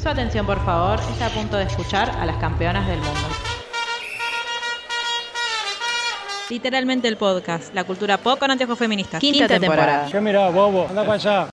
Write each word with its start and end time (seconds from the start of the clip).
Su 0.00 0.08
atención, 0.08 0.46
por 0.46 0.64
favor, 0.64 1.00
está 1.10 1.26
a 1.26 1.30
punto 1.30 1.56
de 1.56 1.64
escuchar 1.64 2.08
a 2.10 2.24
las 2.24 2.36
campeonas 2.36 2.86
del 2.86 2.98
mundo. 2.98 3.28
Literalmente 6.48 7.08
el 7.08 7.16
podcast, 7.16 7.74
la 7.74 7.84
cultura 7.84 8.16
pop 8.16 8.38
con 8.38 8.50
anteojos 8.50 8.78
feministas. 8.78 9.20
Quinta, 9.20 9.48
temporada. 9.48 10.08
¿Qué 10.10 10.20
mirá, 10.20 10.48
bobo? 10.50 10.86
Anda 10.88 11.02
para 11.02 11.14
allá. 11.14 11.50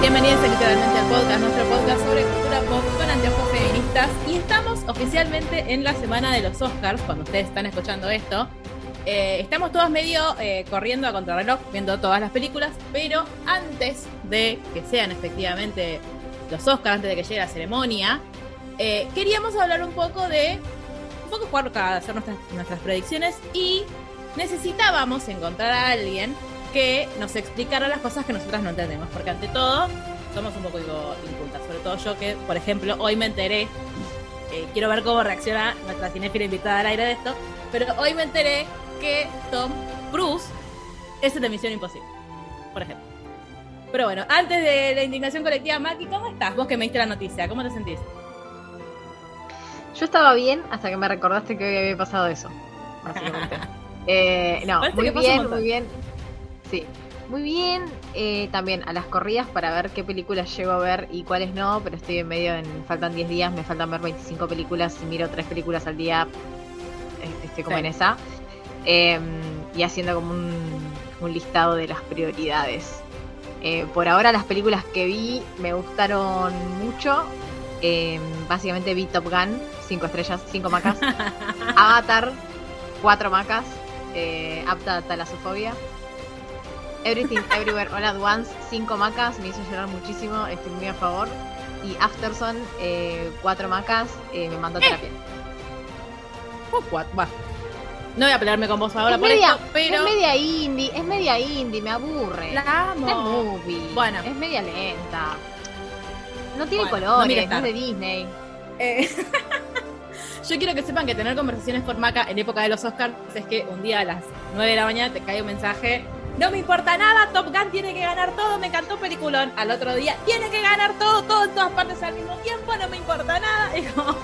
Bienvenidos 0.00 0.38
a 0.44 0.48
Literalmente 0.48 0.93
al 0.93 0.93
podcast, 1.14 1.40
nuestro 1.40 1.64
podcast 1.66 2.00
sobre 2.00 2.22
cultura 2.24 2.60
pop 2.62 2.82
con 2.96 3.08
anteojos 3.08 3.50
feministas. 3.50 4.10
Y 4.28 4.34
estamos 4.34 4.80
oficialmente 4.88 5.72
en 5.72 5.84
la 5.84 5.94
semana 5.94 6.32
de 6.34 6.40
los 6.42 6.60
Oscars, 6.60 7.00
cuando 7.02 7.22
ustedes 7.22 7.46
están 7.46 7.66
escuchando 7.66 8.10
esto. 8.10 8.48
Eh, 9.06 9.38
estamos 9.38 9.70
todos 9.70 9.90
medio 9.90 10.34
eh, 10.40 10.64
corriendo 10.68 11.06
a 11.06 11.12
contrarreloj, 11.12 11.60
viendo 11.70 12.00
todas 12.00 12.20
las 12.20 12.32
películas, 12.32 12.72
pero 12.92 13.24
antes 13.46 14.06
de 14.24 14.58
que 14.72 14.82
sean 14.82 15.12
efectivamente 15.12 16.00
los 16.50 16.66
Oscars, 16.66 16.96
antes 16.96 17.10
de 17.10 17.14
que 17.14 17.22
llegue 17.22 17.36
la 17.38 17.48
ceremonia, 17.48 18.20
eh, 18.78 19.06
queríamos 19.14 19.54
hablar 19.56 19.84
un 19.84 19.92
poco 19.92 20.26
de. 20.26 20.58
Un 21.26 21.30
poco 21.30 21.46
jugar 21.46 21.70
a 21.76 21.96
hacer 21.96 22.14
nuestras, 22.14 22.36
nuestras 22.54 22.80
predicciones 22.80 23.36
y 23.52 23.84
necesitábamos 24.36 25.28
encontrar 25.28 25.72
a 25.72 25.90
alguien 25.90 26.34
que 26.72 27.08
nos 27.20 27.36
explicara 27.36 27.86
las 27.86 27.98
cosas 27.98 28.24
que 28.24 28.32
nosotras 28.32 28.62
no 28.62 28.70
entendemos, 28.70 29.08
porque 29.12 29.30
ante 29.30 29.46
todo 29.48 29.88
somos 30.34 30.54
un 30.56 30.62
poco 30.64 30.78
digo, 30.78 31.14
incultas, 31.30 31.62
sobre 31.62 31.78
todo 31.78 31.96
yo 31.96 32.18
que, 32.18 32.36
por 32.46 32.56
ejemplo, 32.56 32.96
hoy 32.98 33.16
me 33.16 33.26
enteré, 33.26 33.62
eh, 33.62 34.66
quiero 34.72 34.88
ver 34.88 35.02
cómo 35.02 35.22
reacciona 35.22 35.74
nuestra 35.84 36.10
cinéfila 36.10 36.44
invitada 36.44 36.80
al 36.80 36.86
aire 36.86 37.04
de 37.04 37.12
esto, 37.12 37.34
pero 37.70 37.86
hoy 37.98 38.14
me 38.14 38.24
enteré 38.24 38.66
que 39.00 39.26
Tom 39.50 39.70
Cruise 40.10 40.46
es 41.22 41.40
de 41.40 41.48
Misión 41.48 41.72
Imposible, 41.72 42.06
por 42.72 42.82
ejemplo. 42.82 43.04
Pero 43.92 44.06
bueno, 44.06 44.24
antes 44.28 44.60
de 44.60 44.94
la 44.94 45.04
indignación 45.04 45.44
colectiva, 45.44 45.78
Maki, 45.78 46.06
¿cómo 46.06 46.26
estás? 46.26 46.56
Vos 46.56 46.66
que 46.66 46.76
me 46.76 46.84
diste 46.84 46.98
la 46.98 47.06
noticia, 47.06 47.48
¿cómo 47.48 47.62
te 47.62 47.70
sentís? 47.70 48.00
Yo 49.96 50.04
estaba 50.04 50.34
bien 50.34 50.62
hasta 50.72 50.90
que 50.90 50.96
me 50.96 51.06
recordaste 51.06 51.56
que 51.56 51.64
hoy 51.64 51.76
había 51.76 51.96
pasado 51.96 52.26
eso, 52.26 52.50
básicamente. 53.04 53.56
Eh, 54.06 54.62
no, 54.66 54.80
Parece 54.80 54.96
muy 55.00 55.10
bien, 55.10 55.48
muy 55.48 55.62
bien. 55.62 55.86
Sí, 56.70 56.84
muy 57.30 57.42
bien. 57.42 57.86
Eh, 58.14 58.48
también 58.52 58.82
a 58.88 58.92
las 58.92 59.04
corridas 59.06 59.46
para 59.48 59.72
ver 59.72 59.90
qué 59.90 60.04
películas 60.04 60.56
llego 60.56 60.72
a 60.72 60.78
ver 60.78 61.08
y 61.10 61.24
cuáles 61.24 61.52
no, 61.54 61.80
pero 61.82 61.96
estoy 61.96 62.18
en 62.18 62.28
medio, 62.28 62.54
en, 62.54 62.64
faltan 62.86 63.14
10 63.14 63.28
días, 63.28 63.52
me 63.52 63.64
faltan 63.64 63.90
ver 63.90 64.00
25 64.00 64.46
películas 64.48 64.96
y 65.02 65.06
miro 65.06 65.28
3 65.28 65.46
películas 65.46 65.86
al 65.86 65.96
día. 65.96 66.26
eh, 67.22 67.44
Estoy 67.46 67.64
como 67.64 67.76
Sí. 67.76 67.80
en 67.80 67.86
esa. 67.86 68.16
Eh, 68.86 69.18
y 69.76 69.82
haciendo 69.82 70.14
como 70.14 70.30
un, 70.32 70.54
un 71.20 71.32
listado 71.32 71.74
de 71.74 71.88
las 71.88 72.00
prioridades. 72.02 73.00
Eh, 73.62 73.86
por 73.94 74.08
ahora 74.08 74.30
las 74.30 74.44
películas 74.44 74.84
que 74.92 75.06
vi 75.06 75.42
me 75.58 75.72
gustaron 75.72 76.52
mucho. 76.84 77.24
Eh, 77.82 78.20
básicamente 78.48 78.94
vi 78.94 79.06
Top 79.06 79.24
Gun, 79.24 79.58
5 79.88 80.06
estrellas, 80.06 80.40
5 80.50 80.70
macas. 80.70 80.96
Avatar, 81.76 82.32
4 83.02 83.30
macas. 83.30 83.64
Eh, 84.14 84.64
apta 84.68 84.98
a 84.98 85.02
talasofobia. 85.02 85.72
Everything 87.04 87.40
Everywhere 87.54 87.90
All 87.94 88.04
at 88.04 88.16
Once, 88.16 88.50
5 88.70 88.96
macas, 88.96 89.38
me 89.38 89.48
hizo 89.48 89.58
llorar 89.70 89.88
muchísimo, 89.88 90.46
estoy 90.46 90.72
muy 90.72 90.86
a 90.86 90.94
favor. 90.94 91.28
Y 91.84 91.96
Afterson, 92.00 92.56
4 93.42 93.68
macas, 93.68 94.08
eh, 94.32 94.48
me 94.48 94.58
mandó 94.58 94.78
a 94.78 94.82
terapia. 94.82 95.10
Oh, 96.72 96.82
what? 96.90 97.06
Va. 97.16 97.28
No 98.16 98.26
voy 98.26 98.32
a 98.32 98.38
pelearme 98.38 98.68
con 98.68 98.78
vos 98.78 98.94
ahora 98.96 99.16
es, 99.16 99.20
por 99.20 99.28
media, 99.28 99.50
esto, 99.50 99.60
pero... 99.72 99.96
es 99.96 100.02
media 100.04 100.36
indie, 100.36 100.90
es 100.94 101.04
media 101.04 101.38
indie, 101.38 101.82
me 101.82 101.90
aburre. 101.90 102.52
La 102.52 102.92
amo. 102.92 103.08
Es 103.08 103.16
movie. 103.16 103.90
Bueno. 103.92 104.20
Es 104.24 104.34
media 104.36 104.62
lenta. 104.62 105.36
No 106.56 106.66
tiene 106.66 106.84
Bueno, 106.88 107.06
no 107.06 107.12
colores, 107.14 107.48
no, 107.48 107.56
es 107.56 107.62
de. 107.62 107.72
Disney. 107.72 108.26
Eh, 108.78 109.10
Yo 110.48 110.58
quiero 110.58 110.74
que 110.74 110.82
sepan 110.82 111.06
que 111.06 111.14
tener 111.14 111.34
conversaciones 111.36 111.82
con 111.82 111.98
Maca 111.98 112.26
en 112.28 112.38
época 112.38 112.62
de 112.62 112.68
los 112.68 112.84
Oscars 112.84 113.14
es 113.34 113.46
que 113.46 113.66
un 113.68 113.82
día 113.82 114.00
a 114.00 114.04
las 114.04 114.24
9 114.54 114.70
de 114.70 114.76
la 114.76 114.84
mañana 114.84 115.12
te 115.12 115.20
cae 115.20 115.40
un 115.40 115.46
mensaje. 115.46 116.04
No 116.38 116.50
me 116.50 116.58
importa 116.58 116.98
nada, 116.98 117.32
Top 117.32 117.46
Gun 117.46 117.70
tiene 117.70 117.94
que 117.94 118.00
ganar 118.00 118.34
todo, 118.34 118.58
me 118.58 118.66
encantó 118.66 118.98
peliculón. 118.98 119.52
Al 119.56 119.70
otro 119.70 119.94
día, 119.94 120.16
tiene 120.26 120.50
que 120.50 120.60
ganar 120.60 120.98
todo, 120.98 121.22
todo 121.22 121.44
en 121.44 121.50
todas 121.50 121.72
partes 121.72 122.02
al 122.02 122.14
mismo 122.14 122.36
tiempo, 122.38 122.74
no 122.76 122.88
me 122.88 122.96
importa 122.96 123.38
nada. 123.38 123.78
Y 123.78 123.82
como, 123.84 124.16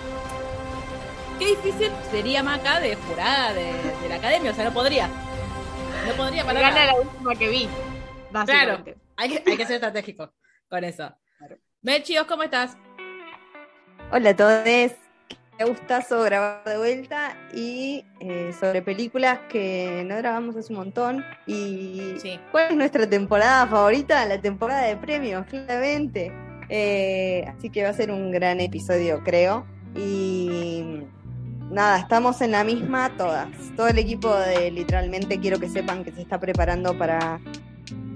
Qué 1.38 1.46
difícil 1.46 1.90
sería 2.10 2.42
Maca 2.42 2.80
de 2.80 2.96
jurada 2.96 3.54
de, 3.54 3.72
de 4.02 4.08
la 4.08 4.16
academia, 4.16 4.50
o 4.50 4.54
sea, 4.54 4.64
no 4.64 4.72
podría. 4.72 5.08
No 6.06 6.12
podría 6.14 6.44
para 6.44 6.60
Gana 6.60 6.86
la 6.86 6.94
última 6.96 7.34
que 7.34 7.48
vi. 7.48 7.68
Claro, 8.44 8.84
hay 9.16 9.28
que, 9.28 9.50
hay 9.50 9.56
que 9.56 9.66
ser 9.66 9.76
estratégico 9.76 10.34
con 10.68 10.84
eso. 10.84 11.14
Melchios, 11.80 12.26
¿cómo 12.26 12.42
estás? 12.42 12.76
Hola 14.12 14.30
a 14.30 14.36
todos, 14.36 14.98
gustazo 15.66 16.22
grabar 16.22 16.62
de 16.64 16.78
vuelta 16.78 17.36
y 17.54 18.04
eh, 18.20 18.52
sobre 18.58 18.82
películas 18.82 19.40
que 19.48 20.04
no 20.06 20.16
grabamos 20.16 20.56
hace 20.56 20.72
un 20.72 20.78
montón. 20.80 21.24
¿Y 21.46 22.14
Sí. 22.18 22.38
cuál 22.52 22.70
es 22.70 22.76
nuestra 22.76 23.08
temporada 23.08 23.66
favorita? 23.66 24.24
La 24.26 24.40
temporada 24.40 24.82
de 24.82 24.96
premios, 24.96 25.46
claramente. 25.46 26.32
Eh, 26.68 27.44
así 27.56 27.68
que 27.70 27.82
va 27.82 27.88
a 27.90 27.94
ser 27.94 28.10
un 28.10 28.30
gran 28.30 28.60
episodio, 28.60 29.22
creo. 29.24 29.66
Y 29.96 31.02
nada, 31.70 31.98
estamos 31.98 32.40
en 32.40 32.52
la 32.52 32.64
misma 32.64 33.16
todas. 33.16 33.48
Todo 33.76 33.88
el 33.88 33.98
equipo 33.98 34.34
de 34.34 34.70
literalmente 34.70 35.38
quiero 35.40 35.58
que 35.58 35.68
sepan 35.68 36.04
que 36.04 36.12
se 36.12 36.22
está 36.22 36.38
preparando 36.38 36.96
para 36.96 37.40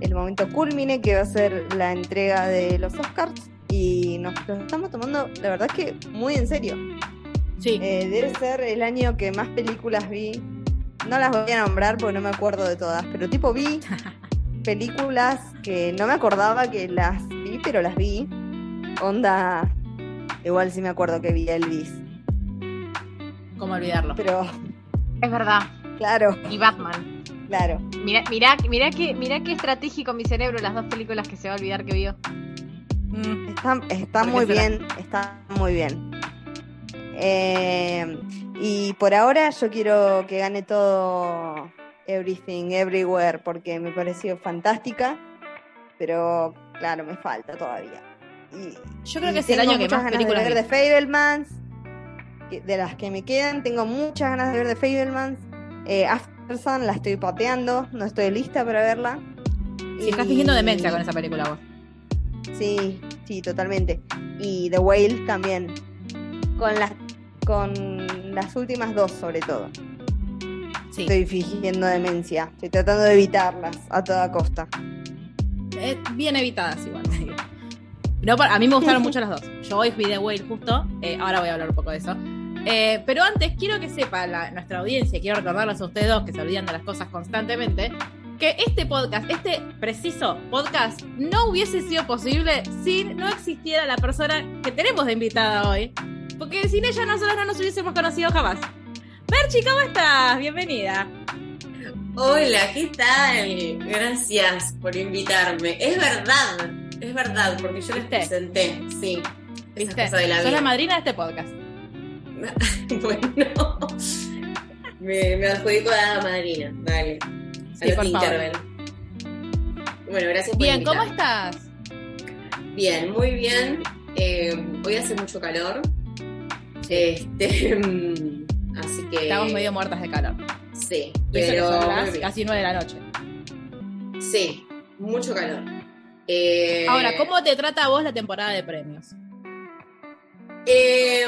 el 0.01 0.15
momento 0.15 0.49
culmine 0.51 1.01
que 1.01 1.15
va 1.17 1.23
a 1.23 1.27
ser 1.27 1.67
la 1.75 1.93
entrega 1.93 2.47
de 2.47 2.79
los 2.79 2.95
Oscars 2.95 3.51
y 3.69 4.19
nos 4.19 4.35
lo 4.47 4.55
estamos 4.55 4.91
tomando, 4.91 5.29
la 5.43 5.51
verdad 5.51 5.69
es 5.77 5.85
que 6.01 6.09
muy 6.11 6.35
en 6.35 6.47
serio. 6.47 6.77
Sí. 7.65 7.79
Eh, 7.83 8.09
debe 8.11 8.35
ser 8.39 8.61
el 8.61 8.83
año 8.83 9.17
que 9.17 9.33
más 9.33 9.49
películas 9.49 10.09
vi. 10.11 10.33
No 11.09 11.19
las 11.19 11.31
voy 11.31 11.51
a 11.51 11.65
nombrar 11.67 11.97
porque 11.97 12.13
no 12.13 12.21
me 12.21 12.29
acuerdo 12.29 12.69
de 12.69 12.77
todas, 12.77 13.05
pero 13.07 13.29
tipo 13.31 13.55
vi 13.55 13.81
películas 14.65 15.41
que 15.63 15.95
no 15.99 16.07
me 16.07 16.13
acordaba 16.13 16.71
que 16.71 16.89
las 16.89 17.27
vi, 17.29 17.59
pero 17.65 17.81
las 17.81 17.97
vi. 17.97 18.29
Onda, 19.03 19.69
igual 20.45 20.71
sí 20.71 20.83
me 20.83 20.89
acuerdo 20.91 21.21
que 21.23 21.33
vi 21.33 21.49
Elvis, 21.49 21.91
¿Cómo 23.59 23.75
olvidarlo? 23.75 24.15
pero 24.15 24.43
Es 25.23 25.31
verdad. 25.31 25.63
claro, 25.97 26.37
Y 26.51 26.59
Batman. 26.59 27.23
claro. 27.49 27.81
Mira, 28.05 28.25
mira, 28.31 28.57
mira 28.69 28.91
que, 28.91 29.15
mira 29.15 29.43
qué 29.43 29.53
estratégico 29.53 30.13
mi 30.13 30.25
cerebro 30.25 30.59
las 30.59 30.75
dos 30.75 30.85
películas 30.85 31.27
que 31.27 31.37
se 31.37 31.49
va 31.49 31.55
a 31.55 31.57
olvidar 31.57 31.85
que 31.87 31.95
vio. 31.95 32.17
Mm, 33.09 33.49
Está, 33.49 33.81
está 33.89 34.21
¿Por 34.21 34.29
qué 34.29 34.33
muy 34.33 34.47
será? 34.47 34.69
bien, 34.69 34.87
está 34.99 35.41
muy 35.59 35.73
bien. 35.75 36.11
Eh, 37.17 38.19
y 38.61 38.93
por 38.95 39.15
ahora 39.15 39.51
yo 39.51 39.71
quiero 39.71 40.25
que 40.27 40.39
gane 40.39 40.63
todo 40.63 41.71
Everything, 42.07 42.73
Everywhere, 42.73 43.39
porque 43.39 43.79
me 43.81 43.91
pareció 43.93 44.37
fantástica, 44.39 45.19
pero 45.99 46.55
claro, 46.79 47.05
me 47.05 47.17
falta 47.17 47.57
todavía. 47.57 48.03
Y, 48.53 48.75
Yo 49.09 49.21
creo 49.21 49.31
y 49.31 49.35
que 49.35 49.41
es 49.41 49.51
el 49.51 49.61
año 49.61 49.73
que 49.73 49.79
muchas 49.79 50.03
más 50.03 50.05
ganas 50.05 50.13
de 50.13 50.19
películas 50.19 50.45
ver 50.45 50.55
de 50.55 50.65
Fablemans, 50.65 51.49
de 52.51 52.77
las 52.77 52.95
que 52.97 53.11
me 53.11 53.23
quedan, 53.23 53.63
tengo 53.63 53.87
muchas 53.87 54.31
ganas 54.31 54.53
de 54.53 54.59
ver 54.59 54.69
de 54.69 54.77
Fablemans. 54.77 55.39
Eh, 55.87 56.07
Aftersun 56.07 56.87
la 56.87 56.93
estoy 56.93 57.17
pateando, 57.17 57.89
no 57.93 58.05
estoy 58.05 58.31
lista 58.31 58.65
para 58.65 58.83
verla. 58.83 59.19
Si 60.01 60.11
estás 60.11 60.27
fingiendo 60.27 60.53
demencia 60.53 60.91
con 60.91 61.01
esa 61.01 61.13
película 61.13 61.45
vos. 61.49 61.59
Sí, 62.59 63.01
sí, 63.25 63.43
totalmente. 63.43 64.01
Y 64.39 64.71
The 64.71 64.79
Whale 64.79 65.27
también. 65.27 65.73
Con 66.59 66.75
las, 66.79 66.93
con 67.45 68.35
las 68.35 68.55
últimas 68.57 68.95
dos, 68.95 69.11
sobre 69.13 69.41
todo. 69.41 69.69
Sí. 70.91 71.03
Estoy 71.03 71.27
fingiendo 71.27 71.87
demencia. 71.87 72.51
Estoy 72.55 72.69
tratando 72.71 73.03
de 73.03 73.15
evitarlas 73.15 73.77
a 73.91 74.03
toda 74.05 74.31
costa. 74.31 74.69
Eh, 75.79 75.99
bien 76.15 76.37
evitadas 76.37 76.87
igual. 76.87 77.03
No, 78.23 78.37
a 78.43 78.59
mí 78.59 78.67
me 78.69 78.77
gustaron 78.77 79.03
mucho 79.03 79.21
las 79.21 79.29
dos. 79.29 79.43
Yo 79.69 79.77
hoy 79.77 79.91
fui 79.91 80.07
de 80.07 80.17
Whale 80.17 80.43
justo. 80.49 80.87
eh, 81.03 81.19
ahora 81.21 81.41
voy 81.41 81.51
a 81.51 81.55
hablar 81.55 81.69
un 81.69 81.75
poco 81.77 81.91
de 81.91 81.99
eso. 81.99 82.17
Eh, 82.65 83.03
pero 83.05 83.23
antes 83.23 83.53
quiero 83.59 83.79
que 83.79 83.91
sepa 83.91 84.27
la- 84.27 84.51
nuestra 84.51 84.79
audiencia, 84.79 85.21
quiero 85.21 85.37
recordarles 85.41 85.79
a 85.83 85.85
ustedes 85.85 86.09
dos 86.09 86.23
que 86.25 86.33
se 86.33 86.41
olvidan 86.41 86.65
de 86.65 86.73
las 86.73 86.83
cosas 86.85 87.09
constantemente, 87.09 87.93
que 88.39 88.57
este 88.67 88.87
podcast, 88.87 89.31
este 89.31 89.61
preciso 89.79 90.39
podcast, 90.51 91.03
no 91.19 91.49
hubiese 91.51 91.83
sido 91.83 92.07
posible 92.07 92.63
si 92.83 93.05
no 93.05 93.29
existiera 93.29 93.85
la 93.85 93.97
persona 93.97 94.43
que 94.63 94.73
tenemos 94.73 95.05
de 95.05 95.13
invitada 95.13 95.69
hoy. 95.69 95.93
Porque 96.39 96.69
sin 96.69 96.85
ella 96.85 97.07
nosotros 97.07 97.37
no 97.37 97.45
nos 97.45 97.59
hubiésemos 97.59 97.93
conocido 97.95 98.31
jamás. 98.31 98.59
Perchi, 99.27 99.63
¿cómo 99.63 99.81
estás? 99.81 100.39
Bienvenida. 100.39 101.07
Hola, 102.17 102.73
¿qué 102.73 102.91
tal? 102.97 103.79
Gracias 103.89 104.75
por 104.81 104.95
invitarme. 104.95 105.77
Es 105.81 105.97
verdad, 105.97 106.71
es 107.01 107.15
verdad, 107.15 107.57
porque 107.61 107.81
yo 107.81 107.95
les 107.95 108.05
presenté, 108.05 108.81
sí. 109.01 109.21
¿Viste? 109.75 110.09
de 110.09 110.29
la 110.29 110.43
Sos 110.43 110.53
la 110.53 110.61
madrina 110.61 110.95
de 110.95 110.99
este 111.01 111.15
podcast. 111.15 111.49
bueno, 113.01 113.89
me, 115.01 115.37
me 115.37 115.47
adjudico 115.49 115.91
a 115.91 116.15
la 116.17 116.23
madrina, 116.23 116.73
dale. 116.83 117.19
Sí, 117.81 117.93
por 117.93 118.11
favor. 118.11 118.53
Bueno, 120.11 120.29
gracias 120.29 120.51
por 120.51 120.59
Bien, 120.59 120.85
¿cómo 120.85 121.03
estás? 121.03 121.57
Bien, 122.75 123.11
muy 123.13 123.31
bien. 123.33 123.83
Eh, 124.17 124.55
hoy 124.85 124.97
hace 124.97 125.15
mucho 125.15 125.41
calor. 125.41 125.83
Este, 126.89 127.77
mm, 127.77 128.47
así 128.79 129.03
que. 129.11 129.17
Estamos 129.25 129.53
medio 129.53 129.73
muertas 129.73 130.01
de 130.01 130.11
calor. 130.11 130.35
Sí, 130.73 131.13
Y 131.33 131.39
eso 131.39 131.53
que 131.53 131.59
pero. 131.59 131.69
son 131.83 131.89
las 131.89 132.19
casi 132.19 132.45
nueve 132.45 132.61
de 132.63 132.67
la 132.67 132.73
noche. 132.75 132.97
Sí, 134.21 134.67
mucho 134.99 135.35
calor. 135.35 135.63
Eh, 136.27 136.87
Ahora, 136.89 137.17
¿cómo 137.17 137.43
te 137.43 137.55
trata 137.57 137.85
a 137.85 137.89
vos 137.89 138.03
la 138.03 138.13
temporada 138.13 138.51
de 138.51 138.63
premios? 138.63 139.09
eh, 140.67 141.27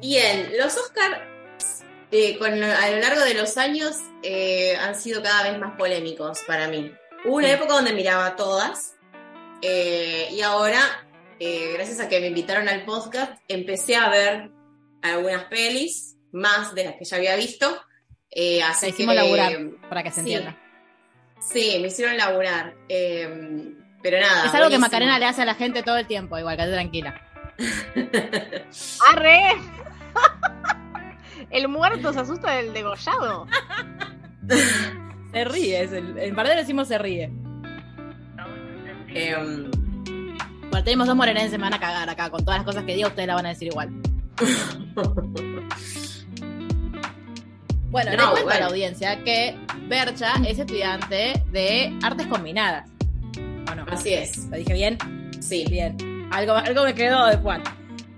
bien, 0.00 0.50
los 0.58 0.76
Oscars 0.76 1.20
con, 2.38 2.62
a 2.62 2.90
lo 2.90 2.98
largo 3.00 3.20
de 3.22 3.34
los 3.34 3.58
años 3.58 3.96
eh, 4.22 4.76
han 4.80 4.94
sido 4.94 5.20
cada 5.22 5.50
vez 5.50 5.58
más 5.58 5.76
polémicos 5.76 6.40
para 6.46 6.68
mí. 6.68 6.90
Hubo 7.24 7.36
una 7.36 7.48
Sí. 7.48 7.54
época 7.54 7.74
donde 7.74 7.92
miraba 7.92 8.36
todas 8.36 8.94
eh, 9.62 10.28
y 10.30 10.40
ahora, 10.40 10.78
eh, 11.40 11.72
gracias 11.74 12.00
a 12.00 12.08
que 12.08 12.20
me 12.20 12.28
invitaron 12.28 12.68
al 12.68 12.84
podcast, 12.84 13.32
empecé 13.48 13.96
a 13.96 14.08
ver 14.10 14.50
algunas 15.12 15.44
pelis, 15.44 16.16
más 16.32 16.74
de 16.74 16.84
las 16.84 16.94
que 16.96 17.04
ya 17.04 17.16
había 17.16 17.36
visto. 17.36 17.80
Eh, 18.30 18.62
así 18.62 18.88
hicimos 18.88 19.14
que, 19.14 19.20
laburar, 19.20 19.52
para 19.88 20.02
que 20.02 20.10
se 20.10 20.16
sí. 20.16 20.20
entienda. 20.32 20.58
Sí, 21.40 21.78
me 21.80 21.88
hicieron 21.88 22.16
laburar. 22.16 22.74
eh, 22.88 23.72
pero 24.02 24.20
nada. 24.20 24.46
es 24.46 24.54
algo 24.54 24.68
que. 24.68 24.78
Macarena 24.78 25.18
le 25.18 25.24
hace 25.24 25.42
a 25.42 25.44
la 25.46 25.54
gente 25.54 25.82
todo 25.82 25.96
el 25.96 26.06
tiempo, 26.06 26.38
igual, 26.38 26.56
quédate 26.56 26.72
tranquila. 26.72 27.20
¡Arre! 29.10 29.40
El 31.50 31.68
muerto 31.68 32.12
se 32.12 32.20
asusta 32.20 32.50
del 32.52 32.72
degollado. 32.72 33.46
Se 35.32 35.44
ríe, 35.44 35.82
es 35.84 35.92
el, 35.92 36.18
en 36.18 36.34
parte 36.34 36.54
decimos 36.54 36.88
se 36.88 36.98
ríe. 36.98 37.30
Em, 39.08 39.70
Igual 40.64 40.84
tenemos 40.84 41.06
dos 41.06 41.14
morenenses, 41.16 41.52
me 41.52 41.64
van 41.64 41.74
a 41.74 41.78
cagar 41.80 42.10
acá. 42.10 42.28
Con 42.30 42.44
todas 42.44 42.58
las 42.58 42.66
cosas 42.66 42.84
que 42.84 42.94
diga, 42.94 43.06
ustedes 43.08 43.28
la 43.28 43.36
van 43.36 43.46
a 43.46 43.50
decir 43.50 43.68
igual. 43.68 43.90
Bueno, 47.94 48.10
le 48.10 48.16
No, 48.16 48.32
cuento 48.32 48.50
a 48.50 48.58
la 48.58 48.66
audiencia 48.66 49.22
que 49.22 49.56
Bercha 49.86 50.32
es 50.44 50.58
estudiante 50.58 51.44
de 51.52 51.96
artes 52.02 52.26
combinadas. 52.26 52.90
Bueno, 53.66 53.86
así 53.88 54.12
es. 54.12 54.48
¿lo 54.48 54.56
dije 54.56 54.72
bien? 54.72 54.98
Sí. 55.38 55.64
Bien. 55.70 56.26
Algo, 56.32 56.54
algo 56.54 56.82
me 56.82 56.94
quedó 56.96 57.24
de 57.26 57.36
Juan. 57.36 57.62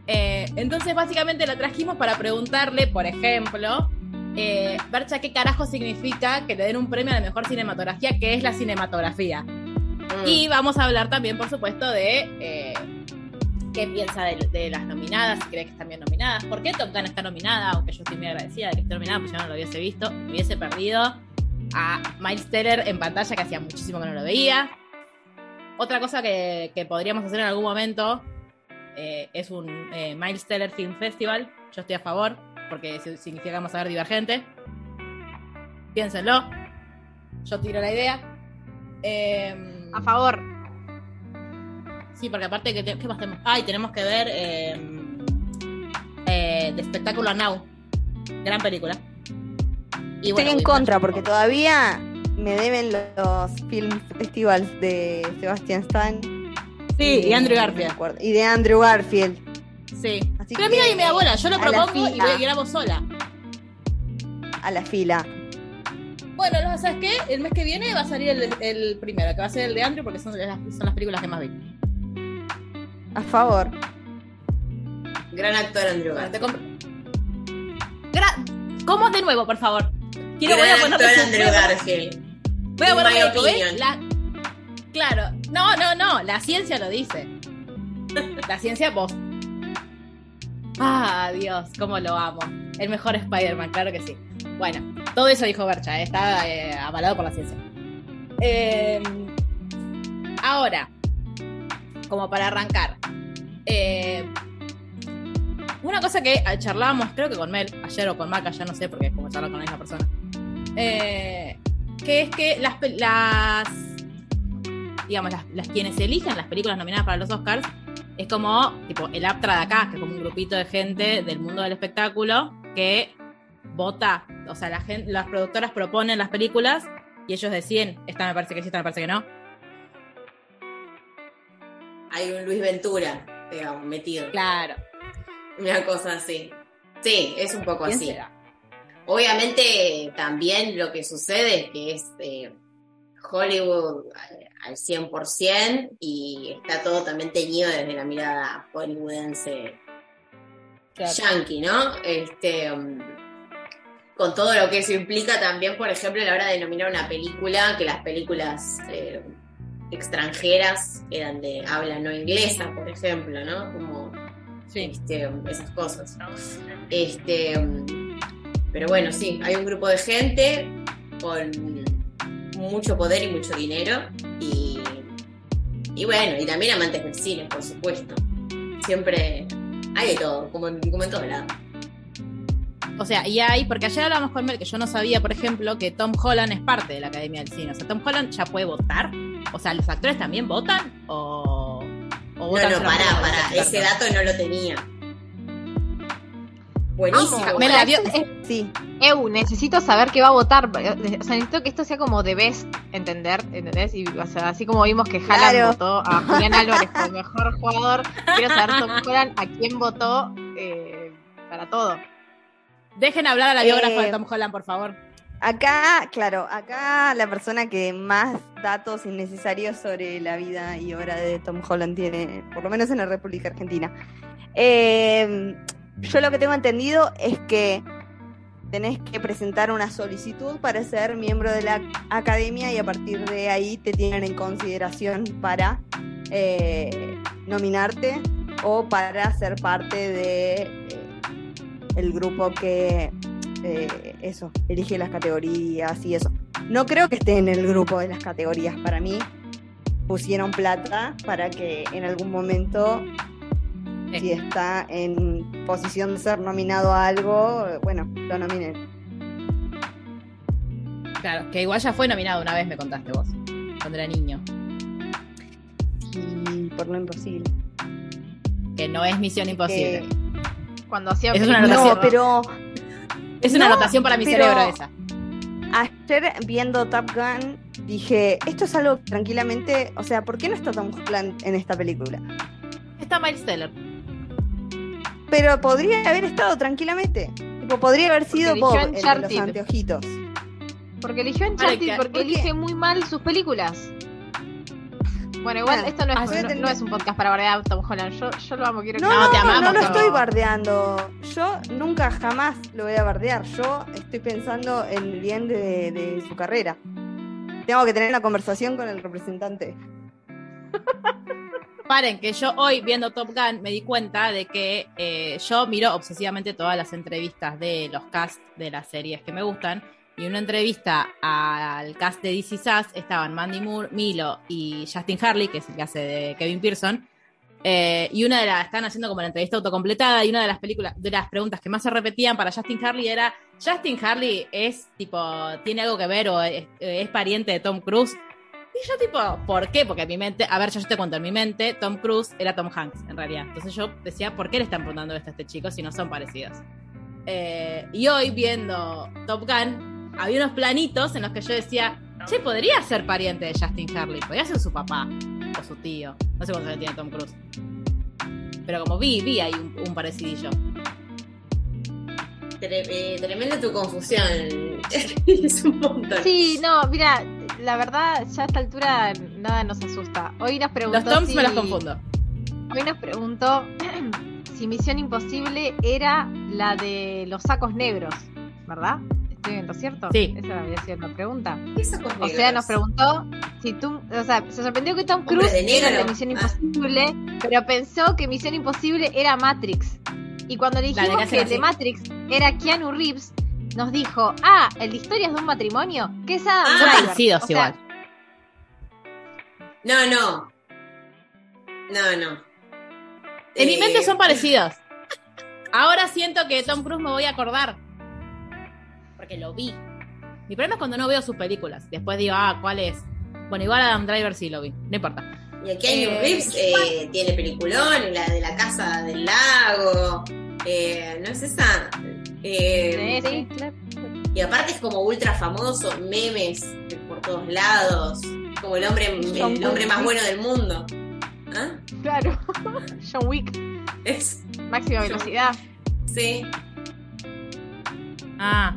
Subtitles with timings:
[0.07, 3.91] Eh, entonces, básicamente la trajimos para preguntarle, por ejemplo,
[4.35, 8.19] eh, Bercha, ¿qué carajo significa que le den un premio a la mejor cinematografía?
[8.19, 9.43] ¿Qué es la cinematografía?
[9.43, 10.27] Mm.
[10.27, 12.75] Y vamos a hablar también, por supuesto, de eh,
[13.77, 17.05] qué piensa de, las nominadas, si cree que están bien nominadas, por qué Top Gun
[17.05, 19.53] está nominada, aunque yo estoy muy agradecida de que esté nominada, pues yo no lo
[19.55, 21.03] hubiese visto, me hubiese perdido
[21.75, 24.71] a Miles Teller en pantalla, que hacía muchísimo que no lo veía.
[25.77, 28.23] Otra cosa que, podríamos hacer en algún momento
[28.97, 31.51] eh, es un eh, Miles Teller Film Festival.
[31.75, 32.35] Yo estoy a favor,
[32.71, 34.43] porque si- significa que vamos a ver divergente.
[35.93, 36.49] Piénsenlo.
[37.45, 38.21] Yo tiro la idea.
[39.03, 40.56] Eh, A favor.
[42.21, 43.41] Sí, porque aparte que te- ¿qué más tenemos?
[43.45, 44.81] Ay, tenemos que ver eh,
[46.27, 47.63] eh, The Spectacular Now.
[48.45, 48.97] Gran película.
[50.23, 52.01] Y Estoy en contra porque todavía
[52.37, 56.21] me deben los film festivals de Sebastian Stan.
[56.99, 57.91] Sí, y Andrew no me Garfield.
[57.93, 58.19] acuerdo.
[58.21, 59.39] Y de Andrew Garfield.
[60.01, 60.21] Sí.
[60.39, 61.37] Así Pero a mí nadie me da bola.
[61.37, 63.03] Yo lo propongo y voy grabo sola.
[64.63, 65.25] A la fila.
[66.35, 67.33] Bueno, ¿no ¿sabes qué?
[67.33, 69.75] El mes que viene va a salir el, el primero, que va a ser el
[69.75, 71.51] de Andrew, porque son las, son las películas que más vi.
[73.17, 73.71] A favor.
[75.33, 76.41] Gran actor Andrew Garfield.
[76.43, 76.61] compro.
[78.13, 79.91] Gra- ¿Cómo de nuevo, por favor?
[80.39, 82.77] Quiero, voy a Gran ponerme actor Andrew voy a poner- Garfield.
[82.77, 83.79] Voy a poner.
[83.79, 84.01] La-
[84.93, 87.27] Claro, no, no, no, la ciencia lo dice.
[88.49, 89.15] La ciencia vos.
[90.79, 92.41] Ah, Dios, cómo lo amo.
[92.79, 94.17] El mejor Spider-Man, claro que sí.
[94.59, 97.57] Bueno, todo eso dijo Bercha, eh, está eh, avalado por la ciencia.
[98.41, 99.03] Eh,
[100.43, 100.89] ahora,
[102.09, 102.97] como para arrancar,
[103.67, 104.25] eh,
[105.83, 108.75] una cosa que eh, charlábamos, creo que con Mel, ayer o con Maca, ya no
[108.75, 110.09] sé, porque es como charlar con la misma persona.
[110.77, 111.59] Eh,
[112.05, 113.69] que es que las, las
[115.09, 117.67] digamos, las, quienes elijan las películas nominadas para los Oscars
[118.17, 121.39] es como tipo el APTRA de acá, que es como un grupito de gente del
[121.39, 123.15] mundo del espectáculo que
[123.75, 126.85] vota, o sea, la las productoras proponen las películas
[127.29, 129.25] y ellos deciden, esta me parece que sí, esta me parece que no.
[132.17, 134.31] Hay un Luis Ventura, digamos, metido.
[134.31, 134.75] Claro.
[135.59, 136.51] Una cosa así.
[137.03, 138.07] Sí, es un poco ¿Quién así.
[138.07, 138.33] será?
[139.05, 142.53] Obviamente también lo que sucede es que es eh,
[143.31, 149.79] Hollywood al- al 100% y está todo también teñido desde la mirada hollywoodense
[150.95, 151.13] Claro.
[151.15, 151.97] yankee, ¿no?
[152.03, 152.71] Este,
[154.17, 157.07] con todo lo que eso implica también, por ejemplo, a la hora de nominar una
[157.07, 159.23] película, que las películas eh,
[159.91, 163.73] extranjeras eran de habla no inglesa, por ejemplo, ¿no?
[163.73, 164.13] Como
[164.69, 164.91] Sí.
[164.93, 166.19] este, esas cosas.
[166.91, 167.55] Este,
[168.73, 170.69] pero bueno, sí, hay un grupo de gente
[171.21, 171.51] con
[172.59, 174.03] mucho poder y mucho dinero
[174.41, 174.79] y,
[175.95, 178.15] y bueno, y también amantes del cine, por supuesto.
[178.85, 179.47] Siempre
[179.95, 181.53] hay de todo, como en, como en todos lados.
[182.99, 185.79] O sea, y hay, porque ayer hablamos con Mel, que yo no sabía, por ejemplo,
[185.79, 187.73] que Tom Holland es parte de la Academia del Cine.
[187.73, 189.11] O sea, Tom Holland ya puede votar.
[189.53, 191.05] O sea, ¿los actores también votan?
[191.07, 191.85] ¿O, o
[192.39, 194.77] No, votan no, pará, pará, ese dato no lo tenía.
[196.97, 197.59] Buenísimo.
[197.59, 200.71] Me la Es- es- Sí, Eu, necesito saber qué va a votar.
[200.71, 203.93] O sea, necesito que esto sea como de best, entender, ¿entendés?
[203.95, 205.67] Y, o sea, así como vimos que Haaland Claro.
[205.69, 208.03] votó a Julián Álvarez como mejor jugador,
[208.37, 211.13] quiero saber Tom Holland a quién votó eh,
[211.51, 211.99] para todo.
[212.97, 214.95] Dejen hablar a la biógrafa Eh, de Tom Holland, por favor.
[215.41, 221.39] Acá, claro, acá la persona que más datos innecesarios sobre la vida y obra de
[221.39, 223.93] Tom Holland tiene, por lo menos en la República Argentina.
[224.55, 225.55] Eh,
[225.99, 227.83] yo lo que tengo entendido es que
[228.71, 233.49] tenés que presentar una solicitud para ser miembro de la academia y a partir de
[233.49, 235.81] ahí te tienen en consideración para
[236.31, 238.21] eh, nominarte
[238.65, 240.69] o para ser parte de eh,
[241.97, 243.13] el grupo que
[243.67, 246.31] eh, eso elige las categorías y eso.
[246.69, 248.75] No creo que esté en el grupo de las categorías.
[248.81, 249.19] Para mí
[250.07, 253.03] pusieron plata para que en algún momento
[254.13, 254.21] Sí.
[254.21, 258.75] si está en posición de ser nominado a algo, eh, bueno, lo nominen.
[261.21, 263.27] Claro, que igual ya fue nominado una vez, me contaste vos,
[263.81, 264.41] cuando era niño.
[266.13, 267.51] Y por lo imposible.
[268.77, 270.05] Que no es misión imposible.
[270.09, 270.27] Que-
[270.89, 272.43] Cuando hacía es una No, pero
[273.41, 274.91] es una no, anotación para mi cerebro esa.
[275.73, 280.55] ayer viendo Top Gun dije, esto es algo que tranquilamente, o sea, ¿por qué no
[280.55, 282.21] está Tom Holland en esta película?
[283.01, 283.71] Está Miles Teller.
[285.31, 287.31] Pero podría haber estado tranquilamente.
[287.61, 290.07] Tipo, podría haber sido Bob, de los anteojitos.
[291.01, 292.21] Porque eligió Uncharted que- porque ¿por qué?
[292.21, 293.91] elige muy mal sus películas.
[295.47, 297.81] Bueno, igual Bueno, esto no es, no, no es un podcast para bardear a Tom
[297.89, 298.19] Holland.
[298.19, 299.93] Yo, yo lo amo, quiero No, que No, no, te no, amamos, no lo pero-
[299.95, 301.11] estoy bardeando.
[301.37, 303.45] Yo nunca jamás lo voy a bardear.
[303.45, 306.77] Yo estoy pensando en el bien de, de su carrera.
[307.65, 309.77] Tengo que tener una conversación con el representante.
[311.87, 315.95] Paren, que yo hoy viendo Top Gun me di cuenta de que eh, yo miro
[315.95, 319.85] obsesivamente todas las entrevistas de los cast de las series que me gustan.
[320.17, 325.49] Y una entrevista al cast de DC Sass estaban Mandy Moore, Milo y Justin Harley,
[325.49, 327.07] que es el que hace de Kevin Pearson.
[327.63, 330.59] Eh, y una de las, están haciendo como la entrevista autocompletada, y una de las
[330.59, 334.89] películas, de las preguntas que más se repetían para Justin Harley era: ¿Justin Harley es
[334.97, 335.21] tipo,
[335.65, 338.15] tiene algo que ver o es, es pariente de Tom Cruise?
[338.15, 339.87] Y yo tipo, ¿por qué?
[339.87, 342.35] Porque en mi mente, a ver, yo, yo te cuento, en mi mente Tom Cruise
[342.39, 343.47] era Tom Hanks, en realidad.
[343.49, 346.09] Entonces yo decía, ¿por qué le están preguntando esto a este chico si no son
[346.09, 346.59] parecidos?
[347.27, 352.41] Eh, y hoy viendo Top Gun, había unos planitos en los que yo decía, che,
[352.41, 355.07] podría ser pariente de Justin Harley, podría ser su papá
[355.59, 356.15] o su tío.
[356.39, 357.35] No sé cuántos años tiene Tom Cruise.
[358.67, 360.51] Pero como vi, vi ahí un, un parecidillo.
[362.61, 364.23] Tre- eh, tremenda tu confusión.
[365.27, 366.19] es un montón.
[366.23, 367.23] Sí, no, mira,
[367.63, 370.33] la verdad, ya a esta altura nada nos asusta.
[370.41, 371.01] Hoy nos preguntó.
[371.01, 371.99] Los Toms si- me los confundo.
[372.75, 373.65] Hoy nos preguntó
[374.57, 378.15] si Misión Imposible era la de los sacos negros,
[378.67, 378.99] ¿verdad?
[379.47, 380.09] ¿Estoy viendo cierto?
[380.13, 380.35] Sí.
[380.37, 381.59] Esa había sido la pregunta.
[381.77, 383.27] ¿Qué sacos O sea, nos preguntó
[383.63, 386.33] si tú, o sea, se sorprendió que Tom Cruise de era de Misión Ah.
[386.33, 389.99] Imposible, pero pensó que Misión Imposible era Matrix.
[390.49, 391.59] Y cuando le dijimos que el de.
[391.61, 393.33] Matrix era Keanu Reeves,
[393.77, 397.47] nos dijo, ah, el de historias de un matrimonio, que es Adam Ah, parecidos O
[397.47, 397.75] sea, igual.
[399.85, 400.53] No, no.
[401.93, 402.41] No, no.
[403.55, 404.75] En mi Eh, mente son parecidos.
[405.73, 407.77] Ahora siento que Tom Cruise me voy a acordar.
[409.27, 409.75] Porque lo vi.
[410.49, 411.91] Mi problema es cuando no veo sus películas.
[411.91, 412.97] Después digo, ah, ¿cuál es?
[413.49, 414.71] Bueno, igual Adam Driver sí lo vi.
[414.71, 415.25] No importa.
[415.65, 420.25] Y aquí hay Eh, Reeves eh, tiene peliculón, la de la casa del lago.
[420.65, 421.91] Eh, ¿No es esa?
[422.45, 423.75] Eh, sí, sí, claro.
[424.33, 426.65] Y aparte es como ultra famoso, memes
[427.09, 428.21] por todos lados.
[428.61, 430.87] Como el hombre, el hombre más bueno del mundo.
[431.53, 431.71] ¿Ah?
[432.03, 432.39] Claro.
[433.13, 433.59] John Wick,
[434.05, 435.57] Es, máxima velocidad.
[436.07, 436.43] sí.
[438.39, 438.77] Ah,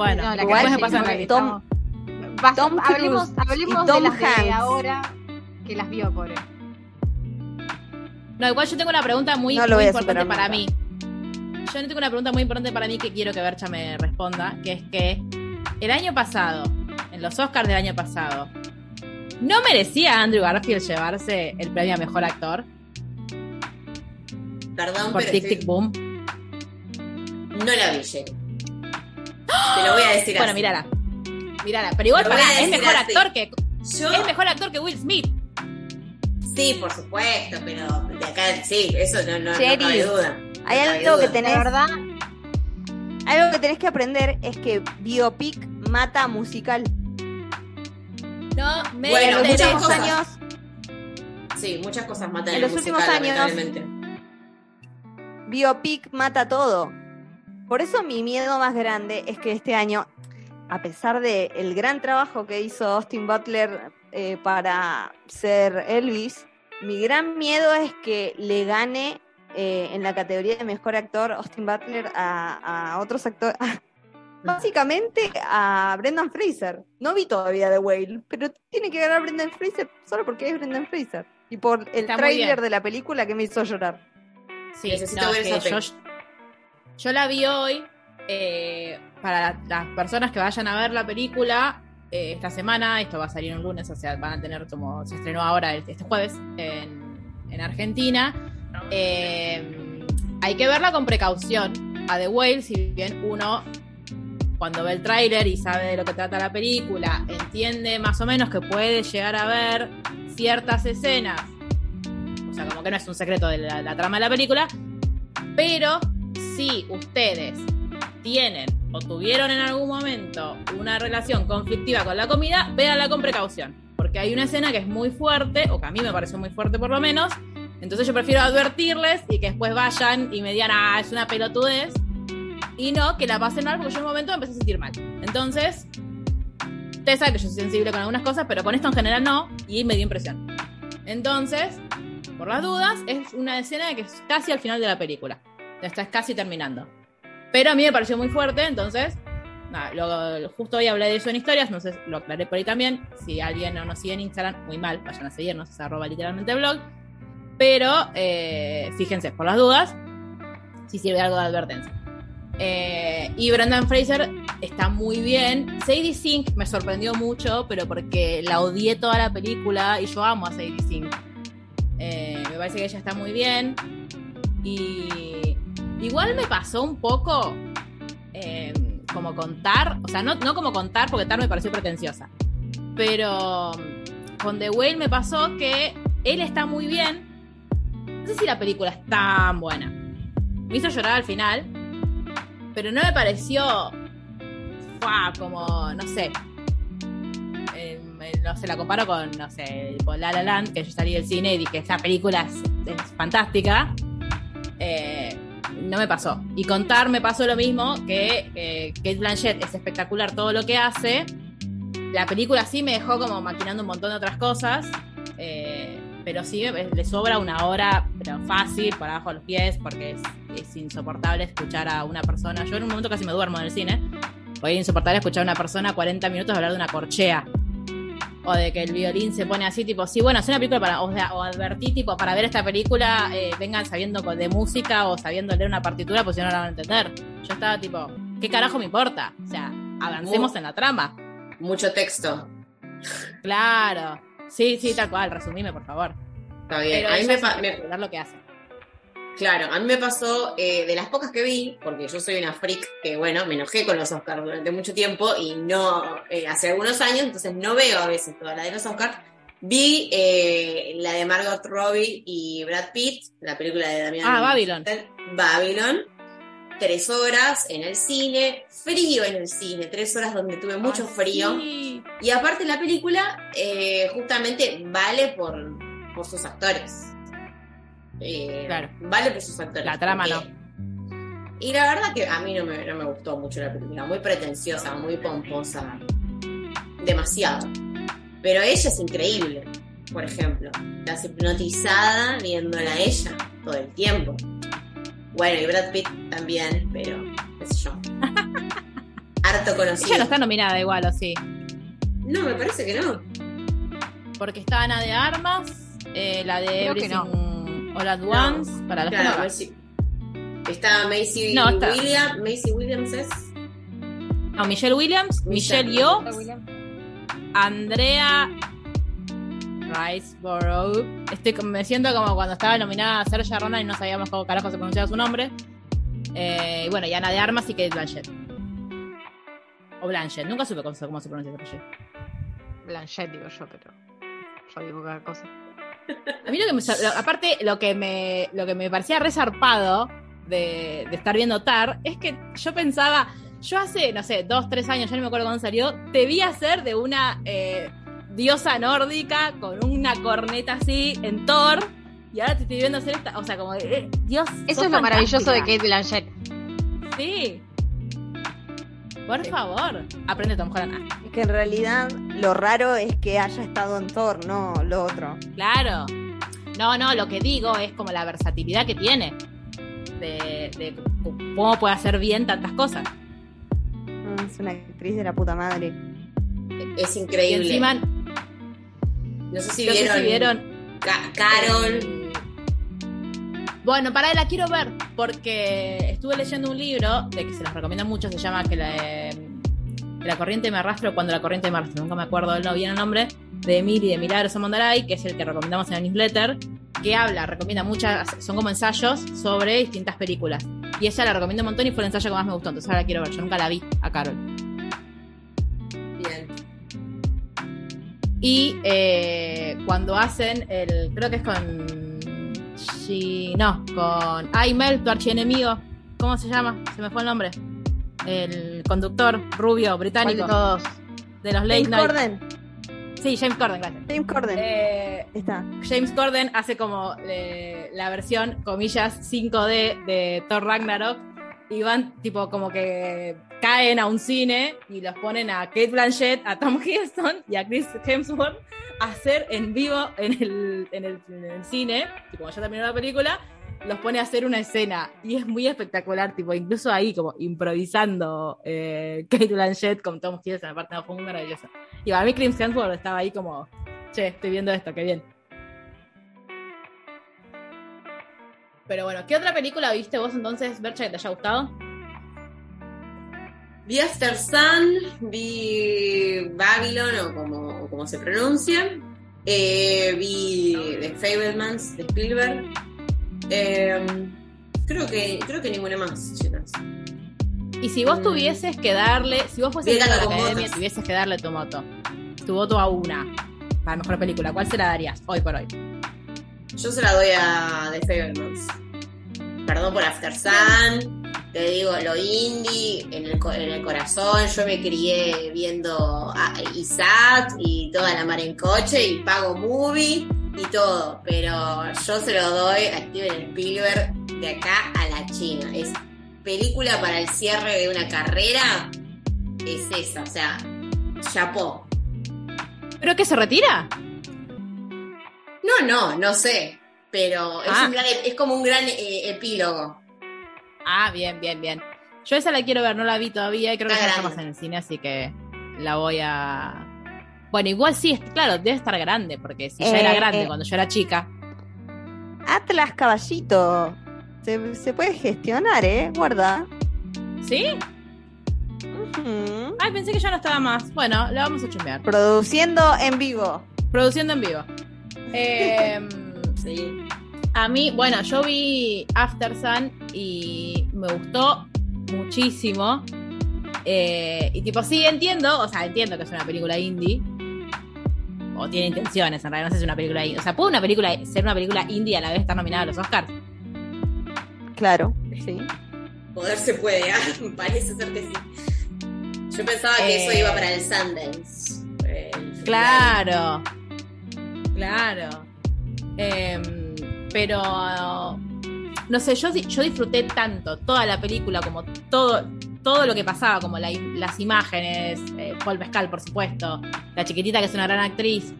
[0.00, 1.34] bueno, No, la después que no, lista.
[1.38, 1.62] Tom-
[2.56, 4.52] Tom Cruise hablemos hablemos y de Tom las de Hanks.
[4.54, 5.02] ahora
[5.66, 6.34] que las vio, pobre.
[8.38, 10.48] No, igual yo tengo una pregunta muy, No importante para nunca.
[10.48, 10.66] mí.
[11.66, 14.72] Yo tengo una pregunta muy importante para mí que quiero que Bercha me responda, que
[14.72, 15.22] es que
[15.80, 16.64] el año pasado,
[17.12, 18.48] en los Oscars del año pasado,
[19.42, 22.64] ¿no merecía Andrew Garfield llevarse el premio a Mejor Actor
[24.74, 25.92] Perdón, por pero Tic Tic Boom?
[27.50, 28.32] no la vi, Jenny.
[29.76, 30.54] Te lo voy a decir Bueno, así.
[30.54, 30.86] mírala.
[31.64, 33.12] Mírala, pero igual Lo voy a pará, es mejor así.
[33.16, 33.50] actor que
[33.98, 35.26] Yo, es mejor actor que Will Smith.
[36.54, 37.86] sí, por supuesto, pero
[38.18, 40.38] de acá, sí, eso no, no, no cabe duda.
[40.66, 41.86] Hay cabe algo que tenés, La verdad,
[43.26, 46.82] algo que tenés que aprender es que biopic mata musical.
[48.56, 50.00] No me Bueno, en los muchas últimos cosas.
[50.00, 50.26] años,
[51.58, 53.52] Sí, muchas cosas matan En el los últimos años-
[55.48, 56.90] biopic mata todo.
[57.70, 60.08] Por eso mi miedo más grande es que este año,
[60.68, 66.48] a pesar de el gran trabajo que hizo Austin Butler eh, para ser Elvis,
[66.82, 69.20] mi gran miedo es que le gane
[69.54, 73.56] eh, en la categoría de mejor actor Austin Butler a, a otros actores.
[74.42, 76.82] Básicamente a Brendan Fraser.
[76.98, 80.88] No vi todavía The Whale, pero tiene que ganar Brendan Fraser solo porque es Brendan
[80.88, 81.24] Fraser.
[81.50, 84.10] Y por el Está tráiler de la película que me hizo llorar.
[84.74, 86.09] Sí, Necesito no, ver es esa yo, peli.
[87.02, 87.82] Yo la vi hoy.
[88.28, 93.24] eh, para las personas que vayan a ver la película eh, esta semana, esto va
[93.26, 96.34] a salir un lunes, o sea, van a tener como se estrenó ahora este jueves
[96.56, 98.34] en, en Argentina.
[98.90, 100.06] Eh,
[100.42, 101.72] hay que verla con precaución.
[102.08, 103.62] A The Whale, si bien uno
[104.58, 108.26] cuando ve el tráiler y sabe de lo que trata la película, entiende más o
[108.26, 109.88] menos que puede llegar a ver
[110.34, 111.40] ciertas escenas.
[112.50, 114.66] O sea, como que no es un secreto de la trama de la película.
[115.56, 116.00] Pero
[116.56, 117.58] si ustedes
[118.22, 123.74] tienen o tuvieron en algún momento una relación conflictiva con la comida, véanla con precaución.
[123.96, 126.50] Porque hay una escena que es muy fuerte, o que a mí me pareció muy
[126.50, 127.32] fuerte por lo menos.
[127.80, 131.94] Entonces yo prefiero advertirles y que después vayan y me digan, ah, es una pelotudez.
[132.76, 134.78] Y no que la pasen mal, porque yo en un momento me empecé a sentir
[134.78, 134.92] mal.
[135.22, 135.86] Entonces,
[136.90, 139.48] ustedes saben que yo soy sensible con algunas cosas, pero con esto en general no,
[139.68, 140.46] y me dio impresión.
[141.04, 141.78] Entonces,
[142.38, 145.40] por las dudas, es una escena que es casi al final de la película.
[145.82, 146.86] Ya está casi terminando.
[147.52, 149.14] Pero a mí me pareció muy fuerte, entonces,
[149.72, 149.90] nada,
[150.56, 153.06] justo hoy hablé de eso en historias, sé, lo aclaré por ahí también.
[153.24, 156.54] Si alguien no nos sigue en Instagram, muy mal, vayan a seguirnos, es arroba literalmente
[156.54, 156.78] blog.
[157.58, 159.94] Pero eh, fíjense, por las dudas,
[160.86, 161.92] si sirve algo de advertencia.
[162.62, 165.78] Eh, y Brendan Fraser está muy bien.
[165.86, 170.46] Sadie Sink me sorprendió mucho, pero porque la odié toda la película y yo amo
[170.46, 171.14] a Sadie Sink.
[171.98, 173.74] Eh, me parece que ella está muy bien.
[174.62, 175.49] Y
[176.00, 177.54] igual me pasó un poco
[178.32, 178.72] eh,
[179.12, 182.28] como contar, o sea, no, no como contar, porque Tar me pareció pretenciosa.
[182.96, 183.72] Pero
[184.42, 187.28] con The Whale me pasó que él está muy bien.
[188.06, 189.86] No sé si la película es tan buena.
[189.88, 191.64] Me hizo llorar al final,
[192.74, 193.90] pero no me pareció
[195.38, 196.30] como, no sé.
[197.74, 198.00] eh,
[198.42, 201.26] no sé, la comparo con, no sé, con La La Land, que yo salí del
[201.26, 203.94] cine y dije, esta película es, es fantástica.
[204.78, 205.36] Eh,
[205.90, 206.42] no me pasó.
[206.56, 210.76] Y contar me pasó lo mismo que eh, Kate Blanchett es espectacular todo lo que
[210.78, 211.26] hace.
[212.12, 214.86] La película sí me dejó como maquinando un montón de otras cosas.
[215.38, 219.78] eh, pero sí me- le sobra una hora, pero fácil, por abajo de los pies,
[219.82, 220.16] porque
[220.54, 222.62] es, insoportable escuchar a una persona.
[222.66, 224.00] Yo en un momento casi me duermo en el cine.
[224.62, 227.46] Es insoportable escuchar a una persona 40 minutos hablar de una corchea.
[228.44, 231.02] O de que el violín se pone así, tipo, sí, bueno, es una película para,
[231.02, 235.18] o, sea, o advertí, tipo, para ver esta película, eh, vengan sabiendo de música o
[235.18, 237.12] sabiendo leer una partitura, pues si no la van a entender.
[237.42, 239.34] Yo estaba tipo, ¿qué carajo me importa?
[239.44, 241.14] O sea, avancemos Mu- en la trama.
[241.60, 242.48] Mucho texto.
[243.42, 244.20] Claro.
[244.48, 246.14] Sí, sí, tal cual, resumime, por favor.
[246.62, 247.02] Está bien.
[247.02, 248.36] Pero a mí me, lo que hace.
[249.36, 252.52] Claro, a mí me pasó eh, de las pocas que vi, porque yo soy una
[252.52, 256.70] freak que, bueno, me enojé con los Oscars durante mucho tiempo y no, eh, hace
[256.70, 259.16] algunos años, entonces no veo a veces toda la de los Oscars.
[259.62, 264.26] Vi eh, la de Margot Robbie y Brad Pitt, la película de Damián.
[264.26, 264.84] Ah, Babylon.
[265.34, 266.00] Babylon.
[266.78, 271.58] Tres horas en el cine, frío en el cine, tres horas donde tuve mucho frío.
[271.60, 272.02] sí.
[272.22, 275.54] Y aparte la película eh, justamente vale por,
[276.14, 277.09] por sus actores.
[278.20, 278.88] Eh, Claro.
[279.00, 279.84] Vale por sus actores.
[279.84, 280.50] La trama porque-
[281.60, 284.04] Y la verdad que a mí no me, no me gustó mucho la película.
[284.06, 285.98] Muy pretenciosa, muy pomposa.
[287.04, 287.66] Demasiado.
[288.42, 289.64] Pero ella es increíble.
[290.12, 294.36] Por ejemplo, estás hipnotizada viéndola a ella todo el tiempo.
[295.34, 297.22] Bueno, y Brad Pitt también, pero
[297.58, 297.92] qué sé yo.
[299.42, 300.08] Harto conocido.
[300.08, 301.34] Ella no está nominada igual, ¿o sí?
[302.18, 303.20] No, me parece que no.
[304.38, 307.16] Porque está Ana de Armas, eh, la de Creo que Everything
[308.00, 308.30] All at No.
[308.30, 309.72] Once, para los que Claro, Macy-
[310.68, 311.90] Está Macy No, está.
[311.90, 312.38] Williams.
[312.40, 313.28] Macy Williams es.
[314.52, 315.84] No, Michelle Williams, Michelle.
[315.88, 316.24] Michelle Yeoh,
[317.54, 318.48] Andrea
[319.88, 321.04] Riceborough.
[321.32, 324.70] Estoy, me siento como cuando estaba nominada a Saoirse Ronan y no sabíamos cómo carajo
[324.70, 325.50] se pronunciaba su nombre.
[326.34, 328.28] Eh, y bueno, y Ana de Armas y Kate Blanchett.
[330.02, 331.84] O Blanchett, nunca supe cómo, se- cómo se pronuncia ese apellido.
[332.86, 333.92] Blanchett digo yo, pero
[334.76, 335.44] yo digo cada cosa.
[336.46, 340.08] A mí lo que me, lo- aparte, lo que me, lo que me parecía resarpado
[340.46, 343.28] de, de estar viendo Tar es que yo pensaba,
[343.62, 346.40] yo hace, no sé, dos, tres años, ya no me acuerdo cuándo salió, te vi
[346.40, 347.90] hacer de una eh,
[348.30, 351.78] diosa nórdica con una corneta así en Thor,
[352.32, 354.48] y ahora te estoy viendo hacer esta, o sea, como, de, eh, Dios.
[354.68, 355.60] Eso es lo maravilloso de.
[355.60, 356.26] Kate Blanchett.
[357.16, 357.60] Sí.
[359.36, 361.08] Por favor, aprende Tom Holland.
[361.12, 365.04] Ah, Es que en realidad lo raro es que haya estado en Thor, no lo
[365.04, 365.36] otro.
[365.54, 366.06] claro.
[366.78, 369.34] No, no, lo que digo es como la versatilidad que tiene.
[370.18, 370.94] De, de
[371.54, 373.04] cómo puede hacer bien tantas cosas.
[373.06, 375.92] Ah, Es una actriz de la puta madre.
[376.96, 377.66] Es Y increíble.
[377.66, 380.60] encima, no sé si no sé vieron, si vieron
[381.00, 382.19] Ca- Carol.
[383.84, 388.04] Bueno, para la quiero ver porque estuve leyendo un libro de que se los recomiendo
[388.04, 391.78] mucho, se llama que la, que la corriente me arrastra o cuando la corriente me
[391.78, 395.14] arrastra, nunca me acuerdo del no bien el nombre, de Emily de Milagros Mondaray, que
[395.14, 396.58] es el que recomendamos en el newsletter,
[397.02, 400.62] que habla, recomienda muchas, son como ensayos sobre distintas películas.
[401.00, 402.88] Y ella la recomiendo un montón y fue el ensayo que más me gustó, entonces
[402.90, 404.36] ahora la quiero ver, yo nunca la vi a Carol.
[406.18, 406.48] Bien.
[408.42, 411.10] Y eh, cuando hacen el.
[411.14, 411.99] Creo que es con.
[412.94, 414.48] Shi- no, con.
[414.52, 415.78] Aimel, tu archienemigo.
[416.18, 416.76] ¿Cómo se llama?
[416.94, 417.50] Se me fue el nombre.
[418.26, 420.82] El conductor rubio ¿Cuál británico de todos?
[421.42, 422.06] de los late James night.
[422.06, 422.40] Corden.
[423.22, 424.02] Sí, James Corden, gracias.
[424.08, 424.58] James Corden.
[424.58, 425.64] Eh, Está.
[425.88, 431.18] James Corden hace como eh, la versión, comillas, 5D de Thor Ragnarok.
[431.70, 436.42] Y van, tipo, como que caen a un cine y los ponen a Kate Blanchett,
[436.44, 438.58] a Tom Hiddleston y a Chris Hemsworth
[439.00, 442.06] hacer en vivo en el, en el, en cine.
[442.30, 443.40] Tipo, cuando ya terminó la película,
[443.86, 445.10] los pone a hacer una escena.
[445.24, 450.70] Y es muy espectacular, tipo, incluso ahí, como improvisando eh, Kate Blanchett con Tom Hiddleston.
[450.70, 451.68] Aparte, no, fue muy maravilloso.
[452.04, 453.68] Y para mí, Chris Hemsworth estaba ahí como,
[454.12, 455.22] che, estoy viendo esto, qué bien.
[458.86, 461.89] Pero bueno, ¿qué otra película viste vos entonces, Bercha, que te haya gustado?
[463.90, 468.88] Vi After Sun, vi Babylon o como, como se pronuncia.
[469.44, 472.66] Eh, vi The Fablemans de Spielberg.
[473.50, 474.06] Eh,
[474.86, 476.70] creo que creo que ninguna más, chicas.
[477.82, 478.22] Y si vos Mm.
[478.22, 481.82] tuvieses que darle, si vos fueses a la academia, tuvieses que darle tu voto,
[482.46, 483.26] tu voto a una,
[483.84, 485.66] para mejor película, ¿cuál se la darías hoy por hoy?
[486.76, 488.68] Yo se la doy a The Fablemans.
[489.66, 491.19] Perdón por After Sun.
[491.52, 494.46] Te digo, lo indie en el, en el corazón.
[494.46, 500.28] Yo me crié viendo a Isaac y toda la mar en coche y pago movie
[500.56, 501.20] y todo.
[501.24, 501.52] Pero
[502.06, 505.70] yo se lo doy a Steven Spielberg de acá a la China.
[505.74, 505.88] Es
[506.44, 508.88] película para el cierre de una carrera.
[509.66, 510.56] Es esa, o sea,
[511.32, 511.84] chapó.
[513.00, 513.88] ¿Pero que se retira?
[515.62, 516.78] No, no, no sé.
[517.10, 517.84] Pero es, Ah.
[517.86, 520.00] un gran- es como un gran eh, epílogo.
[520.86, 521.80] Ah, bien, bien, bien.
[522.24, 524.20] Yo esa la quiero ver, no la vi todavía y creo que Está ya está
[524.22, 524.36] grande.
[524.36, 525.32] más en el cine, así que
[525.78, 526.86] la voy a...
[527.50, 530.46] Bueno, igual sí, claro, debe estar grande, porque si ya era Eh, grande eh.
[530.46, 531.28] cuando yo era chica.
[532.46, 533.94] Atlas Caballito.
[534.42, 536.10] Se, se puede gestionar, ¿eh?
[536.14, 536.66] Guarda.
[537.46, 537.66] ¿Sí?
[539.78, 540.92] Ay, pensé que ya no estaba más.
[540.94, 542.02] Bueno, la vamos a chumbear.
[542.02, 543.62] Produciendo en vivo.
[543.92, 544.64] Produciendo en vivo.
[545.32, 546.00] Eh,
[546.56, 546.98] Sí.
[547.54, 551.66] A mí, bueno, yo vi After Sun y me gustó
[552.12, 553.02] muchísimo.
[553.84, 557.20] Eh, y tipo, sí, entiendo, o sea, entiendo que es una película indie.
[558.56, 560.38] O tiene intenciones, en realidad no sé si es una película indie.
[560.38, 562.82] O sea, ¿puede una película ser una película indie y a la vez estar nominada
[562.82, 563.26] a los Oscars?
[564.76, 565.58] Claro, sí.
[566.34, 567.16] Poder se puede, ¿ah?
[567.56, 568.32] parece ser que sí.
[569.56, 570.26] Yo pensaba que Eh.
[570.26, 571.84] eso iba para el Sundance.
[572.06, 572.64] Eh, el.
[572.64, 573.62] Claro,
[574.74, 575.44] claro.
[576.18, 576.62] Em,
[577.32, 578.38] pero
[579.08, 582.44] no sé, yo, yo disfruté tanto toda la película, como todo,
[582.82, 586.80] todo lo que pasaba, como la- las imágenes, eh, Paul Mescal, por supuesto,
[587.16, 588.52] la chiquitita que es una gran actriz,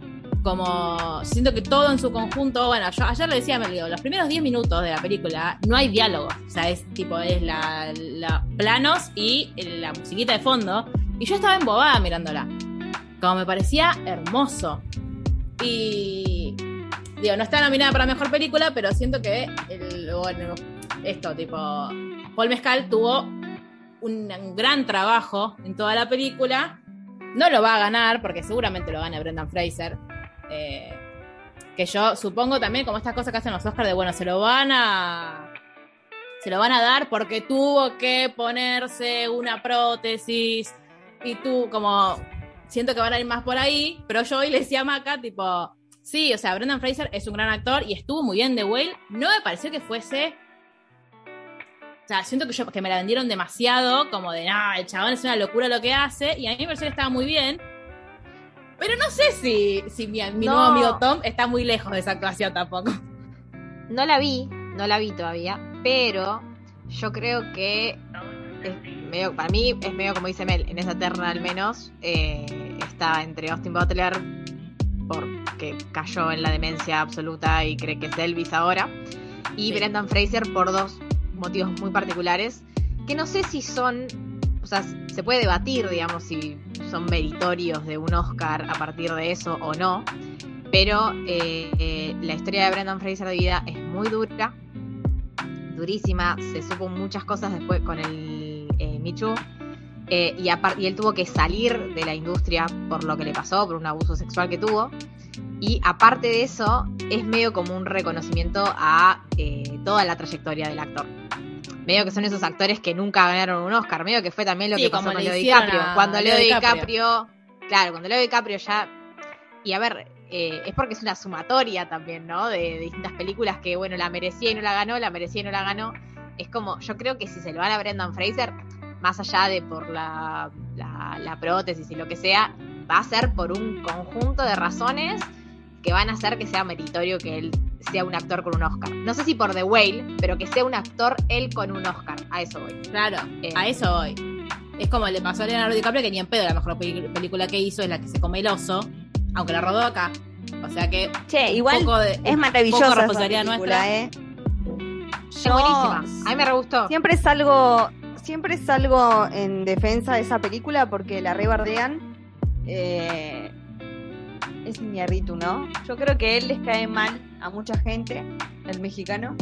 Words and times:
como 0.42 1.22
siento 1.24 1.52
que 1.52 1.60
todo 1.62 1.90
en 1.92 1.98
su 1.98 2.10
conjunto, 2.10 2.66
bueno, 2.68 2.90
yo 2.90 3.04
ayer 3.04 3.28
le 3.28 3.36
decía 3.36 3.56
a 3.56 3.58
Melio, 3.58 3.88
los 3.88 4.00
primeros 4.00 4.28
10 4.28 4.42
minutos 4.42 4.82
de 4.82 4.90
la 4.90 4.96
película 4.96 5.58
no 5.68 5.76
hay 5.76 5.88
diálogo, 5.88 6.28
o 6.46 6.50
sea, 6.50 6.68
es 6.70 6.84
tipo, 6.94 7.18
es 7.18 7.42
la, 7.42 7.92
la- 7.96 8.44
planos 8.56 9.10
y 9.14 9.52
la 9.80 9.92
musiquita 9.92 10.32
de 10.32 10.38
fondo, 10.40 10.86
y 11.18 11.26
yo 11.26 11.34
estaba 11.34 11.56
embobada 11.56 11.98
mirándola, 12.00 12.46
como 13.20 13.34
me 13.36 13.46
parecía 13.46 13.92
hermoso. 14.06 14.80
Y 15.62 16.54
digo, 17.20 17.36
no 17.36 17.42
está 17.42 17.60
nominada 17.60 17.92
para 17.92 18.06
mejor 18.06 18.30
película, 18.30 18.72
pero 18.72 18.92
siento 18.92 19.20
que 19.20 19.46
bueno, 20.20 20.54
esto, 21.04 21.34
tipo, 21.34 21.56
Paul 22.36 22.48
Mescal 22.48 22.88
tuvo 22.88 23.20
un, 23.20 24.32
un 24.32 24.56
gran 24.56 24.86
trabajo 24.86 25.56
en 25.64 25.76
toda 25.76 25.94
la 25.94 26.08
película. 26.08 26.80
No 27.34 27.48
lo 27.48 27.62
va 27.62 27.76
a 27.76 27.78
ganar, 27.78 28.22
porque 28.22 28.42
seguramente 28.42 28.90
lo 28.90 29.00
gana 29.00 29.20
Brendan 29.20 29.48
Fraser. 29.48 29.96
Eh, 30.50 30.92
que 31.76 31.86
yo 31.86 32.16
supongo 32.16 32.58
también, 32.58 32.84
como 32.84 32.98
estas 32.98 33.14
cosas 33.14 33.32
que 33.32 33.38
hacen 33.38 33.52
los 33.52 33.64
Oscars, 33.64 33.88
de 33.88 33.94
bueno, 33.94 34.12
se 34.12 34.24
lo 34.24 34.40
van 34.40 34.72
a. 34.72 35.52
Se 36.42 36.50
lo 36.50 36.58
van 36.58 36.72
a 36.72 36.82
dar 36.82 37.08
porque 37.08 37.42
tuvo 37.42 37.98
que 37.98 38.32
ponerse 38.34 39.28
una 39.28 39.62
prótesis. 39.62 40.74
Y 41.24 41.36
tú, 41.36 41.68
como. 41.70 42.16
Siento 42.66 42.94
que 42.94 43.00
van 43.00 43.12
a 43.12 43.20
ir 43.20 43.26
más 43.26 43.42
por 43.42 43.58
ahí. 43.58 44.02
Pero 44.08 44.22
yo 44.22 44.38
hoy 44.38 44.50
le 44.50 44.60
decía 44.60 44.80
a 44.80 44.84
Maca, 44.84 45.20
tipo. 45.20 45.79
Sí, 46.10 46.34
o 46.34 46.38
sea, 46.38 46.56
Brendan 46.56 46.80
Fraser 46.80 47.08
es 47.12 47.28
un 47.28 47.34
gran 47.34 47.50
actor 47.50 47.84
y 47.86 47.92
estuvo 47.92 48.24
muy 48.24 48.38
bien 48.38 48.56
de 48.56 48.64
Whale. 48.64 48.96
No 49.10 49.28
me 49.28 49.40
pareció 49.44 49.70
que 49.70 49.80
fuese. 49.80 50.34
O 51.24 52.08
sea, 52.08 52.24
siento 52.24 52.48
que, 52.48 52.52
yo, 52.52 52.66
que 52.66 52.82
me 52.82 52.88
la 52.88 52.96
vendieron 52.96 53.28
demasiado, 53.28 54.10
como 54.10 54.32
de, 54.32 54.44
no, 54.48 54.72
el 54.76 54.86
chabón 54.86 55.12
es 55.12 55.22
una 55.22 55.36
locura 55.36 55.68
lo 55.68 55.80
que 55.80 55.94
hace, 55.94 56.36
y 56.36 56.48
a 56.48 56.50
mí 56.50 56.56
me 56.58 56.64
pareció 56.66 56.86
que 56.86 56.90
estaba 56.90 57.10
muy 57.10 57.26
bien. 57.26 57.60
Pero 58.80 58.96
no 58.96 59.08
sé 59.10 59.30
si, 59.30 59.84
si 59.88 60.08
mi, 60.08 60.20
mi 60.32 60.46
No. 60.46 60.54
nuevo 60.54 60.60
amigo 60.72 60.98
Tom 60.98 61.20
está 61.22 61.46
muy 61.46 61.62
lejos 61.62 61.92
de 61.92 62.00
esa 62.00 62.10
actuación 62.12 62.52
tampoco. 62.52 62.90
No 63.88 64.04
la 64.04 64.18
vi, 64.18 64.46
no 64.46 64.88
la 64.88 64.98
vi 64.98 65.12
todavía, 65.12 65.60
pero 65.84 66.42
yo 66.88 67.12
creo 67.12 67.52
que 67.52 67.90
es 68.64 68.82
medio, 69.10 69.36
para 69.36 69.48
mí 69.50 69.78
es 69.80 69.92
medio 69.92 70.14
como 70.14 70.26
dice 70.26 70.44
Mel, 70.44 70.64
en 70.68 70.78
esa 70.78 70.98
terna 70.98 71.30
al 71.30 71.40
menos, 71.40 71.92
eh, 72.02 72.46
está 72.88 73.22
entre 73.22 73.50
Austin 73.50 73.72
Butler, 73.72 74.14
porque 75.10 75.76
cayó 75.90 76.30
en 76.30 76.42
la 76.42 76.52
demencia 76.52 77.00
absoluta 77.00 77.64
y 77.64 77.76
cree 77.76 77.98
que 77.98 78.06
es 78.06 78.16
Elvis 78.16 78.52
ahora, 78.52 78.88
y 79.56 79.68
Sí. 79.68 79.72
Brendan 79.72 80.08
Fraser 80.08 80.44
por 80.52 80.70
dos 80.70 81.00
motivos 81.34 81.72
muy 81.80 81.90
particulares, 81.90 82.62
que 83.08 83.16
no 83.16 83.26
sé 83.26 83.42
si 83.42 83.60
son, 83.60 84.06
o 84.62 84.66
sea, 84.66 84.84
se 84.84 85.22
puede 85.24 85.40
debatir, 85.40 85.88
digamos, 85.88 86.22
si 86.22 86.56
son 86.90 87.06
meritorios 87.06 87.84
de 87.86 87.98
un 87.98 88.14
Oscar 88.14 88.68
a 88.70 88.74
partir 88.74 89.12
de 89.12 89.32
eso 89.32 89.58
o 89.60 89.74
no, 89.74 90.04
pero 90.70 91.12
eh, 91.26 91.72
eh, 91.80 92.14
la 92.22 92.34
historia 92.34 92.66
de 92.66 92.70
Brendan 92.70 93.00
Fraser 93.00 93.26
de 93.26 93.34
vida 93.34 93.64
es 93.66 93.78
muy 93.78 94.08
dura, 94.08 94.54
durísima, 95.76 96.36
se 96.52 96.62
supo 96.62 96.88
muchas 96.88 97.24
cosas 97.24 97.52
después 97.52 97.80
con 97.80 97.98
el 97.98 98.68
eh, 98.78 99.14
Too, 99.18 99.34
eh, 100.10 100.34
y, 100.38 100.48
y 100.82 100.86
él 100.86 100.94
tuvo 100.96 101.12
que 101.14 101.24
salir 101.24 101.94
de 101.94 102.04
la 102.04 102.14
industria 102.14 102.66
por 102.88 103.04
lo 103.04 103.16
que 103.16 103.24
le 103.24 103.32
pasó, 103.32 103.66
por 103.66 103.76
un 103.76 103.86
abuso 103.86 104.16
sexual 104.16 104.48
que 104.48 104.58
tuvo. 104.58 104.90
Y 105.60 105.80
aparte 105.84 106.26
de 106.28 106.42
eso, 106.42 106.86
es 107.10 107.24
medio 107.24 107.52
como 107.52 107.76
un 107.76 107.86
reconocimiento 107.86 108.64
a 108.66 109.24
eh, 109.36 109.78
toda 109.84 110.04
la 110.04 110.16
trayectoria 110.16 110.68
del 110.68 110.78
actor. 110.78 111.06
Medio 111.86 112.04
que 112.04 112.10
son 112.10 112.24
esos 112.24 112.42
actores 112.42 112.80
que 112.80 112.94
nunca 112.94 113.26
ganaron 113.26 113.62
un 113.62 113.72
Oscar, 113.72 114.04
medio 114.04 114.22
que 114.22 114.30
fue 114.30 114.44
también 114.44 114.70
lo 114.70 114.76
Sí, 114.76 114.84
que 114.84 114.90
pasó 114.90 115.04
con 115.12 115.16
le 115.16 115.24
Leo 115.24 115.34
DiCaprio. 115.34 115.80
a 115.80 115.94
Cuando 115.94 116.20
Leo 116.20 116.34
Leo 116.36 116.44
DiCaprio. 116.44 116.72
DiCaprio, 116.72 117.28
claro, 117.68 117.90
cuando 117.92 118.08
Leo 118.08 118.20
DiCaprio 118.20 118.56
ya... 118.58 118.88
Y 119.64 119.72
a 119.72 119.78
ver, 119.78 120.10
eh, 120.30 120.62
es 120.64 120.74
porque 120.74 120.94
es 120.94 121.02
una 121.02 121.14
sumatoria 121.14 121.88
también, 121.88 122.26
¿no? 122.26 122.48
De, 122.48 122.58
de 122.58 122.78
distintas 122.78 123.12
películas 123.12 123.58
que, 123.58 123.76
bueno, 123.76 123.96
la 123.96 124.08
merecía 124.08 124.50
y 124.50 124.54
no 124.54 124.62
la 124.62 124.72
ganó, 124.72 124.98
la 124.98 125.10
merecía 125.10 125.42
y 125.42 125.44
no 125.44 125.50
la 125.50 125.62
ganó. 125.62 125.92
Es 126.38 126.48
como, 126.48 126.78
yo 126.80 126.96
creo 126.96 127.18
que 127.18 127.26
si 127.26 127.40
se 127.40 127.52
lo 127.52 127.58
van 127.58 127.72
a 127.72 127.78
Brendan 127.78 128.14
Fraser, 128.14 128.52
más 129.00 129.18
allá 129.20 129.48
de 129.48 129.62
por 129.62 129.88
la, 129.90 130.50
la, 130.76 131.18
la 131.18 131.40
prótesis 131.40 131.90
y 131.90 131.94
lo 131.94 132.06
que 132.08 132.16
sea, 132.16 132.54
va 132.90 132.98
a 132.98 133.04
ser 133.04 133.32
por 133.34 133.52
un 133.52 133.82
conjunto 133.82 134.42
de 134.42 134.54
razones 134.56 135.20
que 135.82 135.92
van 135.92 136.10
a 136.10 136.12
hacer 136.12 136.36
que 136.38 136.46
sea 136.46 136.62
meritorio 136.64 137.16
que 137.18 137.38
él 137.38 137.50
sea 137.90 138.04
un 138.04 138.14
actor 138.14 138.42
con 138.42 138.54
un 138.56 138.62
Oscar. 138.62 138.90
No 138.90 139.14
sé 139.14 139.24
si 139.24 139.34
por 139.34 139.54
The 139.54 139.62
Whale, 139.62 140.16
pero 140.20 140.36
que 140.36 140.46
sea 140.46 140.64
un 140.64 140.74
actor 140.74 141.16
él 141.28 141.52
con 141.54 141.70
un 141.72 141.86
Oscar. 141.86 142.16
A 142.30 142.42
eso 142.42 142.60
voy. 142.60 142.74
Claro, 142.90 143.16
Eh. 143.42 143.52
a 143.56 143.66
eso 143.68 143.90
voy. 143.96 144.14
Es 144.78 144.88
como 144.88 145.06
le 145.06 145.20
pasó 145.22 145.42
a 145.44 145.46
Leonardo 145.46 145.74
DiCaprio 145.74 146.02
que 146.02 146.10
ni 146.10 146.18
en 146.18 146.26
pedo 146.26 146.44
la 146.44 146.54
mejor 146.54 146.76
película 146.78 147.46
que 147.46 147.58
hizo 147.58 147.82
es 147.82 147.88
la 147.88 147.98
que 148.00 148.08
se 148.08 148.20
come 148.20 148.40
el 148.40 148.46
oso, 148.48 148.80
aunque 149.34 149.52
la 149.54 149.60
rodó 149.62 149.80
acá. 149.82 150.10
O 150.64 150.68
sea 150.70 150.88
que 150.90 151.10
Che, 151.26 151.52
igual 151.52 151.80
poco 151.80 151.98
de, 151.98 152.12
es 152.24 152.34
un 152.34 152.40
maravillosa 152.40 152.88
poco 152.94 153.12
esa 153.12 153.20
película, 153.20 153.44
nuestra. 153.44 153.88
¿eh? 153.88 154.10
Es 155.30 155.44
buenísima. 155.44 156.04
A 156.26 156.30
mí 156.30 156.36
me 156.36 156.44
re 156.44 156.52
gustó. 156.52 156.88
Siempre 156.88 157.16
salgo, 157.16 157.88
siempre 158.22 158.58
salgo 158.58 159.26
en 159.32 159.64
defensa 159.64 160.14
de 160.14 160.20
esa 160.20 160.38
película 160.38 160.88
porque 160.88 161.20
la 161.20 161.34
rebardean. 161.34 161.98
Eh, 162.66 163.50
es 164.66 164.78
Iñárritu, 164.78 165.36
¿no? 165.36 165.68
Yo 165.86 165.96
creo 165.96 166.16
que 166.18 166.36
él 166.36 166.48
les 166.48 166.58
cae 166.60 166.86
mal 166.86 167.20
a 167.40 167.50
mucha 167.50 167.78
gente, 167.78 168.22
el 168.66 168.80
mexicano. 168.80 169.36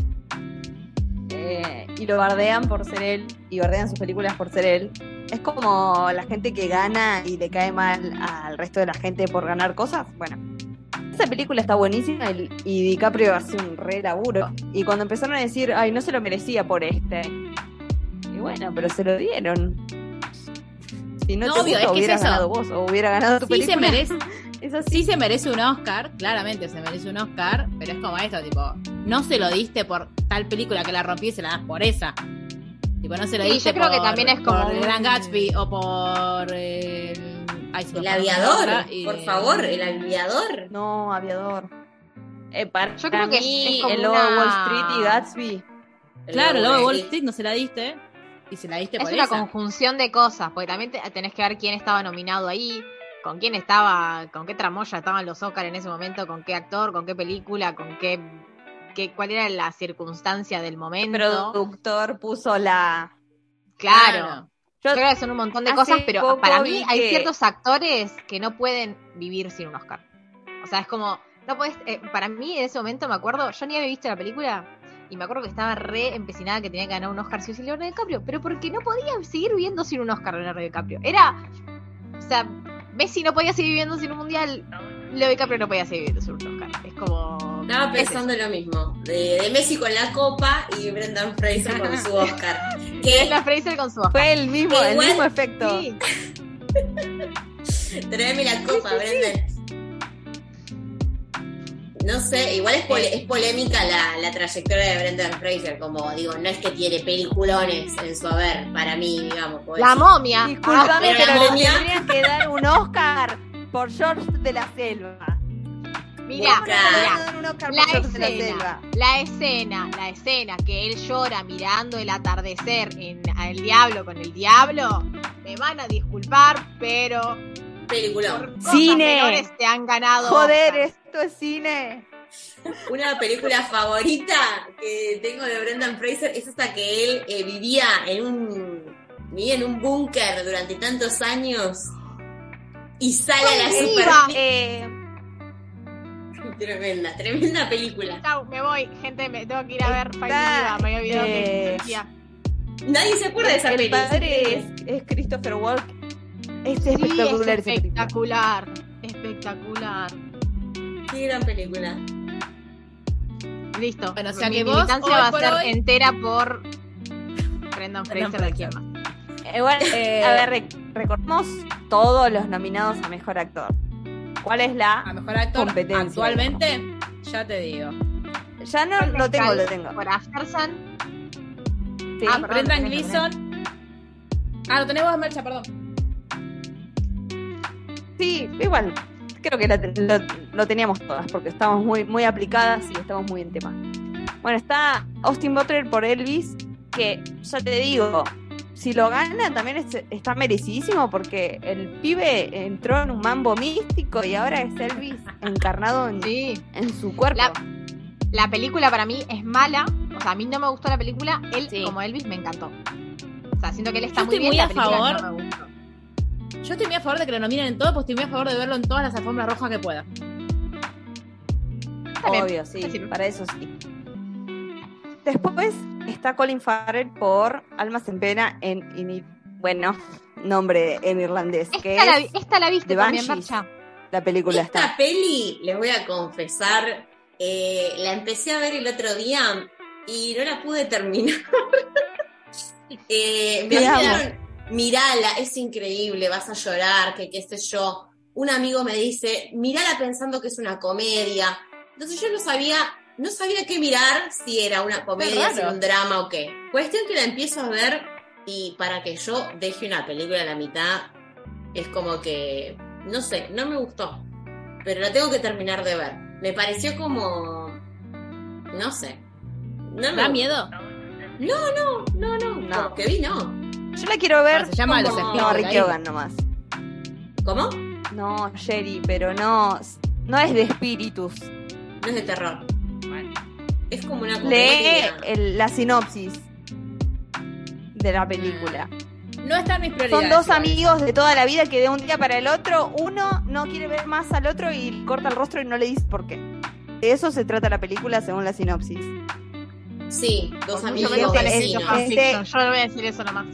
Eh, 1.30 1.86
y 1.98 2.06
lo 2.06 2.16
bardean 2.16 2.68
por 2.68 2.84
ser 2.84 3.02
él, 3.02 3.26
y 3.50 3.60
bardean 3.60 3.88
sus 3.88 3.98
películas 3.98 4.34
por 4.34 4.48
ser 4.50 4.64
él. 4.64 4.90
Es 5.30 5.40
como 5.40 6.08
la 6.12 6.22
gente 6.22 6.54
que 6.54 6.68
gana 6.68 7.22
y 7.26 7.36
le 7.36 7.50
cae 7.50 7.72
mal 7.72 8.14
al 8.20 8.56
resto 8.56 8.80
de 8.80 8.86
la 8.86 8.94
gente 8.94 9.26
por 9.28 9.44
ganar 9.44 9.74
cosas. 9.74 10.06
Bueno, 10.16 10.38
esa 11.12 11.26
película 11.26 11.60
está 11.60 11.74
buenísima 11.74 12.30
y, 12.30 12.48
y 12.64 12.82
DiCaprio 12.82 13.34
hace 13.34 13.56
un 13.58 13.76
re 13.76 14.00
laburo. 14.00 14.52
Y 14.72 14.84
cuando 14.84 15.02
empezaron 15.02 15.36
a 15.36 15.40
decir, 15.40 15.74
ay, 15.74 15.92
no 15.92 16.00
se 16.00 16.12
lo 16.12 16.20
merecía 16.20 16.66
por 16.66 16.84
este. 16.84 17.22
Y 18.38 18.40
bueno, 18.40 18.70
pero 18.72 18.88
se 18.88 19.02
lo 19.02 19.16
dieron. 19.16 19.74
Si 21.26 21.36
no, 21.36 21.48
No, 21.48 21.54
te 21.54 21.60
obvio, 21.60 21.72
gusta, 21.74 21.78
es 21.78 21.78
que 21.78 21.84
es 21.84 21.90
hubieras 21.92 22.20
eso. 22.20 22.24
ganado 22.30 22.48
vos 22.48 22.70
o 22.70 22.84
hubiera 22.86 23.10
ganado 23.10 23.40
tu 23.40 23.46
Sí 23.46 23.62
se 23.62 23.66
película. 23.76 23.90
merece, 23.90 24.14
Es 24.60 24.74
así. 24.74 24.90
sí 24.90 25.04
se 25.04 25.16
merece 25.16 25.50
un 25.50 25.58
Oscar, 25.60 26.12
claramente 26.16 26.68
se 26.68 26.80
merece 26.80 27.10
un 27.10 27.16
Oscar, 27.18 27.66
pero 27.80 27.92
es 27.92 27.98
como 27.98 28.16
esto, 28.16 28.40
tipo, 28.42 28.74
no 29.06 29.22
se 29.24 29.38
lo 29.40 29.48
diste 29.50 29.84
por 29.84 30.08
tal 30.28 30.46
película 30.46 30.84
que 30.84 30.92
la 30.92 31.02
rompí 31.02 31.28
y 31.28 31.32
se 31.32 31.42
la 31.42 31.48
das 31.50 31.60
por 31.66 31.82
esa. 31.82 32.14
Tipo, 33.02 33.16
no 33.16 33.26
se 33.26 33.38
lo 33.38 33.44
Sí, 33.44 33.50
diste 33.54 33.70
yo 33.70 33.74
creo 33.74 33.90
que 33.90 33.98
también 33.98 34.28
es 34.28 34.40
como 34.40 34.62
por 34.62 34.70
el 34.70 34.76
un- 34.78 34.82
Gran 34.84 35.02
Gatsby 35.02 35.50
o 35.56 35.68
por 35.68 36.52
el... 36.54 37.44
ay, 37.72 37.86
me 37.92 37.98
El 38.00 38.06
aviador, 38.06 38.68
y- 38.90 39.04
por 39.04 39.18
favor, 39.24 39.64
el 39.64 39.82
aviador. 39.82 40.66
No, 40.70 41.12
aviador. 41.12 41.68
Eh, 42.52 42.66
para 42.66 42.96
Yo 42.96 43.10
creo 43.10 43.28
que 43.28 43.40
mí, 43.40 43.76
es 43.78 43.82
como 43.82 43.94
el 43.94 44.02
lobo 44.02 44.16
de 44.16 44.26
una- 44.28 44.36
Wall 44.38 44.48
Street 44.48 44.98
y 44.98 45.02
Gatsby. 45.02 45.62
Claro, 46.32 46.60
luego 46.60 46.76
de 46.78 46.84
Wall. 46.84 46.96
Street 47.00 47.22
no 47.22 47.32
se 47.32 47.42
la 47.42 47.52
diste 47.52 47.96
y 48.50 48.56
se 48.56 48.68
la 48.68 48.76
diste 48.76 48.96
Es 48.98 49.02
por 49.04 49.12
una 49.12 49.24
esa. 49.24 49.38
conjunción 49.38 49.98
de 49.98 50.10
cosas, 50.10 50.50
porque 50.52 50.66
también 50.66 50.90
te- 50.90 51.00
tenés 51.10 51.32
que 51.34 51.42
ver 51.42 51.58
quién 51.58 51.74
estaba 51.74 52.02
nominado 52.02 52.48
ahí, 52.48 52.82
con 53.24 53.38
quién 53.38 53.54
estaba, 53.54 54.26
con 54.32 54.46
qué 54.46 54.54
tramoya 54.54 54.98
estaban 54.98 55.26
los 55.26 55.42
Oscar 55.42 55.66
en 55.66 55.76
ese 55.76 55.88
momento, 55.88 56.26
con 56.26 56.44
qué 56.44 56.54
actor, 56.54 56.92
con 56.92 57.04
qué 57.06 57.14
película, 57.14 57.74
con 57.74 57.98
qué, 57.98 58.18
qué 58.94 59.12
cuál 59.12 59.30
era 59.32 59.48
la 59.48 59.70
circunstancia 59.72 60.60
del 60.60 60.74
El 60.74 60.78
momento. 60.78 61.18
productor 61.52 62.18
puso 62.18 62.56
la. 62.58 63.12
Claro. 63.76 64.48
Yo- 64.80 64.90
Yo 64.90 64.92
creo 64.94 65.08
que 65.10 65.16
son 65.16 65.30
un 65.32 65.36
montón 65.36 65.64
de 65.64 65.74
cosas, 65.74 65.98
pero 66.06 66.40
para 66.40 66.62
mí 66.62 66.84
hay 66.88 67.00
que- 67.00 67.08
ciertos 67.10 67.42
actores 67.42 68.12
que 68.28 68.38
no 68.40 68.56
pueden 68.56 68.96
vivir 69.16 69.50
sin 69.50 69.68
un 69.68 69.74
Oscar. 69.74 70.00
O 70.62 70.66
sea, 70.68 70.80
es 70.80 70.86
como, 70.86 71.18
no 71.46 71.56
puedes, 71.56 71.76
eh, 71.86 72.00
para 72.12 72.28
mí 72.28 72.56
en 72.58 72.64
ese 72.64 72.78
momento 72.78 73.08
me 73.08 73.14
acuerdo, 73.14 73.50
yo 73.50 73.66
ni 73.66 73.76
había 73.76 73.88
visto 73.88 74.08
la 74.08 74.16
película 74.16 74.77
y 75.10 75.16
me 75.16 75.24
acuerdo 75.24 75.42
que 75.42 75.48
estaba 75.48 75.74
re 75.74 76.14
empecinada 76.14 76.60
que 76.60 76.70
tenía 76.70 76.86
que 76.86 76.94
ganar 76.94 77.10
un 77.10 77.18
Oscar 77.18 77.42
si 77.42 77.52
o 77.52 77.54
sí 77.54 77.62
Leonardo 77.62 77.86
DiCaprio, 77.86 78.22
pero 78.24 78.40
porque 78.40 78.70
no 78.70 78.80
podía 78.80 79.12
seguir 79.22 79.50
viviendo 79.54 79.84
sin 79.84 80.00
un 80.00 80.10
Oscar 80.10 80.34
Leonardo 80.34 80.60
DiCaprio. 80.60 81.00
Era, 81.02 81.34
o 82.16 82.22
sea, 82.22 82.44
Messi 82.94 83.22
no 83.22 83.32
podía 83.32 83.52
seguir 83.52 83.70
viviendo 83.70 83.98
sin 83.98 84.12
un 84.12 84.18
mundial, 84.18 84.64
Leo 85.12 85.28
DiCaprio 85.28 85.58
no 85.58 85.68
podía 85.68 85.84
seguir 85.86 86.12
viviendo 86.12 86.20
sin 86.20 86.34
un 86.34 86.62
Oscar. 86.62 86.86
Es 86.86 86.94
como... 86.94 87.38
Estaba 87.62 87.92
es 87.92 88.04
pensando 88.04 88.34
lo 88.34 88.48
mismo. 88.48 88.98
De, 89.04 89.38
de 89.42 89.50
Messi 89.50 89.76
con 89.76 89.92
la 89.92 90.12
copa 90.12 90.66
y 90.78 90.90
Brendan 90.90 91.36
Fraser 91.36 91.78
con 91.80 91.98
su 91.98 92.14
Oscar. 92.16 92.58
Que 93.02 93.18
Brendan 93.18 93.44
Fraser 93.44 93.76
con 93.76 93.90
su 93.90 94.00
Oscar. 94.00 94.12
Fue 94.12 94.32
el 94.32 94.48
mismo, 94.48 94.78
el 94.80 94.96
mismo 94.98 95.22
efecto. 95.22 95.80
Sí. 95.80 95.96
Tráeme 98.10 98.44
la 98.44 98.62
copa, 98.64 98.94
Brendan. 98.96 99.57
No 102.10 102.20
sé, 102.20 102.54
igual 102.56 102.74
es, 102.76 102.86
pole- 102.86 103.14
es 103.14 103.24
polémica 103.26 103.84
la, 103.84 104.16
la 104.16 104.30
trayectoria 104.30 104.84
de 104.92 104.96
Brendan 104.98 105.32
Fraser, 105.38 105.78
como 105.78 106.10
digo, 106.14 106.32
no 106.38 106.48
es 106.48 106.56
que 106.56 106.70
tiene 106.70 107.00
peliculones 107.00 107.92
en 108.02 108.16
su 108.16 108.26
haber, 108.26 108.72
para 108.72 108.96
mí, 108.96 109.20
digamos. 109.20 109.60
La 109.76 109.88
decir. 109.88 109.98
momia. 110.02 110.46
Disculpame, 110.46 110.86
pero 111.16 111.18
la 111.18 111.26
pero 111.26 111.34
le 111.34 111.48
tendrían 111.66 112.06
que 112.06 112.20
dar 112.22 112.48
un 112.48 112.64
Oscar 112.66 113.38
por 113.70 113.90
George 113.92 114.24
de 114.38 114.52
la 114.54 114.66
Selva. 114.74 115.18
Mira, 116.26 116.60
Boca. 116.60 116.76
mira. 116.96 117.24
dar 117.24 117.36
un 117.36 117.44
Oscar 117.46 117.74
La 117.74 117.82
por 117.82 117.90
George 117.92 118.08
de 118.08 118.18
la 118.18 118.28
escena, 118.28 118.46
Selva. 118.48 118.80
la 118.94 119.20
escena, 119.20 119.90
la 119.96 120.08
escena 120.08 120.56
que 120.64 120.86
él 120.86 120.96
llora 121.08 121.42
mirando 121.44 121.98
el 121.98 122.08
atardecer 122.10 122.88
en 122.98 123.22
El 123.42 123.62
Diablo 123.62 124.04
con 124.06 124.16
el 124.16 124.32
Diablo, 124.32 125.02
me 125.44 125.56
van 125.56 125.80
a 125.80 125.86
disculpar, 125.88 126.76
pero 126.78 127.36
cosas 127.88 128.72
Cine. 128.72 129.48
te 129.58 129.64
han 129.66 129.86
ganado. 129.86 130.28
Joder. 130.28 130.92
Esto 131.18 131.22
es 131.22 131.32
cine. 131.38 132.04
Una 132.90 133.18
película 133.18 133.62
favorita 133.64 134.34
que 134.80 135.18
tengo 135.22 135.44
de 135.44 135.60
Brendan 135.60 135.98
Fraser 135.98 136.30
es 136.34 136.46
hasta 136.48 136.74
que 136.74 137.04
él 137.04 137.24
eh, 137.26 137.42
vivía 137.42 137.86
en 138.06 138.26
un 138.26 138.96
vivía 139.30 139.54
en 139.54 139.64
un 139.64 139.80
búnker 139.80 140.44
durante 140.44 140.74
tantos 140.76 141.20
años 141.22 141.78
y 142.98 143.12
sale 143.12 143.42
a 143.42 143.56
la 143.56 143.64
Ay, 143.66 143.72
super 143.72 144.04
viva. 144.04 144.28
Eh, 144.34 144.88
tremenda, 146.58 147.16
tremenda 147.16 147.68
película. 147.68 148.20
Chau, 148.22 148.44
me 148.46 148.60
voy, 148.60 148.88
gente, 149.00 149.28
me 149.28 149.46
tengo 149.46 149.66
que 149.66 149.74
ir 149.74 149.82
a 149.84 149.90
ver 149.90 150.10
Finding 150.12 150.82
me 150.82 150.96
había 150.96 150.98
olvidado 150.98 151.26
que 151.26 151.74
existía. 151.74 152.06
Nadie 152.86 153.16
se 153.16 153.26
acuerda 153.26 153.50
de 153.50 153.56
esa 153.56 153.70
el 153.70 153.76
película. 153.76 154.08
padre 154.08 154.54
es, 154.54 154.64
es 154.86 155.02
Christopher 155.06 155.54
Walken. 155.54 155.98
Es 156.64 156.82
Sí, 156.82 156.90
espectacular 156.90 157.58
es 157.58 157.66
espectacular, 157.66 158.68
espectacular. 159.02 160.27
Qué 161.10 161.26
gran 161.26 161.42
película. 161.42 161.96
Listo. 163.80 164.12
Bueno, 164.12 164.30
o 164.30 164.32
sea 164.32 164.48
Mi 164.48 164.56
que 164.56 164.64
vos, 164.64 164.74
militancia 164.74 165.06
hoy 165.14 165.20
va 165.20 165.28
a 165.28 165.40
ser 165.40 165.52
hoy- 165.54 165.70
entera 165.70 166.12
por 166.20 166.62
Brendan 167.76 168.04
Fraser 168.04 168.40
de 168.40 168.52
quién 168.52 168.70
más. 168.74 169.54
Igual, 169.54 169.78
Eh, 169.94 170.24
a 170.24 170.32
ver, 170.32 170.50
rec- 170.50 170.92
recordemos 170.94 171.46
todos 171.88 172.30
los 172.30 172.48
nominados 172.48 172.98
a 173.02 173.08
mejor 173.08 173.38
actor. 173.38 173.72
¿Cuál 174.42 174.60
es 174.60 174.70
A 174.72 174.74
la? 174.74 175.12
mejor 175.14 175.36
actor 175.36 175.66
Competencia. 175.66 176.02
actualmente, 176.06 176.82
ya 177.22 177.46
te 177.46 177.60
digo. 177.60 177.90
Ya 178.64 178.84
no 178.86 179.00
lo 179.16 179.30
tengo, 179.30 179.54
lo 179.54 179.64
tengo. 179.66 179.90
Por 179.92 180.08
Aftersun. 180.08 180.70
Sí. 181.98 182.26
Ah, 182.28 182.38
perdón, 182.40 182.48
Brendan 182.48 182.84
Gleeson. 182.86 183.62
Ah, 184.68 184.80
lo 184.80 184.86
tenés 184.86 185.04
vos, 185.04 185.16
Mercha, 185.18 185.42
perdón. 185.42 185.62
Sí, 188.18 188.50
igual. 188.60 188.92
Creo 189.48 189.58
que 189.58 189.66
la 189.68 189.76
lo, 190.18 190.24
lo 190.52 190.66
teníamos 190.66 191.00
todas 191.00 191.30
porque 191.32 191.48
estamos 191.48 191.82
muy, 191.84 192.04
muy 192.04 192.24
aplicadas 192.24 192.84
y 192.90 192.98
estamos 192.98 193.30
muy 193.30 193.40
en 193.40 193.50
tema. 193.50 193.72
Bueno, 194.42 194.58
está 194.58 195.06
Austin 195.22 195.54
Butler 195.54 195.88
por 195.88 196.04
Elvis, 196.04 196.54
que 196.90 197.22
ya 197.42 197.58
te 197.58 197.80
digo, 197.80 198.24
si 198.74 198.92
lo 198.92 199.08
gana 199.08 199.52
también 199.54 199.78
es- 199.78 200.04
está 200.10 200.34
merecidísimo 200.34 201.08
porque 201.08 201.58
el 201.62 201.88
pibe 202.02 202.66
entró 202.66 203.00
en 203.02 203.10
un 203.10 203.20
mambo 203.20 203.56
místico 203.56 204.22
y 204.22 204.34
ahora 204.34 204.60
es 204.60 204.78
Elvis 204.78 205.16
encarnado 205.40 206.08
en, 206.10 206.22
Sí. 206.22 206.60
en 206.74 206.92
su 206.92 207.16
cuerpo. 207.16 207.38
La, 207.38 207.52
la 208.30 208.50
película 208.50 208.90
para 208.90 209.06
mí 209.06 209.22
es 209.30 209.42
mala. 209.44 209.86
O 210.14 210.20
sea, 210.20 210.32
a 210.32 210.34
mí 210.34 210.44
no 210.44 210.58
me 210.58 210.68
gustó 210.68 210.88
la 210.88 210.98
película. 210.98 211.40
Él, 211.56 211.68
Sí. 211.70 211.82
como 211.84 212.02
Elvis, 212.02 212.26
me 212.26 212.34
encantó. 212.34 212.70
O 213.56 213.60
sea, 213.60 213.72
siento 213.72 213.92
que 213.92 213.98
él 213.98 214.04
está 214.04 214.20
Yo 214.20 214.26
muy 214.26 214.34
estoy 214.36 214.50
bien. 214.50 214.50
muy 214.50 214.56
la 214.58 214.64
a 214.64 214.68
película 214.68 215.18
favor. 215.18 215.48
no. 215.50 215.57
Yo 216.50 216.72
estoy 216.74 216.86
muy 216.86 216.96
a 216.96 217.00
favor 217.00 217.18
de 217.18 217.26
que 217.26 217.32
lo 217.32 217.38
nominen 217.40 217.66
en 217.66 217.78
todo, 217.78 217.92
pues 217.94 218.02
estoy 218.04 218.14
muy 218.16 218.24
a 218.24 218.28
favor 218.28 218.48
de 218.48 218.56
verlo 218.56 218.74
en 218.74 218.82
todas 218.82 219.02
las 219.04 219.14
alfombras 219.14 219.48
rojas 219.48 219.70
que 219.70 219.78
pueda. 219.78 220.04
Obvio, 222.24 222.66
sí, 222.66 222.82
para 223.08 223.26
eso 223.26 223.44
sí. 223.58 223.68
Después 225.24 225.74
está 226.08 226.34
Colin 226.36 226.60
Farrell 226.60 227.08
por 227.10 227.62
Almas 227.76 228.08
en 228.08 228.18
Pena 228.18 228.58
en, 228.60 228.82
en- 228.98 229.24
bueno, 229.60 229.96
nombre 230.42 230.98
en 231.02 231.20
irlandés, 231.20 231.68
que 231.82 231.96
Esta, 231.96 232.04
la, 232.06 232.18
es 232.18 232.30
esta 232.34 232.60
la 232.60 232.70
viste 232.70 232.94
también. 232.96 233.26
Marcha. 233.26 233.66
la 234.10 234.22
película 234.22 234.62
Esta 234.62 234.84
está. 234.84 234.96
peli, 234.96 235.58
les 235.62 235.76
voy 235.76 235.90
a 235.90 236.06
confesar, 236.06 237.06
eh, 237.38 237.92
la 237.98 238.12
empecé 238.12 238.52
a 238.52 238.58
ver 238.58 238.74
el 238.74 238.86
otro 238.86 239.14
día 239.16 239.40
y 240.06 240.34
no 240.38 240.44
la 240.44 240.62
pude 240.62 240.84
terminar. 240.86 241.36
Eh, 243.10 243.66
me 243.68 243.80
dijeron, 243.80 244.47
mirala, 244.70 245.32
es 245.38 245.56
increíble, 245.56 246.28
vas 246.28 246.48
a 246.48 246.54
llorar, 246.54 247.14
que 247.14 247.30
qué 247.30 247.42
sé 247.42 247.56
yo. 247.58 248.08
Un 248.34 248.50
amigo 248.50 248.84
me 248.84 248.94
dice, 248.94 249.50
mirala 249.54 249.98
pensando 249.98 250.40
que 250.40 250.48
es 250.48 250.58
una 250.58 250.78
comedia. 250.78 251.58
Entonces 251.94 252.20
yo 252.20 252.30
no 252.30 252.38
sabía, 252.38 252.76
no 253.16 253.30
sabía 253.30 253.66
qué 253.66 253.78
mirar, 253.80 254.30
si 254.32 254.60
era 254.60 254.82
una 254.82 255.04
comedia, 255.04 255.50
si 255.52 255.58
era 255.60 255.70
un 255.70 255.80
drama 255.80 256.20
o 256.20 256.28
qué. 256.28 256.50
Cuestión 256.70 257.02
que 257.08 257.14
la 257.14 257.24
empiezo 257.24 257.60
a 257.60 257.68
ver 257.68 258.02
y 258.46 258.74
para 258.78 259.02
que 259.02 259.16
yo 259.16 259.46
deje 259.58 259.86
una 259.86 260.06
película 260.06 260.42
a 260.42 260.44
la 260.44 260.54
mitad, 260.54 261.02
es 261.74 261.88
como 261.88 262.20
que, 262.20 262.76
no 263.06 263.20
sé, 263.20 263.48
no 263.50 263.66
me 263.66 263.76
gustó. 263.76 264.22
Pero 264.84 265.00
la 265.00 265.12
tengo 265.12 265.30
que 265.30 265.40
terminar 265.40 265.82
de 265.84 265.96
ver. 265.96 266.14
Me 266.40 266.52
pareció 266.52 266.96
como, 266.96 267.68
no 268.12 268.92
sé. 268.92 269.18
No 269.94 269.94
me 269.96 270.02
¿Da 270.02 270.12
gustó. 270.12 270.30
miedo? 270.32 270.70
No, 271.40 271.72
no, 271.72 272.04
no, 272.14 272.38
no, 272.38 272.54
No. 272.56 272.94
Que 272.94 273.06
vi, 273.06 273.18
no. 273.20 273.57
Yo 274.00 274.06
la 274.06 274.16
quiero 274.18 274.42
ver. 274.44 274.62
Ah, 274.62 274.66
se 274.66 274.76
llama 274.76 275.00
Los 275.02 275.10
como- 275.10 275.20
espíritus 275.34 275.42
No, 275.42 275.52
Ricky. 275.56 275.78
Hogan 275.78 276.02
nomás. 276.02 276.32
¿Cómo? 277.44 277.70
No, 278.14 278.50
Jerry, 278.54 279.00
pero 279.06 279.34
no, 279.34 279.78
no 280.24 280.38
es 280.38 280.52
de 280.54 280.62
espíritus. 280.62 281.34
No 282.02 282.08
es 282.08 282.14
de 282.14 282.22
terror. 282.22 282.58
Es 283.90 284.04
como 284.04 284.22
una 284.22 284.38
Lee 284.40 285.06
el- 285.24 285.56
la 285.56 285.68
sinopsis 285.68 286.40
de 287.94 288.12
la 288.12 288.26
película. 288.28 288.88
No 289.46 289.56
están 289.56 289.80
mis 289.80 289.92
prioridades. 289.94 290.28
Son 290.28 290.30
dos 290.30 290.50
amigos 290.50 291.00
de 291.00 291.12
toda 291.12 291.34
la 291.34 291.46
vida 291.46 291.64
que 291.66 291.80
de 291.80 291.88
un 291.88 291.98
día 291.98 292.18
para 292.18 292.36
el 292.38 292.46
otro, 292.48 292.92
uno 292.98 293.42
no 293.46 293.64
quiere 293.64 293.86
ver 293.88 294.06
más 294.06 294.30
al 294.32 294.46
otro 294.46 294.70
y 294.72 295.04
corta 295.06 295.28
el 295.28 295.36
rostro 295.36 295.62
y 295.62 295.64
no 295.64 295.78
le 295.78 295.86
dice 295.86 296.02
por 296.02 296.26
qué. 296.26 296.36
De 297.00 297.12
eso 297.12 297.30
se 297.30 297.44
trata 297.44 297.70
la 297.70 297.78
película 297.80 298.20
según 298.20 298.44
la 298.44 298.52
sinopsis. 298.52 298.98
Sí, 300.10 300.52
dos 300.66 300.84
amigos. 300.84 301.12
Yo 301.12 301.16
le 301.16 301.26
voy 301.26 302.78
a 302.78 302.82
decir 302.88 303.04
eso 303.06 303.24
nomás. 303.24 303.46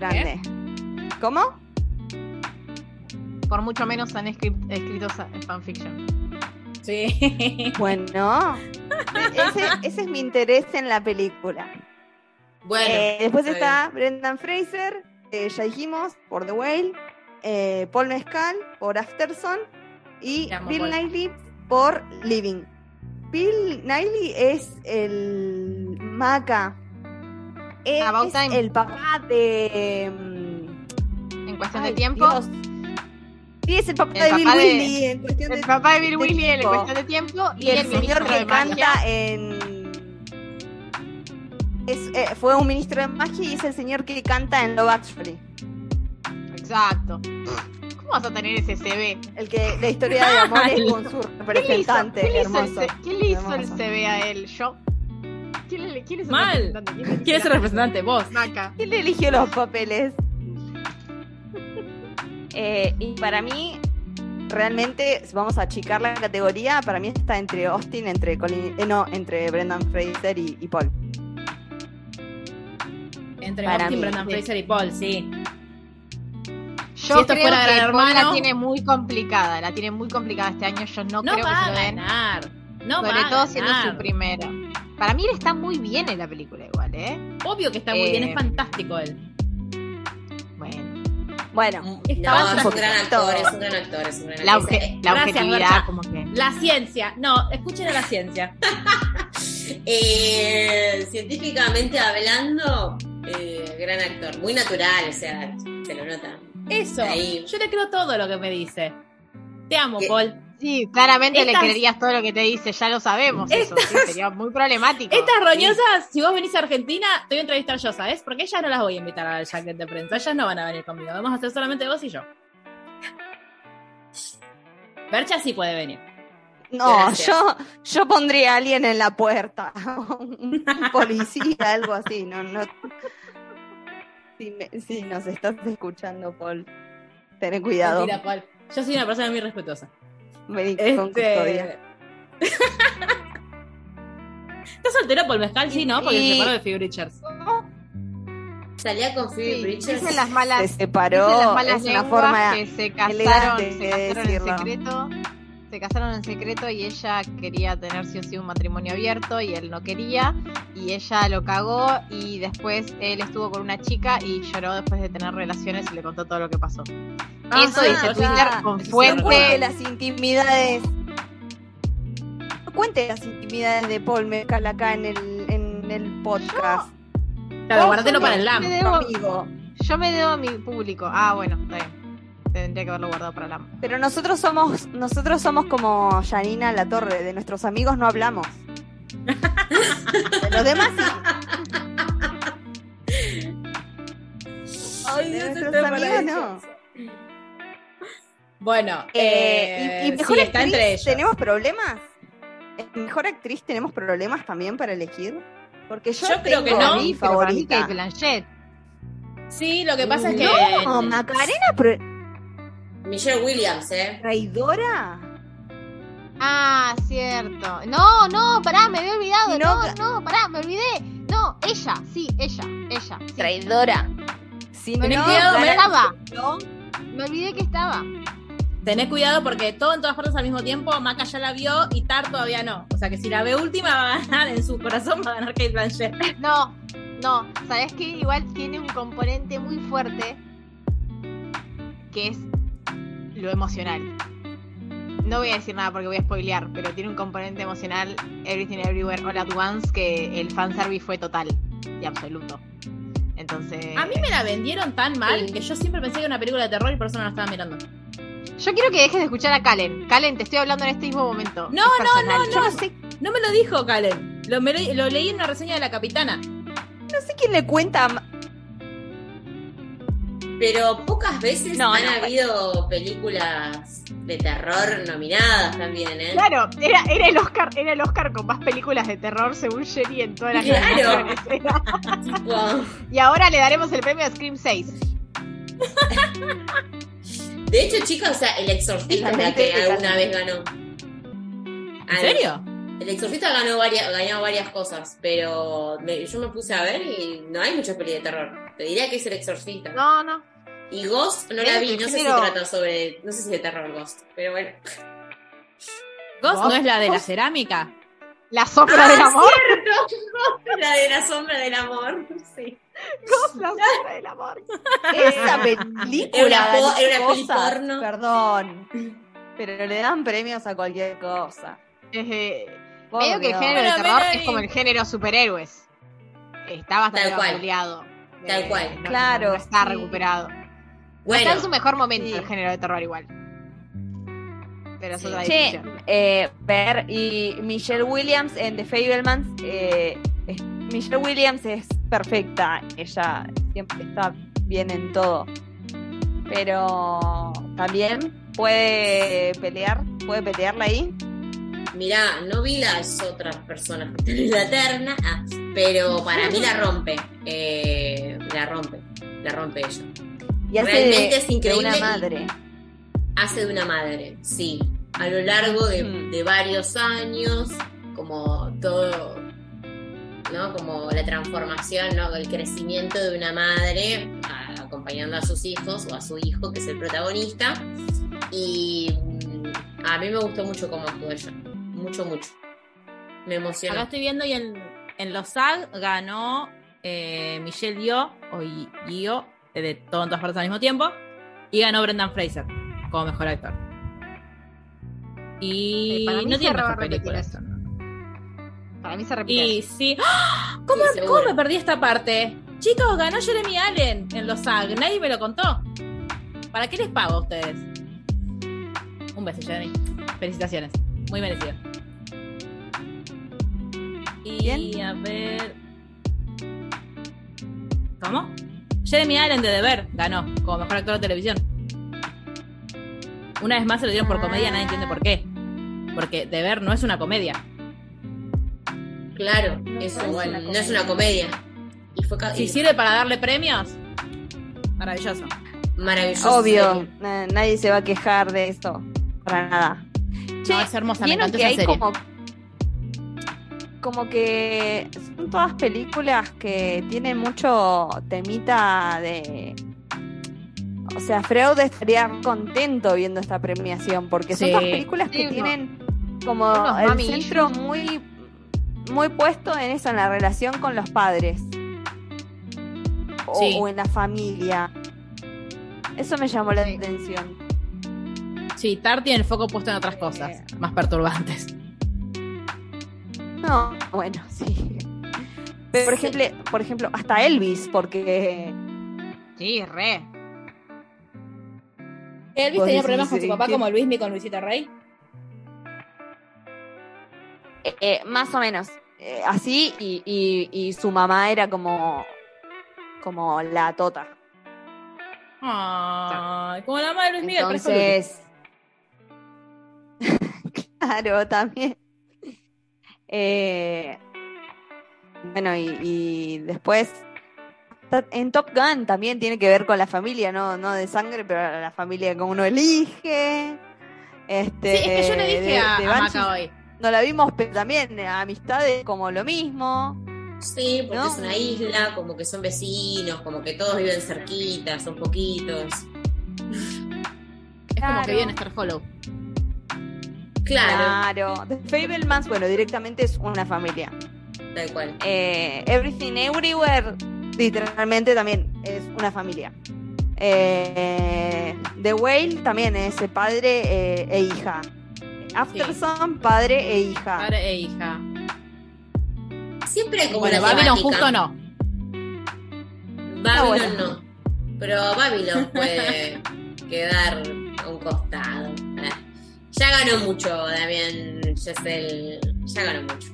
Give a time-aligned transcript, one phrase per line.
[0.00, 0.38] Grande.
[1.22, 1.54] ¿Cómo?
[3.48, 6.06] Por mucho menos han escri- escrito sa- fanfiction.
[6.82, 7.72] Sí.
[7.78, 8.56] Bueno,
[9.34, 11.66] ese, ese es mi interés en la película.
[12.64, 16.92] Bueno, Eh, después está está Brendan Fraser, eh, ya dijimos, por The Whale,
[17.42, 19.58] eh, Paul Mescal por Afterson
[20.20, 20.90] y Bill Paul.
[20.90, 21.30] Nighy
[21.68, 22.62] por Living.
[23.30, 26.76] Bill Nighy es el Maca.
[27.86, 28.58] Es About Time.
[28.58, 30.12] el papá de.
[30.12, 32.46] mm, En cuestión ay, de tiempo, Dios.
[33.66, 36.00] Sí, es el papá El de Bill de- Willy en cuestión el de papá de
[36.00, 39.58] Bill Willy en cuestión de tiempo y, y el, señor que canta en
[41.88, 44.88] es, eh, fue un ministro de magia y es el señor que canta en Love
[44.90, 45.38] Actually
[46.56, 47.20] Exacto.
[47.96, 49.18] ¿Cómo vas a tener ese CV?
[49.36, 52.40] el que la historia de amor es con su ¿Quién le hizo, representante quién le
[52.40, 53.66] hizo el, hermoso quién le hizo el.
[53.66, 54.46] CV a él?
[54.46, 54.76] ¿Yo?
[55.68, 56.46] ¿Quién, le- quién es el Mal.
[56.56, 56.92] representante?
[56.94, 58.02] ¿Quién, le- ¿Quién es el representante?
[58.02, 58.30] Vos.
[58.32, 58.72] Maca.
[58.76, 60.12] ¿Quién le eligió los papeles?
[62.58, 63.78] Eh, y para mí
[64.48, 68.86] realmente si vamos a achicar la categoría para mí está entre Austin entre Colin, eh,
[68.86, 70.90] no entre Brendan Fraser y, y Paul
[73.42, 74.32] Entre Para Austin, mí, Brendan sí.
[74.32, 75.30] Fraser y Paul, sí.
[76.96, 79.60] Yo esto creo fuera que Gran Paul la Hermano- tiene muy complicada.
[79.60, 80.84] La tiene muy complicada este año.
[80.86, 81.96] Yo no, No, creo que va se a lo den.
[81.96, 82.50] ganar.
[82.86, 84.48] No sobre va todo a siendo su primera.
[84.98, 87.18] Para mí él está muy bien en la película igual, ¿eh?
[87.44, 89.16] Obvio que está muy bien, Eh, es fantástico él.
[90.56, 91.02] Bueno.
[91.52, 94.54] bueno Está No, es un gran actor, es un gran actor, es un gran La,
[94.54, 94.70] actor.
[94.70, 95.82] obje- la Gracias, objetividad, Berta.
[95.86, 96.26] como que.
[96.34, 97.14] La ciencia.
[97.18, 98.54] No, escuchen a la ciencia.
[99.88, 106.38] Eh, científicamente hablando, eh, gran actor, muy natural, o sea, se lo nota.
[106.68, 107.02] Eso.
[107.02, 107.44] Ahí.
[107.48, 108.92] Yo le creo todo lo que me dice.
[109.68, 110.06] Te amo, ¿Qué?
[110.08, 110.34] Paul.
[110.58, 113.50] Sí, claramente Estas- le creerías todo lo que te dice, ya lo sabemos.
[113.50, 115.14] Eso, sí, sería muy problemático.
[115.14, 115.44] Estas Sí.
[115.44, 118.22] roñosas, si vos venís a Argentina, te voy a entrevistar yo, ¿sabes?
[118.22, 120.16] Porque ellas no las voy a invitar al jacket de prensa.
[120.16, 121.10] Ellas no van a venir conmigo.
[121.12, 122.22] Vamos a hacer solamente vos y yo.
[125.10, 125.98] Bercha sí puede venir.
[126.70, 127.28] No, Gracias.
[127.28, 129.72] yo, yo pondría a alguien en la puerta,
[130.18, 132.62] un policía, algo así, no, no.
[134.36, 136.66] Si, me- si nos estás escuchando, Paul,
[137.38, 138.42] ten cuidado, Mentira, Paul.
[138.74, 139.88] Yo soy una persona muy respetuosa.
[140.48, 141.78] Vení con custodia.
[142.40, 142.56] Este...
[144.76, 145.70] ¿Estás soltero por mezcal?
[145.70, 146.00] Sí, ¿no?
[146.02, 147.20] Porque Y- se separó de Phoebe Richards.
[148.76, 152.52] Salía con Phoebe Sí, dicen las malas, Se dicen separó, las malas es una forma
[152.54, 155.08] que se casaron, se casaron en secreto.
[155.70, 159.54] Se casaron en secreto y ella quería tener sí o sí un matrimonio abierto y
[159.54, 160.34] él no quería
[160.76, 165.08] y ella lo cagó y después él estuvo con una chica y lloró después de
[165.08, 166.84] tener relaciones y le contó todo lo que pasó.
[167.50, 169.58] Ah, Eso sí, dice yo- Twitter con No cuente fuente.
[169.58, 170.82] las intimidades.
[172.64, 176.88] No cuente las intimidades de Paul Mezcal acá en el, en el podcast.
[177.68, 178.62] Claro, guárdatelo para el me LAM.
[178.64, 179.46] debo- amigo.
[179.80, 181.08] Yo me debo a mi público.
[181.12, 182.06] Ah, bueno, está bien.
[182.52, 183.60] Tendría que haberlo guardado para la.
[183.80, 188.46] Pero nosotros somos, nosotros somos como Janina La Torre, de nuestros amigos no hablamos.
[189.24, 191.02] De los demás sí.
[196.24, 196.75] no.
[198.66, 201.04] Bueno, Eh, y, y eh, mejor sí, está actriz, entre ellos.
[201.04, 201.94] ¿tenemos problemas?
[202.78, 205.40] ¿En ¿Mejor actriz tenemos problemas también para elegir?
[205.88, 207.86] Porque yo, Yo creo que no, mi favorita.
[207.86, 208.44] Blanchett.
[209.50, 210.48] Sí, lo que pasa es que.
[210.84, 211.96] No, Macarena Pro-
[213.04, 214.18] Michelle Williams, ¿eh?
[214.20, 215.20] traidora.
[216.40, 217.82] Ah, cierto.
[217.86, 219.58] No, no, pará, me había olvidado.
[219.60, 221.00] No, No, no, pará, me olvidé.
[221.30, 223.18] No, ella, sí, ella, ella.
[223.28, 223.32] sí.
[223.36, 224.08] Traidora.
[224.84, 225.26] Tenés no,
[226.34, 226.58] no,
[227.14, 228.02] Me olvidé que estaba.
[228.86, 232.02] Tenés cuidado porque todo en todas partes al mismo tiempo, Maca ya la vio y
[232.02, 232.86] Tar todavía no.
[232.94, 235.34] O sea que si la ve última va a ganar en su corazón, va a
[235.34, 236.14] ganar Kate Blanchett.
[236.38, 236.72] No,
[237.20, 238.04] no, ¿sabes qué?
[238.04, 240.36] Igual tiene un componente muy fuerte
[242.12, 242.38] que es
[243.34, 244.02] lo emocional.
[245.24, 248.14] No voy a decir nada porque voy a spoilear, pero tiene un componente emocional
[248.44, 251.48] Everything Everywhere All at Once que el fanservice fue total
[252.00, 252.60] y absoluto.
[253.34, 255.52] Entonces, A mí me la vendieron tan mal Sí.
[255.54, 257.30] que yo siempre pensé que era una película de terror y por eso no la
[257.30, 257.76] estaba mirando.
[258.58, 260.06] Yo quiero que dejes de escuchar a Kalen.
[260.08, 261.68] Kalen, te estoy hablando en este mismo momento.
[261.72, 262.40] No, Es no, personal.
[262.54, 262.70] no, no.
[262.78, 264.42] sé No me lo dijo Kalen.
[264.48, 266.36] Lo, me lo, lo leí en una reseña de la capitana.
[266.36, 268.08] no sé quién le cuenta.
[270.58, 276.30] Pero pocas veces No, han no, habido películas de terror nominadas también, ¿eh?
[276.32, 280.22] Claro, era, era el Oscar, era el Oscar con más películas de terror según Sherry
[280.22, 281.26] en todas las Claro.
[282.24, 282.56] Tipo,
[283.12, 284.94] Y ahora le daremos el premio a Scream 6.
[287.70, 290.62] de hecho, chicos, o sea, El Exorcista es la que alguna vez ganó.
[292.08, 292.62] ¿En serio?
[293.00, 297.44] El Exorcista ganó varias, ganó varias cosas, pero me- yo me puse a ver y
[297.50, 298.72] no hay muchas películas de terror.
[298.78, 299.90] Te diría que es El Exorcista.
[299.90, 300.42] No, no.
[300.90, 303.92] Y Ghost no la vi, no sé si trata sobre, no sé si de terror
[303.92, 304.70] Ghost, pero bueno.
[306.42, 307.92] ¿Ghost no es la de la cerámica?
[308.50, 309.50] La sombra Ah, del amor.
[310.78, 312.78] La de la sombra del amor, sí.
[314.14, 314.62] Del amor.
[315.14, 316.68] Esa Era película.
[316.78, 318.00] una era una porno.
[318.00, 318.88] Perdón.
[319.56, 321.78] Pero le dan premios a cualquier cosa.
[322.12, 322.66] Eh,
[323.10, 325.88] Por medio que el género de terror es como el género superhéroes.
[326.68, 327.50] Está bastante Tal cual.
[327.52, 328.04] vapuleado.
[328.46, 329.02] Tal Eh, cual.
[329.02, 329.88] no- Claro, No está sí.
[329.90, 330.48] recuperado.
[331.24, 332.34] Bueno, está en su mejor momento Sí.
[332.34, 333.26] el género de terror igual.
[335.00, 335.26] Pero es Sí.
[335.26, 335.80] otra Che.
[336.06, 343.46] Eh, ver, y Michelle Williams en The Fablemans, eh, es- Michelle Williams es perfecta, ella
[343.72, 344.32] siempre está
[344.62, 345.46] bien en todo,
[346.48, 351.12] pero también puede pelear, puede pelearla ahí.
[351.94, 355.44] mirá, no vi las otras personas en la terna, ah,
[355.74, 357.16] pero para mí la rompe.
[357.46, 358.98] eh, la rompe,
[359.42, 360.02] la rompe ella.
[360.72, 362.46] Y hace Realmente de, es increíble de una madre.
[363.36, 364.80] Hace de una madre, sí.
[365.18, 366.30] A lo largo de, Mm.
[366.30, 367.70] de varios años,
[368.14, 369.36] como todo,
[370.52, 370.72] ¿no?
[370.74, 372.34] Como la transformación, ¿no?
[372.34, 376.80] El crecimiento de una madre a- acompañando a sus hijos o a su hijo, que
[376.80, 377.74] es el protagonista.
[378.52, 379.72] Y mm,
[380.06, 381.50] a mí me gustó mucho cómo actuó ella.
[381.64, 382.50] Mucho, mucho.
[383.46, 384.02] Me Acá emocionó.
[384.02, 384.74] estoy viendo y en,
[385.18, 386.68] en los SAG ganó
[387.02, 391.10] eh, Michelle Yeoh, o eh, de todas partes al mismo tiempo,
[391.70, 392.64] y ganó Brendan Fraser
[393.10, 393.85] como mejor actor.
[395.60, 397.40] Y Sí, para mí no tiene mejor película.
[397.40, 397.58] eso.
[399.02, 399.64] Para mí se repite.
[399.66, 399.94] Y eso.
[399.96, 400.16] sí.
[400.22, 400.78] ¡Ah!
[400.86, 402.56] ¿Cómo, Sí, cómo me perdí esta parte?
[402.78, 404.98] Chicos, ganó Jeremy Allen en los SAG.
[404.98, 405.82] Nadie me lo contó.
[406.72, 407.76] ¿Para qué les pago a ustedes?
[409.34, 409.92] Un beso, Jeremy.
[410.38, 410.92] Felicitaciones.
[411.30, 411.72] Muy merecido.
[414.44, 415.00] Y ¿Quién?
[415.02, 415.74] a ver.
[418.20, 418.48] ¿Cómo?
[419.04, 421.56] Jeremy Allen de Deber ganó como mejor actor de televisión.
[423.62, 425.45] Una vez más se lo dieron por comedia, nadie entiende por qué.
[426.16, 427.52] Porque Deber no es una comedia.
[429.36, 431.46] Claro, No es no es una comedia.
[432.16, 433.90] Y fue Si y sirve para darle premios,
[434.96, 435.44] maravilloso.
[435.96, 436.58] maravilloso.
[436.58, 439.02] Obvio, na- nadie se va a quejar de eso,
[439.44, 440.06] para nada.
[440.64, 441.98] Che, No, es hermosa, me ¿vieron encantó que esa hay serie.
[441.98, 442.12] como
[444.00, 449.74] como que son todas películas que tienen mucho temita de
[451.14, 455.50] o sea, Freud estaría contento viendo esta premiación porque son todas películas que Sí, no.
[455.50, 455.98] tienen
[456.44, 458.20] como Unos el mami centro muy
[459.12, 461.62] muy puesto en eso, en la relación con los padres
[463.46, 463.76] o, Sí.
[463.78, 464.90] o en la familia.
[466.16, 466.96] Eso me llamó la Sí.
[466.96, 467.56] atención.
[468.76, 471.74] Sí, Tar tiene el foco puesto en otras cosas, más perturbantes.
[473.58, 474.98] No, bueno, sí.
[475.92, 478.72] Pero por ejemplo, por ejemplo, hasta Elvis, porque
[479.58, 480.22] Sí, re.
[482.56, 483.72] Elvis tenía problemas con su papá ¿qué?
[483.72, 484.88] como Luismi con Luisita Rey.
[488.00, 488.88] eh, más o menos
[489.18, 492.24] eh, así y, y, y su mamá era como
[493.22, 494.28] como la tota.
[495.60, 497.62] Ay, como la madre de Luis Miguel.
[497.64, 498.40] Entonces,
[501.00, 501.96] claro, también.
[503.26, 504.16] Eh,
[505.52, 507.12] bueno, y, y después
[508.30, 511.80] en Top Gun también tiene que ver con la familia, no, no de sangre, pero
[511.80, 513.78] la familia que uno elige.
[514.48, 516.70] Este, Sí, es que yo le dije de- a, de Banshees hoy.
[517.00, 520.16] No la vimos, pero también eh, amistades como lo mismo.
[520.60, 521.26] Sí, porque ¿No?
[521.32, 525.92] es una isla, como que son vecinos, como que todos viven cerquita, son poquitos.
[527.94, 529.02] Es como que viene Star Hollow.
[530.64, 531.54] Claro, Claro.
[531.68, 534.10] The Fablemans, bueno, directamente es una familia.
[534.74, 535.16] tal cual.
[535.24, 537.14] Eh, Everything Everywhere,
[537.56, 539.72] literalmente también es una familia.
[540.38, 544.80] Eh, The Whale también es padre eh, e hija.
[545.54, 547.38] Afterson, padre e hija.
[547.38, 548.20] Padre e hija.
[549.86, 551.02] Siempre hay como Bueno, una Babylon temática.
[551.02, 551.54] justo no.
[553.42, 553.84] Babylon Ah, bueno.
[553.98, 554.22] no.
[554.78, 556.42] Pero Babylon puede
[556.90, 557.42] quedar
[557.82, 558.68] a un costado.
[558.98, 559.10] Eh,
[559.72, 562.40] Ya ganó mucho, Damián Giselle.
[562.66, 563.28] Ya ganó mucho.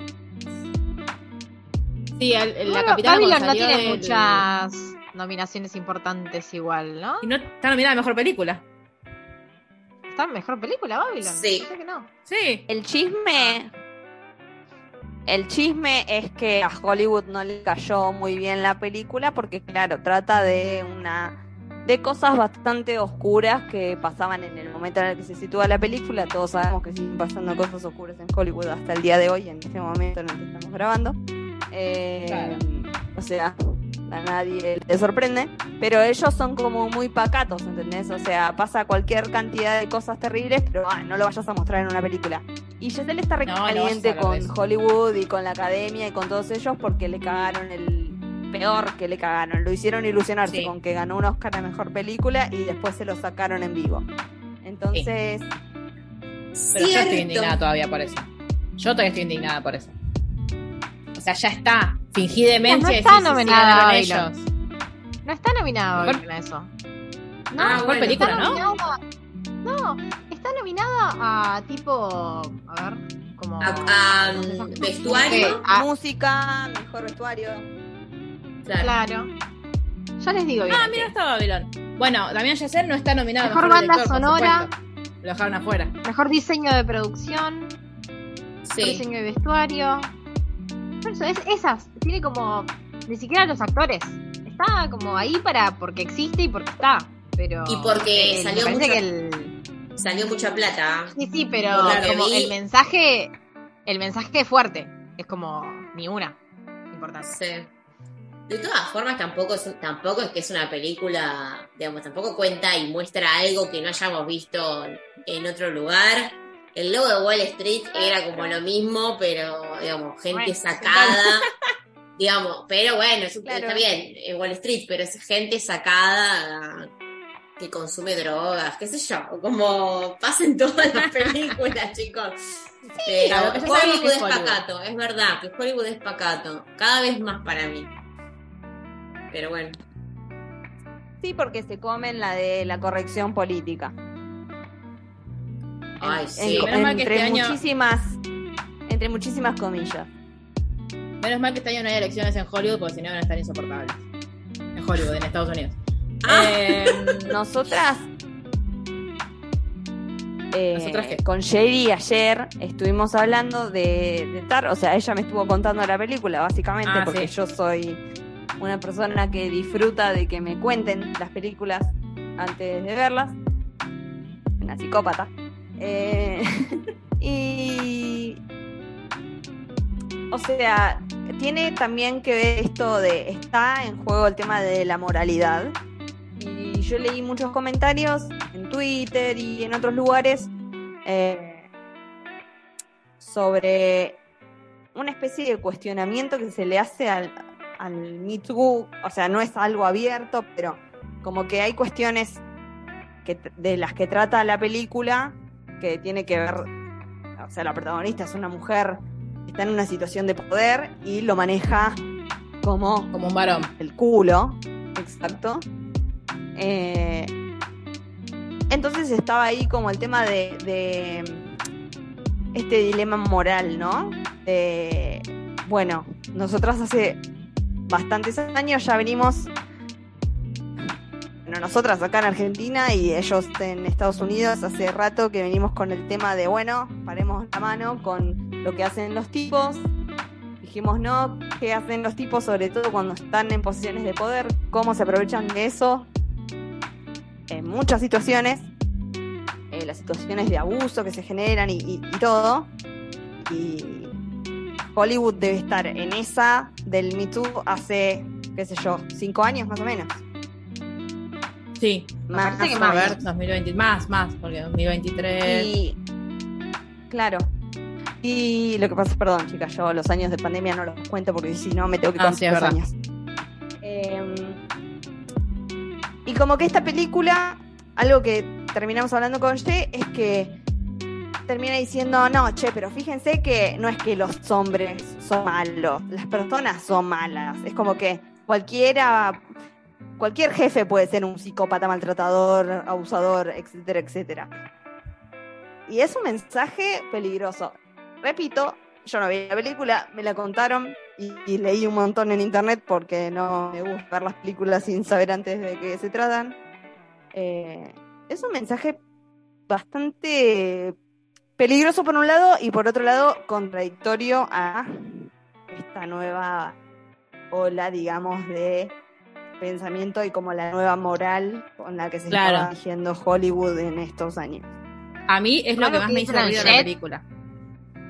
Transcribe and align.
Sí, 2.23 2.33
el- 2.35 2.57
el- 2.57 2.69
la 2.69 2.79
Bueno, 2.81 2.87
capitana 2.89 3.17
Babylon 3.19 3.47
no 3.47 3.53
tiene 3.53 3.89
muchas 3.89 4.73
nominaciones 5.15 5.77
importantes 5.77 6.53
igual, 6.55 7.01
¿no? 7.01 7.17
Y 7.23 7.27
no 7.27 7.37
está 7.37 7.71
nominada 7.71 7.93
a 7.93 7.97
mejor 7.97 8.15
película. 8.15 8.61
¿Está 10.09 10.27
mejor 10.27 10.61
película 10.61 10.99
Babylon? 10.99 11.33
Sí. 11.35 11.61
Yo 11.61 11.67
sé 11.69 11.79
que 11.79 11.85
no. 11.85 12.07
Sí. 12.23 12.65
El 12.69 12.83
chisme. 12.85 13.71
El 15.27 15.47
chisme 15.49 16.05
es 16.09 16.31
que 16.33 16.63
a 16.65 16.71
Hollywood 16.83 17.25
no 17.29 17.45
le 17.45 17.63
cayó 17.63 18.13
muy 18.13 18.37
bien 18.37 18.63
la 18.63 18.79
película 18.81 19.31
porque, 19.33 19.61
claro, 19.63 20.03
trata 20.03 20.43
de 20.43 20.85
una. 20.99 21.39
de 21.87 22.01
cosas 22.01 22.37
bastante 22.37 23.01
oscuras 23.01 23.63
que 23.69 23.97
pasaban 24.01 24.45
en 24.45 24.57
el 24.57 24.71
momento 24.71 25.01
en 25.01 25.07
el 25.07 25.17
que 25.17 25.25
se 25.25 25.35
sitúa 25.35 25.67
la 25.67 25.79
película. 25.79 26.27
Todos 26.27 26.53
sabemos 26.53 26.81
que 26.83 26.93
siguen 26.93 27.19
pasando 27.19 27.57
cosas 27.57 27.85
oscuras 27.85 28.17
en 28.21 28.27
Hollywood 28.37 28.69
hasta 28.69 28.93
el 28.93 29.03
día 29.03 29.19
de 29.19 29.31
hoy, 29.31 29.49
en 29.49 29.59
este 29.59 29.81
momento 29.81 30.21
en 30.21 30.31
el 30.31 30.37
que 30.37 30.45
estamos 30.45 30.71
grabando. 30.73 31.13
Eh, 31.73 32.25
Claro. 32.27 32.57
O 33.17 33.21
sea, 33.23 33.55
a 34.11 34.21
nadie 34.23 34.79
le 34.87 34.99
sorprende. 34.99 35.49
Pero 35.81 36.01
ellos 36.03 36.33
son 36.35 36.55
como 36.57 36.89
muy 36.89 37.09
pacatos, 37.09 37.63
¿entendés? 37.63 38.11
O 38.11 38.19
sea, 38.19 38.55
pasa 38.57 38.85
cualquier 38.85 39.31
cantidad 39.31 39.81
de 39.81 39.89
cosas 39.89 40.19
terribles, 40.19 40.63
pero 40.71 40.85
ah, 40.91 41.03
no 41.03 41.17
lo 41.17 41.25
vayas 41.27 41.47
a 41.49 41.55
mostrar 41.55 41.81
en 41.83 41.89
una 41.89 42.01
película. 42.03 42.43
Y 42.81 42.91
Giselle 42.91 43.21
está 43.21 43.37
No, 43.37 43.45
no 43.45 43.67
recaliente 43.67 44.15
de 44.15 44.17
con. 44.21 44.39
Hollywood 44.59 45.15
y 45.15 45.27
con 45.27 45.45
la 45.45 45.51
academia 45.51 46.09
y 46.09 46.11
con 46.11 46.29
todos 46.29 46.51
ellos 46.51 46.77
porque 46.81 47.09
le 47.09 47.21
cagaron 47.21 47.71
el 47.71 48.11
peor 48.51 48.93
que 48.97 49.09
le 49.09 49.19
cagaron. 49.19 49.63
Lo 49.65 49.73
hicieron 49.73 50.05
ilusionarse 50.05 50.57
Sí. 50.59 50.65
con 50.65 50.81
que 50.81 50.93
ganó 50.93 51.17
un 51.19 51.25
Oscar 51.25 51.57
a 51.57 51.63
mejor 51.63 51.93
película 51.93 52.49
y 52.51 52.65
después 52.65 52.95
se 52.97 53.05
lo 53.05 53.15
sacaron 53.17 53.63
en 53.63 53.73
vivo. 53.75 54.03
Entonces, 54.65 55.41
Pero 56.75 56.87
yo 56.87 56.99
estoy 56.99 57.19
indignada 57.19 57.59
todavía 57.59 57.89
por 57.89 58.01
eso. 58.01 58.17
Yo 58.77 58.91
todavía 58.93 59.09
estoy 59.09 59.23
indignada 59.23 59.63
por 59.63 59.75
eso. 59.75 59.91
O 61.23 61.25
sea, 61.25 61.35
ya 61.35 61.49
está. 61.51 61.97
Fingí 62.15 62.45
demencia 62.45 62.81
No 62.89 62.89
está 62.91 63.21
ganaron 63.21 63.47
Babylon. 63.47 63.95
ellos. 63.95 64.39
No 65.25 65.33
está 65.33 65.53
nominada 65.53 66.01
Mejor- 66.05 66.15
Babylon 66.17 66.33
a 66.35 66.39
eso. 66.39 66.57
Ah, 66.57 67.53
mejor 67.55 67.87
bueno. 67.87 68.01
película, 68.01 68.31
Está 68.33 68.43
¿no? 68.43 68.49
nominada. 68.55 68.99
No, 69.63 69.97
está 70.31 70.49
nominada 70.59 71.15
a 71.57 71.63
tipo. 71.69 72.43
A 72.67 72.83
ver, 72.91 72.99
como. 73.37 73.63
A, 73.63 73.67
a, 73.69 74.33
no 74.33 74.67
vestuario. 74.81 75.63
Ah. 75.65 75.85
música, 75.85 76.69
mejor 76.77 77.03
vestuario. 77.05 77.51
Claro. 78.65 78.83
Claro. 78.83 79.27
Ya 80.19 80.33
les 80.33 80.47
digo 80.47 80.65
bien. 80.65 80.77
Ah, 80.77 80.89
mira, 80.91 81.07
está 81.07 81.25
Babylon. 81.25 81.71
Bueno, 81.99 82.35
Damián 82.35 82.57
Yeser 82.57 82.89
no 82.89 82.97
está 82.97 83.15
nominado 83.15 83.47
a 83.47 83.49
Mejor 83.51 83.65
mejor 83.69 83.79
banda 83.79 83.95
director, 83.95 84.17
sonora. 84.17 84.69
Lo 85.23 85.29
dejaron 85.29 85.55
afuera. 85.55 85.85
Mejor 86.05 86.29
diseño 86.31 86.75
de 86.75 86.85
producción, 86.85 87.69
Sí. 88.75 88.83
diseño 88.83 89.19
de 89.19 89.23
vestuario. 89.23 90.01
Es 91.07 91.39
esas. 91.47 91.89
Tiene 92.01 92.21
como. 92.21 92.65
Ni 93.09 93.17
siquiera 93.17 93.47
los 93.47 93.61
actores. 93.61 93.99
Está 94.47 94.89
como 94.91 95.17
ahí 95.17 95.37
para. 95.39 95.77
porque 95.79 96.03
existe 96.03 96.43
y 96.43 96.49
porque 96.49 96.71
está. 96.71 96.99
Pero. 97.37 97.65
Y 97.69 97.77
porque 97.83 98.41
eh, 98.41 98.43
salió 98.43 98.69
mucho- 98.69 98.87
que 98.87 98.99
el. 98.99 99.63
Salió 99.95 100.27
mucha 100.27 100.55
plata. 100.55 101.07
Sí, 101.19 101.29
sí, 101.31 101.45
pero 101.51 101.71
como 102.09 102.27
el 102.27 102.49
mensaje. 102.49 103.31
El 103.85 103.99
mensaje 103.99 104.41
es 104.41 104.49
fuerte. 104.49 104.87
Es 105.19 105.27
como. 105.27 105.63
Ni 105.95 106.09
una. 106.09 106.37
Importante. 106.93 107.29
Sí. 107.29 107.67
De 108.49 108.59
todas 108.59 108.89
formas, 108.91 109.17
tampoco 109.17 109.55
es, 109.55 109.81
tampoco 109.81 110.21
es 110.21 110.29
que 110.31 110.41
es 110.41 110.51
una 110.51 110.69
película, 110.69 111.69
digamos, 111.79 112.03
tampoco 112.03 112.37
cuenta 112.37 112.77
y 112.77 112.91
muestra 112.91 113.39
algo 113.39 113.71
que 113.71 113.81
no 113.81 113.89
hayamos 113.89 114.27
visto 114.27 114.85
en 115.27 115.47
otro 115.47 115.71
lugar. 115.71 116.33
El 116.75 116.93
logo 116.93 117.07
de 117.09 117.23
Wall 117.25 117.41
Street 117.43 117.83
era 117.95 118.25
como 118.31 118.47
lo 118.47 118.61
mismo, 118.63 119.17
pero, 119.19 119.79
digamos, 119.81 120.21
gente 120.23 120.43
Bueno, 120.43 120.55
sacada. 120.55 121.41
digamos, 122.19 122.65
pero 122.69 122.97
bueno, 122.97 123.27
es 123.27 123.37
un- 123.37 123.43
Claro. 123.45 123.59
está 123.61 123.75
bien, 123.75 124.15
en 124.17 124.37
Wall 124.41 124.53
Street, 124.53 124.85
pero 124.89 125.03
es 125.03 125.23
gente 125.25 125.59
sacada 125.61 126.89
que 127.59 127.69
consume 127.71 128.17
drogas, 128.17 128.77
qué 128.79 128.87
sé 128.87 128.99
yo, 128.99 129.41
como 129.41 130.17
pasa 130.21 130.45
en 130.45 130.57
todas 130.57 130.95
las 130.95 131.11
películas, 131.13 131.93
chicos. 131.97 132.33
Claro, 133.29 133.53
sabemos 133.61 133.79
Hollywood 133.85 134.11
es 134.11 134.19
pacato, 134.19 134.83
es 134.83 134.97
verdad 134.97 135.41
que 135.41 135.53
Hollywood 135.59 135.87
es 135.87 135.97
pacato, 135.99 136.65
cada 136.77 137.03
vez 137.03 137.21
más 137.21 137.45
para 137.45 137.67
mí. 137.69 137.87
Pero 139.33 139.51
bueno, 139.51 139.71
Sí, 141.23 141.35
porque 141.35 141.63
se 141.63 141.79
comen 141.79 142.19
la 142.19 142.35
de 142.35 142.65
la 142.65 142.81
corrección 142.81 143.33
política. 143.33 143.93
Ay, 146.03 146.25
En- 146.25 146.29
sí. 146.31 146.59
Menos 146.65 146.81
mal 146.83 146.97
que 146.97 147.03
entre 147.03 147.15
este 147.17 147.27
año- 147.27 147.49
muchísimas, 147.49 148.01
entre 148.89 149.09
muchísimas 149.09 149.61
comillas. 149.61 150.07
Menos 151.23 151.41
mal 151.41 151.53
que 151.53 151.59
este 151.61 151.71
año 151.71 151.83
no 151.85 151.89
hay 151.89 151.97
elecciones 151.97 152.35
en 152.37 152.47
Hollywood 152.51 152.79
porque 152.81 152.95
si 152.95 153.03
no 153.03 153.09
van 153.09 153.19
a 153.19 153.21
estar 153.21 153.39
insoportables. 153.39 153.93
En 154.59 154.79
Hollywood, 154.89 155.15
en 155.15 155.23
Estados 155.23 155.49
Unidos. 155.57 155.73
Ah. 156.29 156.45
Eh, 156.49 156.85
Nosotras, 157.33 157.97
eh, 160.55 160.75
¿Nosotras 160.79 161.07
qué? 161.07 161.17
con 161.19 161.41
Sherry 161.41 161.91
ayer 161.91 162.49
estuvimos 162.61 163.15
hablando 163.15 163.71
de, 163.71 164.29
de 164.35 164.43
Tar, 164.49 164.67
o 164.67 164.75
sea, 164.77 164.95
ella 164.95 165.15
me 165.15 165.23
estuvo 165.23 165.47
contando 165.47 165.85
la 165.87 165.97
película 165.97 166.41
básicamente 166.43 166.91
Ah, 166.95 167.03
porque 167.05 167.27
sí. 167.27 167.35
yo 167.37 167.47
soy 167.47 167.97
una 168.61 168.79
persona 168.79 169.31
que 169.31 169.49
disfruta 169.49 170.13
de 170.13 170.27
que 170.29 170.41
me 170.41 170.59
cuenten 170.61 171.13
las 171.19 171.31
películas 171.31 171.87
antes 172.37 172.85
de 172.85 172.95
verlas, 172.95 173.31
una 174.61 174.77
psicópata. 174.77 175.27
Eh, 175.79 176.43
y, 177.21 178.37
o 180.31 180.39
sea, 180.39 181.01
tiene 181.39 181.73
también 181.73 182.23
que 182.23 182.35
ver 182.35 182.59
esto 182.61 182.99
de, 182.99 183.31
está 183.31 183.85
en 183.85 184.03
juego 184.05 184.27
el 184.29 184.35
tema 184.35 184.61
de 184.61 184.85
la 184.85 184.99
moralidad. 184.99 185.71
Y 186.39 186.81
yo 186.81 186.99
leí 186.99 187.23
muchos 187.23 187.51
comentarios 187.53 188.29
en 188.55 188.69
Twitter 188.69 189.37
y 189.39 189.65
en 189.65 189.75
otros 189.75 189.95
lugares 189.95 190.49
eh, 191.07 191.69
sobre 193.19 194.17
una 194.95 195.11
especie 195.11 195.47
de 195.47 195.57
cuestionamiento 195.61 196.39
que 196.39 196.51
se 196.51 196.67
le 196.67 196.79
hace 196.79 197.09
al, 197.09 197.33
al 197.79 197.93
Me 198.21 198.39
Too. 198.39 198.89
O 199.05 199.11
sea, 199.11 199.29
no 199.29 199.41
es 199.41 199.57
algo 199.57 199.85
abierto, 199.85 200.45
pero 200.55 200.77
como 201.23 201.49
que 201.49 201.61
hay 201.61 201.73
cuestiones 201.75 202.41
que, 203.25 203.39
de 203.57 203.77
las 203.77 203.95
que 203.95 204.07
trata 204.07 204.45
la 204.45 204.59
película 204.59 205.33
que 205.83 205.99
tiene 205.99 206.25
que 206.25 206.39
ver. 206.39 206.55
O 206.55 207.51
sea, 207.51 207.65
la 207.65 207.75
protagonista 207.75 208.25
es 208.25 208.35
una 208.35 208.49
mujer 208.49 208.99
que 209.45 209.51
está 209.51 209.65
en 209.65 209.71
una 209.71 209.85
situación 209.85 210.29
de 210.29 210.37
poder 210.37 210.91
y 211.05 211.23
lo 211.23 211.35
maneja 211.35 211.93
como 212.63 213.11
como 213.11 213.27
un 213.27 213.35
varón. 213.35 213.63
el 213.81 213.93
culo, 213.95 214.57
exacto. 214.97 215.59
Eh, 216.57 217.27
entonces 218.71 219.11
estaba 219.11 219.43
ahí 219.43 219.67
como 219.67 219.91
el 219.91 219.99
tema 219.99 220.23
de, 220.25 220.57
de 220.65 221.25
este 222.55 222.77
dilema 222.79 223.17
moral, 223.17 223.77
¿no? 223.77 224.11
De, 224.47 225.21
bueno, 225.69 226.07
nosotras 226.33 226.81
hace 226.81 227.19
bastantes 227.89 228.39
años 228.39 228.85
ya 228.85 228.97
venimos 228.97 229.49
bueno, 231.53 231.67
nosotras 231.67 232.01
acá 232.01 232.21
en 232.21 232.25
Argentina 232.25 232.95
y 232.95 233.13
ellos 233.13 233.45
en 233.61 233.85
Estados 233.85 234.23
Unidos 234.23 234.63
hace 234.63 234.91
rato 234.91 235.31
que 235.31 235.43
venimos 235.43 235.73
con 235.73 235.93
el 235.93 236.09
tema 236.09 236.35
de, 236.35 236.47
bueno, 236.47 236.89
paremos 237.05 237.45
la 237.53 237.61
mano 237.61 238.03
con 238.03 238.49
lo 238.65 238.75
que 238.75 238.83
hacen 238.83 239.15
los 239.15 239.29
tipos. 239.29 239.77
Dijimos, 240.63 240.99
no, 240.99 241.39
¿qué 241.61 241.75
hacen 241.75 242.03
los 242.03 242.17
tipos, 242.17 242.45
sobre 242.45 242.71
todo 242.71 242.91
cuando 242.91 243.13
están 243.13 243.53
en 243.53 243.61
posiciones 243.61 244.03
de 244.03 244.15
poder? 244.15 244.47
¿Cómo 244.71 244.95
se 244.95 245.03
aprovechan 245.03 245.47
de 245.49 245.67
eso? 245.67 246.07
En 247.51 247.69
muchas 247.69 248.01
situaciones, 248.01 248.59
eh, 249.73 249.85
las 249.85 249.99
situaciones 249.99 250.49
de 250.49 250.57
abuso 250.57 251.05
que 251.05 251.13
se 251.13 251.23
generan 251.23 251.69
y, 251.69 251.77
y- 251.77 252.01
todo. 252.19 252.67
Y 253.51 253.85
Hollywood 254.95 255.35
debe 255.35 255.59
estar 255.59 255.87
en 255.87 256.15
esa 256.15 256.71
del 256.87 257.15
Me 257.15 257.27
Too 257.27 257.45
hace, 257.67 258.25
qué 258.57 258.65
sé 258.65 258.75
yo, 258.83 258.97
cinco 259.15 259.45
años 259.45 259.69
más 259.69 259.81
o 259.81 259.85
menos. 259.85 260.09
Sí. 261.83 262.07
Más, 262.29 262.55
que 262.61 262.75
A 262.75 262.79
más. 262.79 262.95
ver, 262.95 263.19
2020, 263.25 263.75
más, 263.75 264.09
más, 264.09 264.33
porque 264.41 264.61
2023. 264.61 265.67
Y 265.67 265.97
claro. 267.11 267.39
Y 268.23 268.79
lo 268.79 268.89
que 268.89 268.95
pasa, 268.95 269.17
perdón, 269.17 269.49
chicas, 269.51 269.75
yo 269.75 269.93
los 269.93 270.09
años 270.09 270.31
de 270.31 270.37
pandemia 270.37 270.77
no 270.77 270.85
los 270.85 271.09
cuento 271.09 271.35
porque 271.35 271.57
si 271.57 271.71
no 271.71 271.89
me 271.89 271.99
tengo 271.99 272.13
que 272.13 272.21
Ah, 272.21 272.31
contar 272.31 272.39
sí, 272.39 272.47
años. 272.47 272.95
Em, 273.83 274.33
y 276.25 276.35
como 276.35 276.57
que 276.57 276.67
esta 276.67 276.85
película, 276.85 277.59
algo 277.97 278.23
que 278.23 278.45
terminamos 278.73 279.13
hablando 279.13 279.41
con 279.41 279.57
Ye, 279.57 279.89
es 279.93 280.07
que 280.15 280.63
termina 281.49 281.75
diciendo, 281.79 282.29
no, 282.29 282.49
che, 282.53 282.71
pero 282.71 282.93
fíjense 282.93 283.43
que 283.43 283.77
no 283.77 283.89
es 283.89 283.97
que 283.97 284.15
los 284.15 284.49
hombres 284.53 285.03
son 285.19 285.45
malos, 285.45 286.01
las 286.11 286.27
personas 286.27 286.81
son 286.81 287.07
malas. 287.07 287.57
Es 287.65 287.75
como 287.75 287.97
que 287.99 288.21
cualquiera, 288.47 289.33
cualquier 290.19 290.53
jefe 290.53 290.87
puede 290.87 291.07
ser 291.07 291.25
un 291.25 291.39
psicópata, 291.39 291.89
maltratador, 291.89 292.85
abusador, 292.87 293.49
etcétera, 293.49 294.01
etcétera. 294.01 294.49
Y 295.89 296.01
es 296.01 296.15
un 296.17 296.23
mensaje 296.23 297.03
peligroso. 297.11 297.73
Repito, 298.23 298.75
yo 299.05 299.21
no 299.21 299.29
vi 299.29 299.49
la 299.49 299.55
película, 299.55 300.09
me 300.15 300.23
la 300.23 300.35
contaron 300.35 300.95
y, 301.19 301.59
leí 301.59 301.87
un 301.87 301.95
montón 301.95 302.33
en 302.33 302.41
internet 302.41 302.83
porque 302.87 303.31
no 303.31 303.71
me 303.73 303.83
gusta 303.83 304.09
ver 304.11 304.23
las 304.23 304.35
películas 304.35 304.85
sin 304.85 305.05
saber 305.05 305.33
antes 305.33 305.61
de 305.61 305.79
qué 305.79 305.99
se 305.99 306.11
tratan. 306.11 306.55
Eh, 307.33 307.93
es 308.29 308.43
un 308.43 308.53
mensaje 308.53 308.99
bastante 309.67 310.95
peligroso 311.57 312.05
por 312.05 312.17
un 312.17 312.27
lado 312.27 312.57
y 312.61 312.71
por 312.71 312.89
otro 312.89 313.05
lado 313.05 313.37
contradictorio 313.47 314.49
a 314.51 314.87
esta 315.77 316.07
nueva 316.07 316.75
ola, 317.51 317.91
digamos, 317.91 318.47
de 318.49 318.91
pensamiento 319.63 320.25
y 320.25 320.31
como 320.33 320.53
la 320.53 320.73
nueva 320.73 320.97
moral 320.97 321.65
con 321.77 321.97
la 321.97 322.11
que 322.11 322.19
se 322.19 322.29
Claro. 322.31 322.57
está 322.57 322.69
dirigiendo 322.71 323.13
Hollywood 323.25 323.79
en 323.79 324.01
estos 324.01 324.37
años. 324.37 324.63
A 325.29 325.41
mí 325.41 325.63
es 325.65 325.79
lo 325.79 325.87
que 325.93 325.99
más 325.99 326.09
que 326.09 326.13
me 326.15 326.21
hizo 326.23 326.33
ruido 326.33 326.65
de 326.65 326.71
la 326.73 326.79
película. 326.79 327.23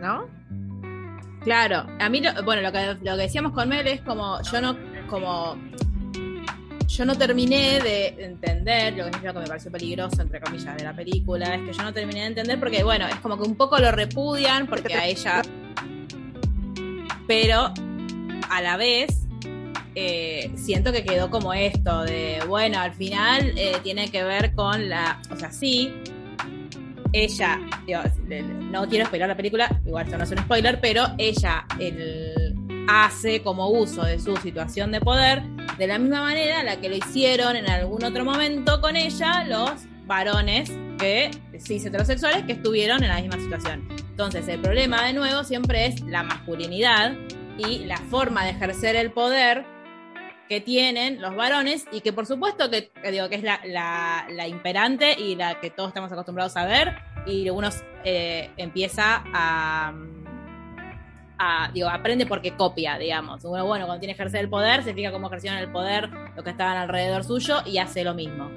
¿No? 0.01 0.27
Claro, 1.45 1.87
a 2.01 2.09
mí, 2.09 2.21
lo- 2.23 2.43
bueno, 2.43 2.63
lo 2.63 2.73
que, 2.73 2.95
lo 3.03 3.17
que 3.17 3.23
decíamos 3.23 3.53
con 3.53 3.69
Mel 3.69 3.87
es 3.87 4.01
como, 4.01 4.41
yo 4.51 4.61
no, 4.63 4.77
como, 5.09 5.57
yo 6.89 7.05
no 7.05 7.15
terminé 7.19 7.81
de 7.81 8.25
entender, 8.25 8.95
lo 8.95 9.05
que 9.11 9.11
es 9.19 9.23
lo 9.23 9.33
que 9.35 9.39
me 9.41 9.47
pareció 9.47 9.71
peligroso, 9.71 10.23
entre 10.23 10.41
comillas, 10.41 10.75
de 10.75 10.85
la 10.85 10.95
película, 10.97 11.55
es 11.55 11.63
que 11.63 11.73
yo 11.75 11.83
no 11.83 11.93
terminé 11.93 12.21
de 12.21 12.27
entender 12.29 12.59
porque, 12.59 12.83
bueno, 12.83 13.07
es 13.09 13.17
como 13.17 13.37
que 13.37 13.43
un 13.43 13.57
poco 13.57 13.79
lo 13.79 13.93
repudian 13.93 14.67
porque 14.67 14.95
a 14.95 15.05
ella, 15.05 15.43
pero 17.27 17.73
a 18.51 18.61
la 18.63 18.77
vez 18.79 19.22
eh, 19.95 20.51
siento 20.57 20.93
que 20.93 21.05
quedó 21.05 21.31
como 21.31 21.53
esto 21.53 22.03
de, 22.03 22.41
bueno, 22.49 22.79
al 22.81 22.93
final 22.95 23.53
eh, 23.57 23.77
tiene 23.83 24.11
que 24.11 24.23
ver 24.25 24.53
con 24.55 24.89
la, 24.89 25.21
o 25.31 25.37
sea, 25.37 25.51
sí, 25.53 25.93
ella, 27.13 27.61
no 28.71 28.89
quiero 28.89 29.07
spoiler 29.07 29.29
la 29.29 29.37
película, 29.37 29.81
igual 29.85 30.07
esto 30.07 30.17
no 30.17 30.25
es 30.25 30.31
un 30.31 30.39
spoiler, 30.39 30.81
pero 30.81 31.07
ella 31.19 31.67
el- 31.79 32.55
hace 32.89 33.43
como 33.43 33.69
uso 33.69 34.03
de 34.03 34.19
su 34.19 34.37
situación 34.39 34.91
de 34.93 35.01
poder 35.01 35.43
de 35.79 35.87
la 35.87 35.99
misma 35.99 36.23
manera 36.23 36.61
en 36.61 36.67
la 36.67 36.81
que 36.81 36.89
lo 36.89 36.97
hicieron 36.97 37.55
en 37.55 37.69
algún 37.71 38.03
otro 38.03 38.25
momento 38.25 38.81
con 38.81 38.97
ella 38.97 39.45
los 39.45 39.71
varones 40.07 40.71
que 40.99 41.31
cis 41.59 41.85
heterosexuales 41.85 42.45
que 42.45 42.53
estuvieron 42.53 43.03
en 43.05 43.09
la 43.11 43.21
misma 43.21 43.37
situación. 43.39 43.89
Entonces, 44.11 44.49
el 44.49 44.61
problema 44.61 45.07
de 45.07 45.13
nuevo 45.13 45.45
siempre 45.45 45.87
es 45.87 46.01
la 46.03 46.23
masculinidad 46.23 47.15
y 47.57 47.81
la 47.85 47.99
forma 47.99 48.45
de 48.45 48.51
ejercer 48.51 48.97
el 48.97 49.13
poder 49.13 49.65
que 50.53 50.61
tienen 50.61 51.19
los 51.23 51.35
varones 51.35 51.87
y 51.93 52.03
que 52.03 52.13
por 52.13 52.27
supuesto 52.27 52.69
que, 52.71 52.91
digo 53.11 53.31
que 53.31 53.37
es 53.37 53.43
la, 53.43 54.47
imperante 54.47 55.19
y 55.19 55.35
la 55.35 55.59
que 55.61 55.71
todos 55.71 55.89
estamos 55.89 56.13
acostumbrados 56.13 56.59
a 56.59 56.67
ver 56.67 56.95
y 57.25 57.49
uno 57.49 57.71
eh, 58.05 58.51
empieza 58.59 59.25
a, 59.33 59.95
a- 61.39 61.71
digo 61.73 61.89
aprende 61.89 62.27
porque 62.27 62.53
copia 62.53 62.99
digamos. 62.99 63.43
Uno 63.47 63.65
bueno 63.65 63.87
cuando 63.87 64.01
tiene 64.01 64.13
ejercer 64.13 64.43
el 64.43 64.51
poder 64.51 64.85
se 64.85 64.93
fija 64.93 65.11
cómo 65.11 65.29
ejercieron 65.29 65.59
el 65.59 65.73
poder 65.73 66.11
los 66.37 66.45
que 66.45 66.51
estaban 66.51 66.77
alrededor 66.77 67.25
suyo 67.25 67.63
y 67.65 67.79
hace 67.79 68.05
lo 68.05 68.13
mismo. 68.13 68.51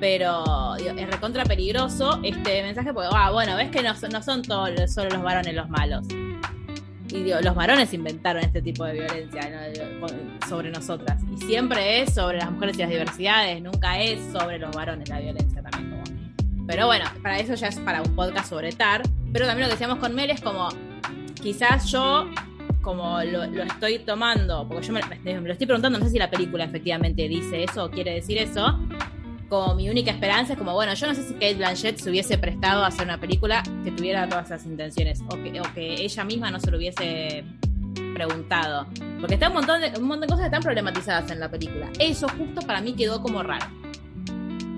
Pero 0.00 0.76
es 0.76 1.10
recontra 1.10 1.44
peligroso 1.44 2.20
este 2.22 2.62
mensaje 2.62 2.94
porque 2.94 3.10
ah 3.12 3.30
bueno 3.32 3.54
ves 3.54 3.70
que 3.70 3.82
no, 3.82 3.92
no 4.10 4.22
son 4.22 4.40
todos 4.40 4.70
solo 4.90 5.10
los 5.10 5.22
varones 5.22 5.54
los 5.54 5.68
malos 5.68 6.06
y 7.10 7.22
digo, 7.22 7.38
los 7.42 7.54
varones 7.54 7.92
inventaron 7.92 8.42
este 8.42 8.62
tipo 8.62 8.84
de 8.84 8.94
violencia 8.94 9.50
¿no? 9.50 10.08
Sobre 10.48 10.70
nosotras. 10.70 11.20
Y 11.32 11.44
siempre 11.44 12.00
es 12.00 12.14
sobre 12.14 12.38
las 12.38 12.50
mujeres 12.50 12.76
y 12.76 12.80
las 12.80 12.90
diversidades, 12.90 13.62
nunca 13.62 14.00
es 14.00 14.20
sobre 14.32 14.58
los 14.58 14.74
varones 14.74 15.08
la 15.08 15.20
violencia 15.20 15.62
también. 15.62 15.90
Como. 15.90 16.66
Pero 16.66 16.86
bueno, 16.86 17.04
para 17.22 17.38
eso 17.38 17.54
ya 17.54 17.68
es 17.68 17.78
para 17.80 18.02
un 18.02 18.16
podcast 18.16 18.48
sobre 18.48 18.72
TAR. 18.72 19.02
Pero 19.32 19.46
también 19.46 19.68
lo 19.68 19.70
que 19.70 19.74
decíamos 19.74 19.98
con 19.98 20.14
Mel 20.14 20.30
es 20.30 20.40
como, 20.40 20.68
quizás 21.34 21.90
yo, 21.90 22.30
como 22.80 23.22
lo, 23.22 23.46
lo 23.46 23.64
estoy 23.64 23.98
tomando, 23.98 24.66
porque 24.66 24.86
yo 24.86 24.92
me, 24.92 25.00
me 25.24 25.40
lo 25.40 25.52
estoy 25.52 25.66
preguntando, 25.66 25.98
no 25.98 26.04
sé 26.06 26.12
si 26.12 26.18
la 26.18 26.30
película 26.30 26.64
efectivamente 26.64 27.28
dice 27.28 27.64
eso 27.64 27.84
o 27.84 27.90
quiere 27.90 28.14
decir 28.14 28.38
eso. 28.38 28.78
Como 29.54 29.74
mi 29.76 29.88
única 29.88 30.10
esperanza 30.10 30.54
es 30.54 30.58
como, 30.58 30.72
bueno, 30.72 30.94
yo 30.94 31.06
no 31.06 31.14
sé 31.14 31.22
si 31.22 31.34
Kate 31.34 31.54
Blanchett 31.54 31.98
se 31.98 32.10
hubiese 32.10 32.38
prestado 32.38 32.82
a 32.82 32.88
hacer 32.88 33.04
una 33.04 33.20
película 33.20 33.62
que 33.84 33.92
tuviera 33.92 34.28
todas 34.28 34.46
esas 34.46 34.66
intenciones 34.66 35.20
o 35.30 35.36
que, 35.40 35.60
o 35.60 35.64
que 35.74 35.94
ella 36.02 36.24
misma 36.24 36.50
no 36.50 36.58
se 36.58 36.72
lo 36.72 36.76
hubiese 36.76 37.44
preguntado. 38.14 38.86
Porque 39.20 39.34
está 39.34 39.46
un 39.48 39.54
montón, 39.54 39.80
de, 39.80 39.92
un 39.96 40.06
montón 40.08 40.22
de 40.22 40.26
cosas 40.26 40.40
que 40.40 40.46
están 40.46 40.62
problematizadas 40.62 41.30
en 41.30 41.38
la 41.38 41.48
película. 41.48 41.88
Eso 42.00 42.26
justo 42.36 42.62
para 42.66 42.80
mí 42.80 42.94
quedó 42.94 43.22
como 43.22 43.44
raro. 43.44 43.66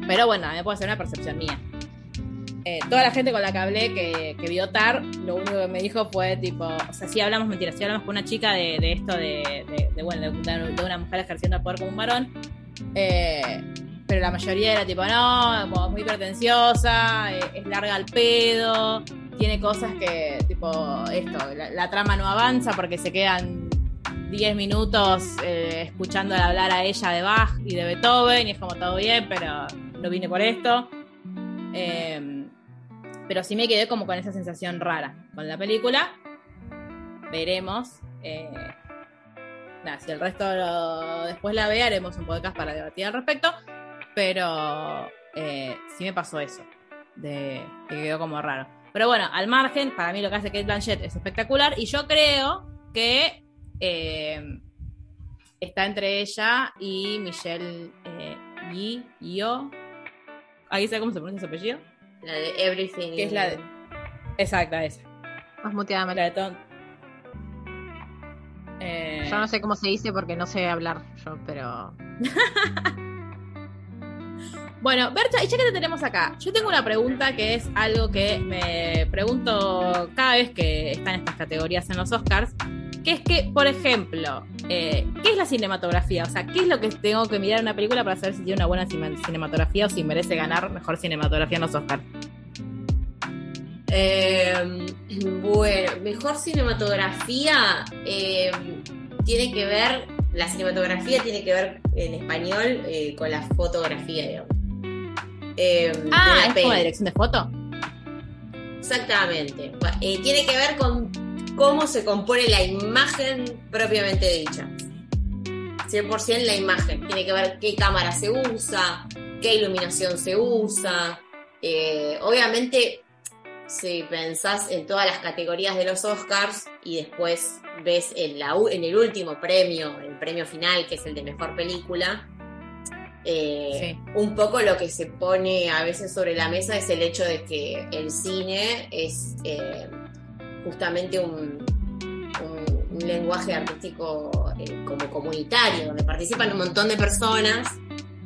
Pero 0.07 0.27
bueno, 0.27 0.47
me 0.53 0.63
puede 0.63 0.77
ser 0.77 0.89
una 0.89 0.99
percepción 0.99 1.39
mía. 1.39 1.59
Eh, 2.67 2.81
toda 2.91 3.03
la 3.03 3.11
gente 3.13 3.33
con 3.33 3.41
la 3.41 3.53
que 3.53 3.59
hablé 3.59 3.95
que, 3.95 4.37
que 4.39 4.49
vio 4.49 4.69
TAR, 4.69 5.03
lo 5.25 5.37
único 5.37 5.53
que 5.59 5.69
me 5.69 5.81
dijo 5.81 6.05
fue 6.11 6.37
tipo, 6.37 6.67
o 6.67 6.93
sea, 6.93 7.09
sí 7.09 7.21
hablamos 7.21 7.49
mentiras, 7.49 7.77
sí 7.77 7.85
hablamos 7.85 8.05
con 8.05 8.15
una 8.17 8.25
chica 8.27 8.53
de, 8.53 8.77
de 8.79 8.93
esto 8.93 9.17
de, 9.17 9.65
de- 9.71 9.89
de, 9.97 10.03
bueno, 10.03 10.31
de 10.33 10.85
una 10.85 10.99
mujer 10.99 11.21
ejerciendo 11.21 11.57
el 11.57 11.63
poder 11.63 11.79
como 11.79 11.91
un 11.93 11.97
varón. 11.97 12.33
Eh, 12.95 13.63
pero 14.07 14.21
la 14.21 14.31
mayoría 14.31 14.73
era 14.73 14.87
tipo, 14.87 15.05
no, 15.05 15.69
como 15.73 15.91
muy 15.91 16.05
pretenciosa, 16.05 17.33
eh, 17.35 17.41
es 17.55 17.67
larga 17.67 17.95
al 17.95 18.05
pedo, 18.07 19.03
tiene 19.39 19.61
cosas 19.61 19.93
que, 19.99 20.39
tipo, 20.49 21.05
esto, 21.11 21.39
la, 21.55 21.91
trama 21.91 22.17
no 22.17 22.27
avanza 22.27 22.73
porque 22.73 22.99
se 22.99 23.13
quedan 23.13 23.69
10 24.31 24.57
minutos 24.57 25.25
eh, 25.43 25.83
escuchándola 25.87 26.47
hablar 26.47 26.71
a 26.73 26.85
ella 26.85 27.11
de 27.11 27.23
Bach 27.23 27.51
y 27.65 27.75
de 27.75 27.85
Beethoven, 27.85 28.49
y 28.49 28.53
es 28.53 28.59
como 28.59 28.75
todo 28.75 28.97
bien, 28.97 29.29
pero 29.29 29.67
no 30.01 30.11
vine 30.11 30.29
por 30.29 30.41
esto. 30.41 30.89
Eh, 31.75 32.45
pero 33.29 33.43
sí 33.43 33.57
me 33.57 33.67
quedé 33.67 33.89
como 33.89 34.07
con 34.07 34.17
esa 34.17 34.33
sensación 34.33 34.81
rara 34.81 35.15
con 35.35 35.49
la 35.49 35.59
película. 35.59 36.13
Veremos. 37.33 38.01
eh, 38.23 38.49
si 40.01 40.11
el 40.11 40.19
resto 40.19 40.45
lo- 40.55 41.27
después 41.27 41.55
la 41.55 41.69
ve, 41.69 41.83
haremos 41.83 42.17
un 42.17 42.27
podcast 42.27 42.57
para 42.57 42.75
debatir 42.75 43.07
al 43.07 43.13
respecto. 43.13 43.53
Pero 44.17 45.11
eh, 45.35 45.77
sí 45.99 46.05
me 46.05 46.15
pasó 46.15 46.41
eso. 46.41 46.65
De 47.17 47.63
que 47.87 48.03
quedó 48.03 48.19
como 48.19 48.41
raro. 48.41 48.67
Pero 48.95 49.09
bueno, 49.09 49.27
al 49.31 49.47
margen, 49.47 49.95
para 49.95 50.11
mí 50.15 50.23
lo 50.23 50.31
que 50.31 50.37
hace 50.37 50.49
Kate 50.49 50.65
Blanchett 50.65 51.03
es 51.03 51.15
espectacular. 51.15 51.75
Y 51.77 51.85
yo 51.85 52.07
creo 52.07 52.67
que 52.95 53.45
eh, 53.79 54.59
está 55.61 55.85
entre 55.85 56.23
ella 56.23 56.73
y 56.81 57.19
Michelle 57.21 57.91
eh, 58.07 58.37
Yi, 58.73 59.05
Yo. 59.21 59.71
¿Ahí 60.71 60.89
sabe 60.89 61.01
cómo 61.01 61.13
se 61.13 61.21
pronuncia 61.21 61.47
su 61.47 61.55
apellido? 61.55 61.79
La 62.23 62.33
de 62.33 62.55
Everything. 62.57 63.17
Que 63.17 63.25
es 63.25 63.33
la 63.33 63.51
de. 63.51 63.59
Exacta, 64.39 64.83
esa. 64.83 65.03
Más 65.63 65.75
muteada, 65.75 66.15
La 66.15 66.25
de 66.25 66.31
Ton. 66.31 66.57
Eh, 68.81 69.27
Yo 69.29 69.37
no 69.37 69.47
sé 69.47 69.61
cómo 69.61 69.77
se 69.77 69.89
dice 69.89 70.11
porque 70.11 70.37
no 70.37 70.47
sé 70.47 70.67
hablar 70.67 71.03
yo, 71.23 71.37
pero. 71.45 71.95
Bueno, 74.83 75.11
Bercha, 75.13 75.43
y 75.43 75.49
ya 75.49 75.57
que 75.57 75.65
te 75.65 75.73
tenemos 75.73 76.03
acá, 76.03 76.37
yo 76.39 76.53
tengo 76.53 76.69
una 76.69 76.85
pregunta 76.85 77.35
que 77.35 77.55
es 77.55 77.69
algo 77.75 78.11
que 78.11 78.39
me 78.39 79.07
pregunto 79.11 80.11
cada 80.15 80.37
vez 80.37 80.51
que 80.51 80.93
están 80.93 81.17
estas 81.17 81.35
categorías 81.37 81.89
en 81.91 81.97
los 81.97 82.13
Oscars, 82.13 82.55
que 83.03 83.13
es 83.13 83.21
que, 83.21 83.51
por 83.55 83.67
ejemplo, 83.67 84.45
eh, 84.69 85.07
¿qué 85.23 85.31
es 85.31 85.37
la 85.37 85.47
cinematografía? 85.47 86.25
O 86.25 86.27
sea, 86.27 86.47
¿qué 86.47 86.61
es 86.61 86.67
lo 86.67 86.81
que 86.81 86.89
tengo 86.89 87.27
que 87.27 87.39
mirar 87.39 87.61
en 87.61 87.65
una 87.65 87.75
película 87.75 88.05
para 88.05 88.17
saber 88.17 88.35
si 88.35 88.43
tiene 88.43 88.57
una 88.57 88.67
buena 88.67 88.87
cinematografía 88.87 89.87
o 89.87 89.89
si 89.89 90.05
merece 90.05 90.37
ganar 90.37 90.71
mejor 90.71 90.99
cinematografía 90.99 91.57
en 91.57 91.63
los 91.63 91.75
Oscars? 91.75 92.03
Eh, 93.89 94.87
bueno, 95.41 95.93
mejor 96.03 96.37
cinematografía 96.37 97.85
eh, 98.05 98.51
tiene 99.25 99.53
que 99.53 99.65
ver, 99.65 100.07
la 100.35 100.49
cinematografía 100.49 101.23
tiene 101.23 101.45
que 101.45 101.53
ver 101.53 101.81
en 101.95 102.15
español 102.15 102.83
eh, 102.87 103.15
con 103.17 103.31
la 103.31 103.43
fotografía, 103.43 104.27
digamos. 104.29 104.56
Eh, 105.57 105.93
ah, 106.13 106.51
de 106.55 106.61
es 106.61 106.63
como 106.63 106.73
la 106.73 106.79
dirección 106.79 107.05
de 107.07 107.13
foto. 107.13 107.51
Exactamente. 108.79 109.73
Eh, 110.01 110.21
tiene 110.23 110.47
que 110.47 110.57
ver 110.57 110.77
con 110.77 111.11
cómo 111.57 111.87
se 111.87 112.05
compone 112.05 112.49
la 112.49 112.63
imagen 112.63 113.45
propiamente 113.71 114.31
dicha. 114.39 114.69
100% 115.89 116.45
la 116.45 116.55
imagen. 116.57 117.07
Tiene 117.07 117.25
que 117.25 117.33
ver 117.33 117.59
qué 117.61 117.75
cámara 117.77 118.13
se 118.13 118.31
usa, 118.31 119.07
qué 119.41 119.55
iluminación 119.55 120.19
se 120.19 120.37
usa. 120.37 121.21
Eh, 121.63 122.19
obviamente, 122.23 123.03
si 123.67 124.05
pensás 124.05 124.71
en 124.71 124.87
todas 124.87 125.07
las 125.07 125.19
categorías 125.19 125.77
de 125.77 125.85
los 125.85 126.05
Oscars 126.05 126.67
y 126.85 126.97
después 126.97 127.61
ves 127.85 128.13
en, 128.17 128.39
la, 128.39 128.57
u- 128.57 128.69
en 128.69 128.85
el 128.85 128.97
último 128.97 129.41
premio, 129.41 129.99
el 130.01 130.19
premio 130.19 130.47
final, 130.47 130.87
que 130.87 130.97
es 130.97 131.07
el 131.07 131.15
de 131.15 131.23
mejor 131.23 131.57
película, 131.57 132.29
eh, 133.27 133.99
un 134.15 134.35
poco 134.35 134.61
lo 134.61 134.77
que 134.77 134.89
se 134.89 135.07
pone 135.07 135.69
a 135.69 135.83
veces 135.85 136.13
sobre 136.15 136.35
la 136.37 136.49
mesa 136.49 136.77
es 136.77 136.89
el 136.91 137.03
hecho 137.03 137.25
de 137.25 137.43
que 137.45 137.87
el 137.93 138.11
cine 138.11 138.89
es 138.93 139.35
eh, 139.45 139.89
justamente 140.65 141.19
un, 141.19 141.65
un- 142.43 142.87
un 142.93 143.07
lenguaje 143.07 143.53
artístico 143.53 144.31
eh, 144.59 144.85
como 144.87 145.11
comunitario, 145.11 145.87
donde 145.89 146.05
participan 146.05 146.53
un 146.53 146.59
montón 146.59 146.89
de 146.89 146.97
personas. 146.97 147.69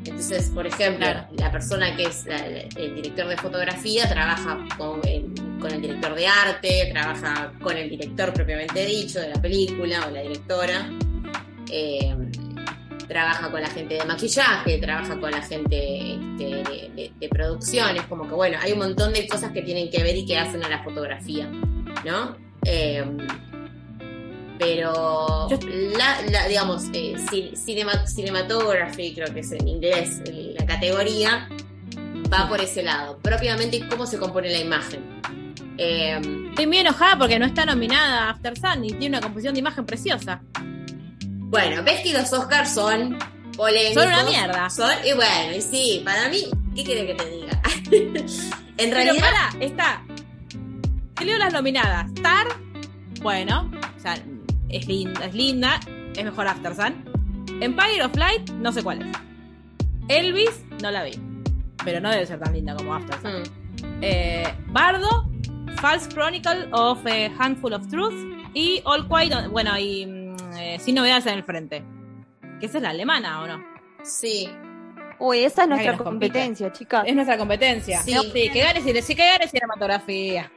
Entonces, 0.04 0.50
por 0.54 0.66
ejemplo, 0.66 1.04
Claro. 1.06 1.26
la 1.36 1.50
persona 1.50 1.96
que 1.96 2.04
es 2.04 2.24
la- 2.26 2.46
el 2.46 2.94
director 2.94 3.26
de 3.28 3.36
fotografía 3.36 4.08
trabaja 4.08 4.58
con 4.78 5.00
el, 5.08 5.32
con 5.60 5.72
el 5.72 5.80
director 5.82 6.14
de 6.14 6.26
arte, 6.26 6.88
trabaja 6.92 7.52
con 7.62 7.76
el 7.76 7.88
director 7.90 8.32
propiamente 8.32 8.84
dicho 8.86 9.18
de 9.20 9.28
la 9.28 9.40
película 9.42 10.06
o 10.06 10.10
la 10.10 10.22
directora. 10.22 10.88
Trabaja 13.10 13.50
con 13.50 13.60
la 13.60 13.68
gente 13.68 13.94
de 13.94 14.04
maquillaje, 14.04 14.78
trabaja 14.78 15.18
con 15.18 15.32
la 15.32 15.42
gente 15.42 15.74
de, 15.74 17.10
de- 17.18 17.28
como 18.08 18.28
que 18.28 18.34
bueno, 18.34 18.56
hay 18.62 18.70
un 18.70 18.78
montón 18.78 19.12
de 19.12 19.26
cosas 19.26 19.50
que 19.50 19.62
tienen 19.62 19.90
que 19.90 20.00
ver 20.04 20.16
y 20.16 20.24
que 20.24 20.38
hacen 20.38 20.62
a 20.64 20.68
la 20.68 20.84
fotografía, 20.84 21.50
¿no? 22.04 22.36
Eh, 22.64 23.04
pero 24.58 25.48
la, 25.98 26.22
la- 26.30 26.46
digamos, 26.48 26.84
eh, 26.92 27.14
ci- 27.30 27.54
cinema- 27.56 28.06
cinematography, 28.06 29.12
creo 29.14 29.32
que 29.34 29.40
es 29.40 29.50
en 29.52 29.66
inglés 29.66 30.20
la 30.58 30.64
categoría, 30.66 31.48
va 32.32 32.48
por 32.48 32.60
ese 32.60 32.82
lado, 32.84 33.18
propiamente 33.18 33.80
cómo 33.88 34.06
se 34.06 34.18
compone 34.18 34.50
la 34.52 34.58
imagen. 34.60 35.20
Eh, 35.78 36.20
Estoy 36.50 36.66
muy 36.66 36.78
enojada 36.78 37.18
porque 37.18 37.38
no 37.38 37.46
está 37.46 37.64
nominada 37.64 38.30
After 38.30 38.56
Sun 38.58 38.84
y 38.84 38.90
tiene 38.92 39.16
una 39.16 39.20
composición 39.20 39.54
de 39.54 39.60
imagen 39.60 39.84
preciosa. 39.86 40.42
Bueno, 41.50 41.82
ves 41.82 42.00
que 42.02 42.12
los 42.12 42.32
Oscars 42.32 42.72
son 42.74 43.18
polémicos. 43.56 44.02
Son 44.04 44.12
una 44.12 44.22
mierda. 44.24 44.70
Son, 44.70 44.90
y 45.04 45.12
bueno, 45.12 45.56
y 45.56 45.60
sí, 45.60 46.02
para 46.04 46.28
mí, 46.28 46.44
¿qué 46.74 46.84
querés 46.84 47.06
que 47.06 47.14
te 47.14 47.30
diga? 47.30 47.60
en 47.90 48.90
Pero 48.90 48.94
realidad, 48.94 49.20
para, 49.50 49.64
está. 49.64 50.02
Te 51.14 51.24
leo 51.24 51.38
las 51.38 51.52
nominadas. 51.52 52.12
Tar, 52.22 52.46
bueno, 53.20 53.70
o 53.96 54.00
sea, 54.00 54.14
es 54.68 54.86
linda, 54.86 55.26
es 55.26 55.34
linda, 55.34 55.80
es 56.16 56.24
mejor 56.24 56.46
After 56.48 56.74
Sun. 56.74 57.04
Empire 57.60 58.02
of 58.04 58.16
Light, 58.16 58.48
no 58.52 58.72
sé 58.72 58.82
cuál 58.82 59.02
es. 59.02 59.16
Elvis, 60.08 60.62
no 60.82 60.90
la 60.90 61.04
vi. 61.04 61.12
Pero 61.84 62.00
no 62.00 62.10
debe 62.10 62.26
ser 62.26 62.38
tan 62.38 62.52
linda 62.52 62.74
como 62.76 62.94
After 62.94 63.20
Sun. 63.20 63.42
mm, 63.42 63.98
Eh, 64.02 64.54
Bardo, 64.68 65.28
False 65.80 66.08
Chronicle 66.08 66.68
of 66.72 67.04
a 67.06 67.26
Handful 67.38 67.72
of 67.74 67.86
Truth 67.88 68.14
y 68.54 68.80
All 68.84 69.06
Quiet, 69.08 69.48
bueno, 69.50 69.76
y 69.78 70.06
mm, 70.06 70.19
eh, 70.60 70.78
Sin 70.78 70.94
Novedades 70.94 71.26
en 71.26 71.34
el 71.34 71.44
Frente. 71.44 71.82
Que 72.60 72.66
esa 72.66 72.78
es 72.78 72.82
la 72.82 72.90
alemana, 72.90 73.42
¿o 73.42 73.46
no? 73.46 73.64
sí, 74.04 74.48
Uy, 75.22 75.44
esa 75.44 75.62
es 75.64 75.68
nuestra 75.68 75.92
nos 75.92 76.00
compite. 76.02 76.28
competencia, 76.32 76.72
chicas. 76.72 77.04
Es 77.06 77.14
nuestra 77.14 77.36
competencia. 77.36 78.00
Sí. 78.02 78.14
Sí, 78.32 78.50
que 78.50 78.60
gane, 78.60 78.80
sí, 78.80 79.14
que 79.14 79.26
gane 79.26 79.48
cinematografía. 79.48 80.50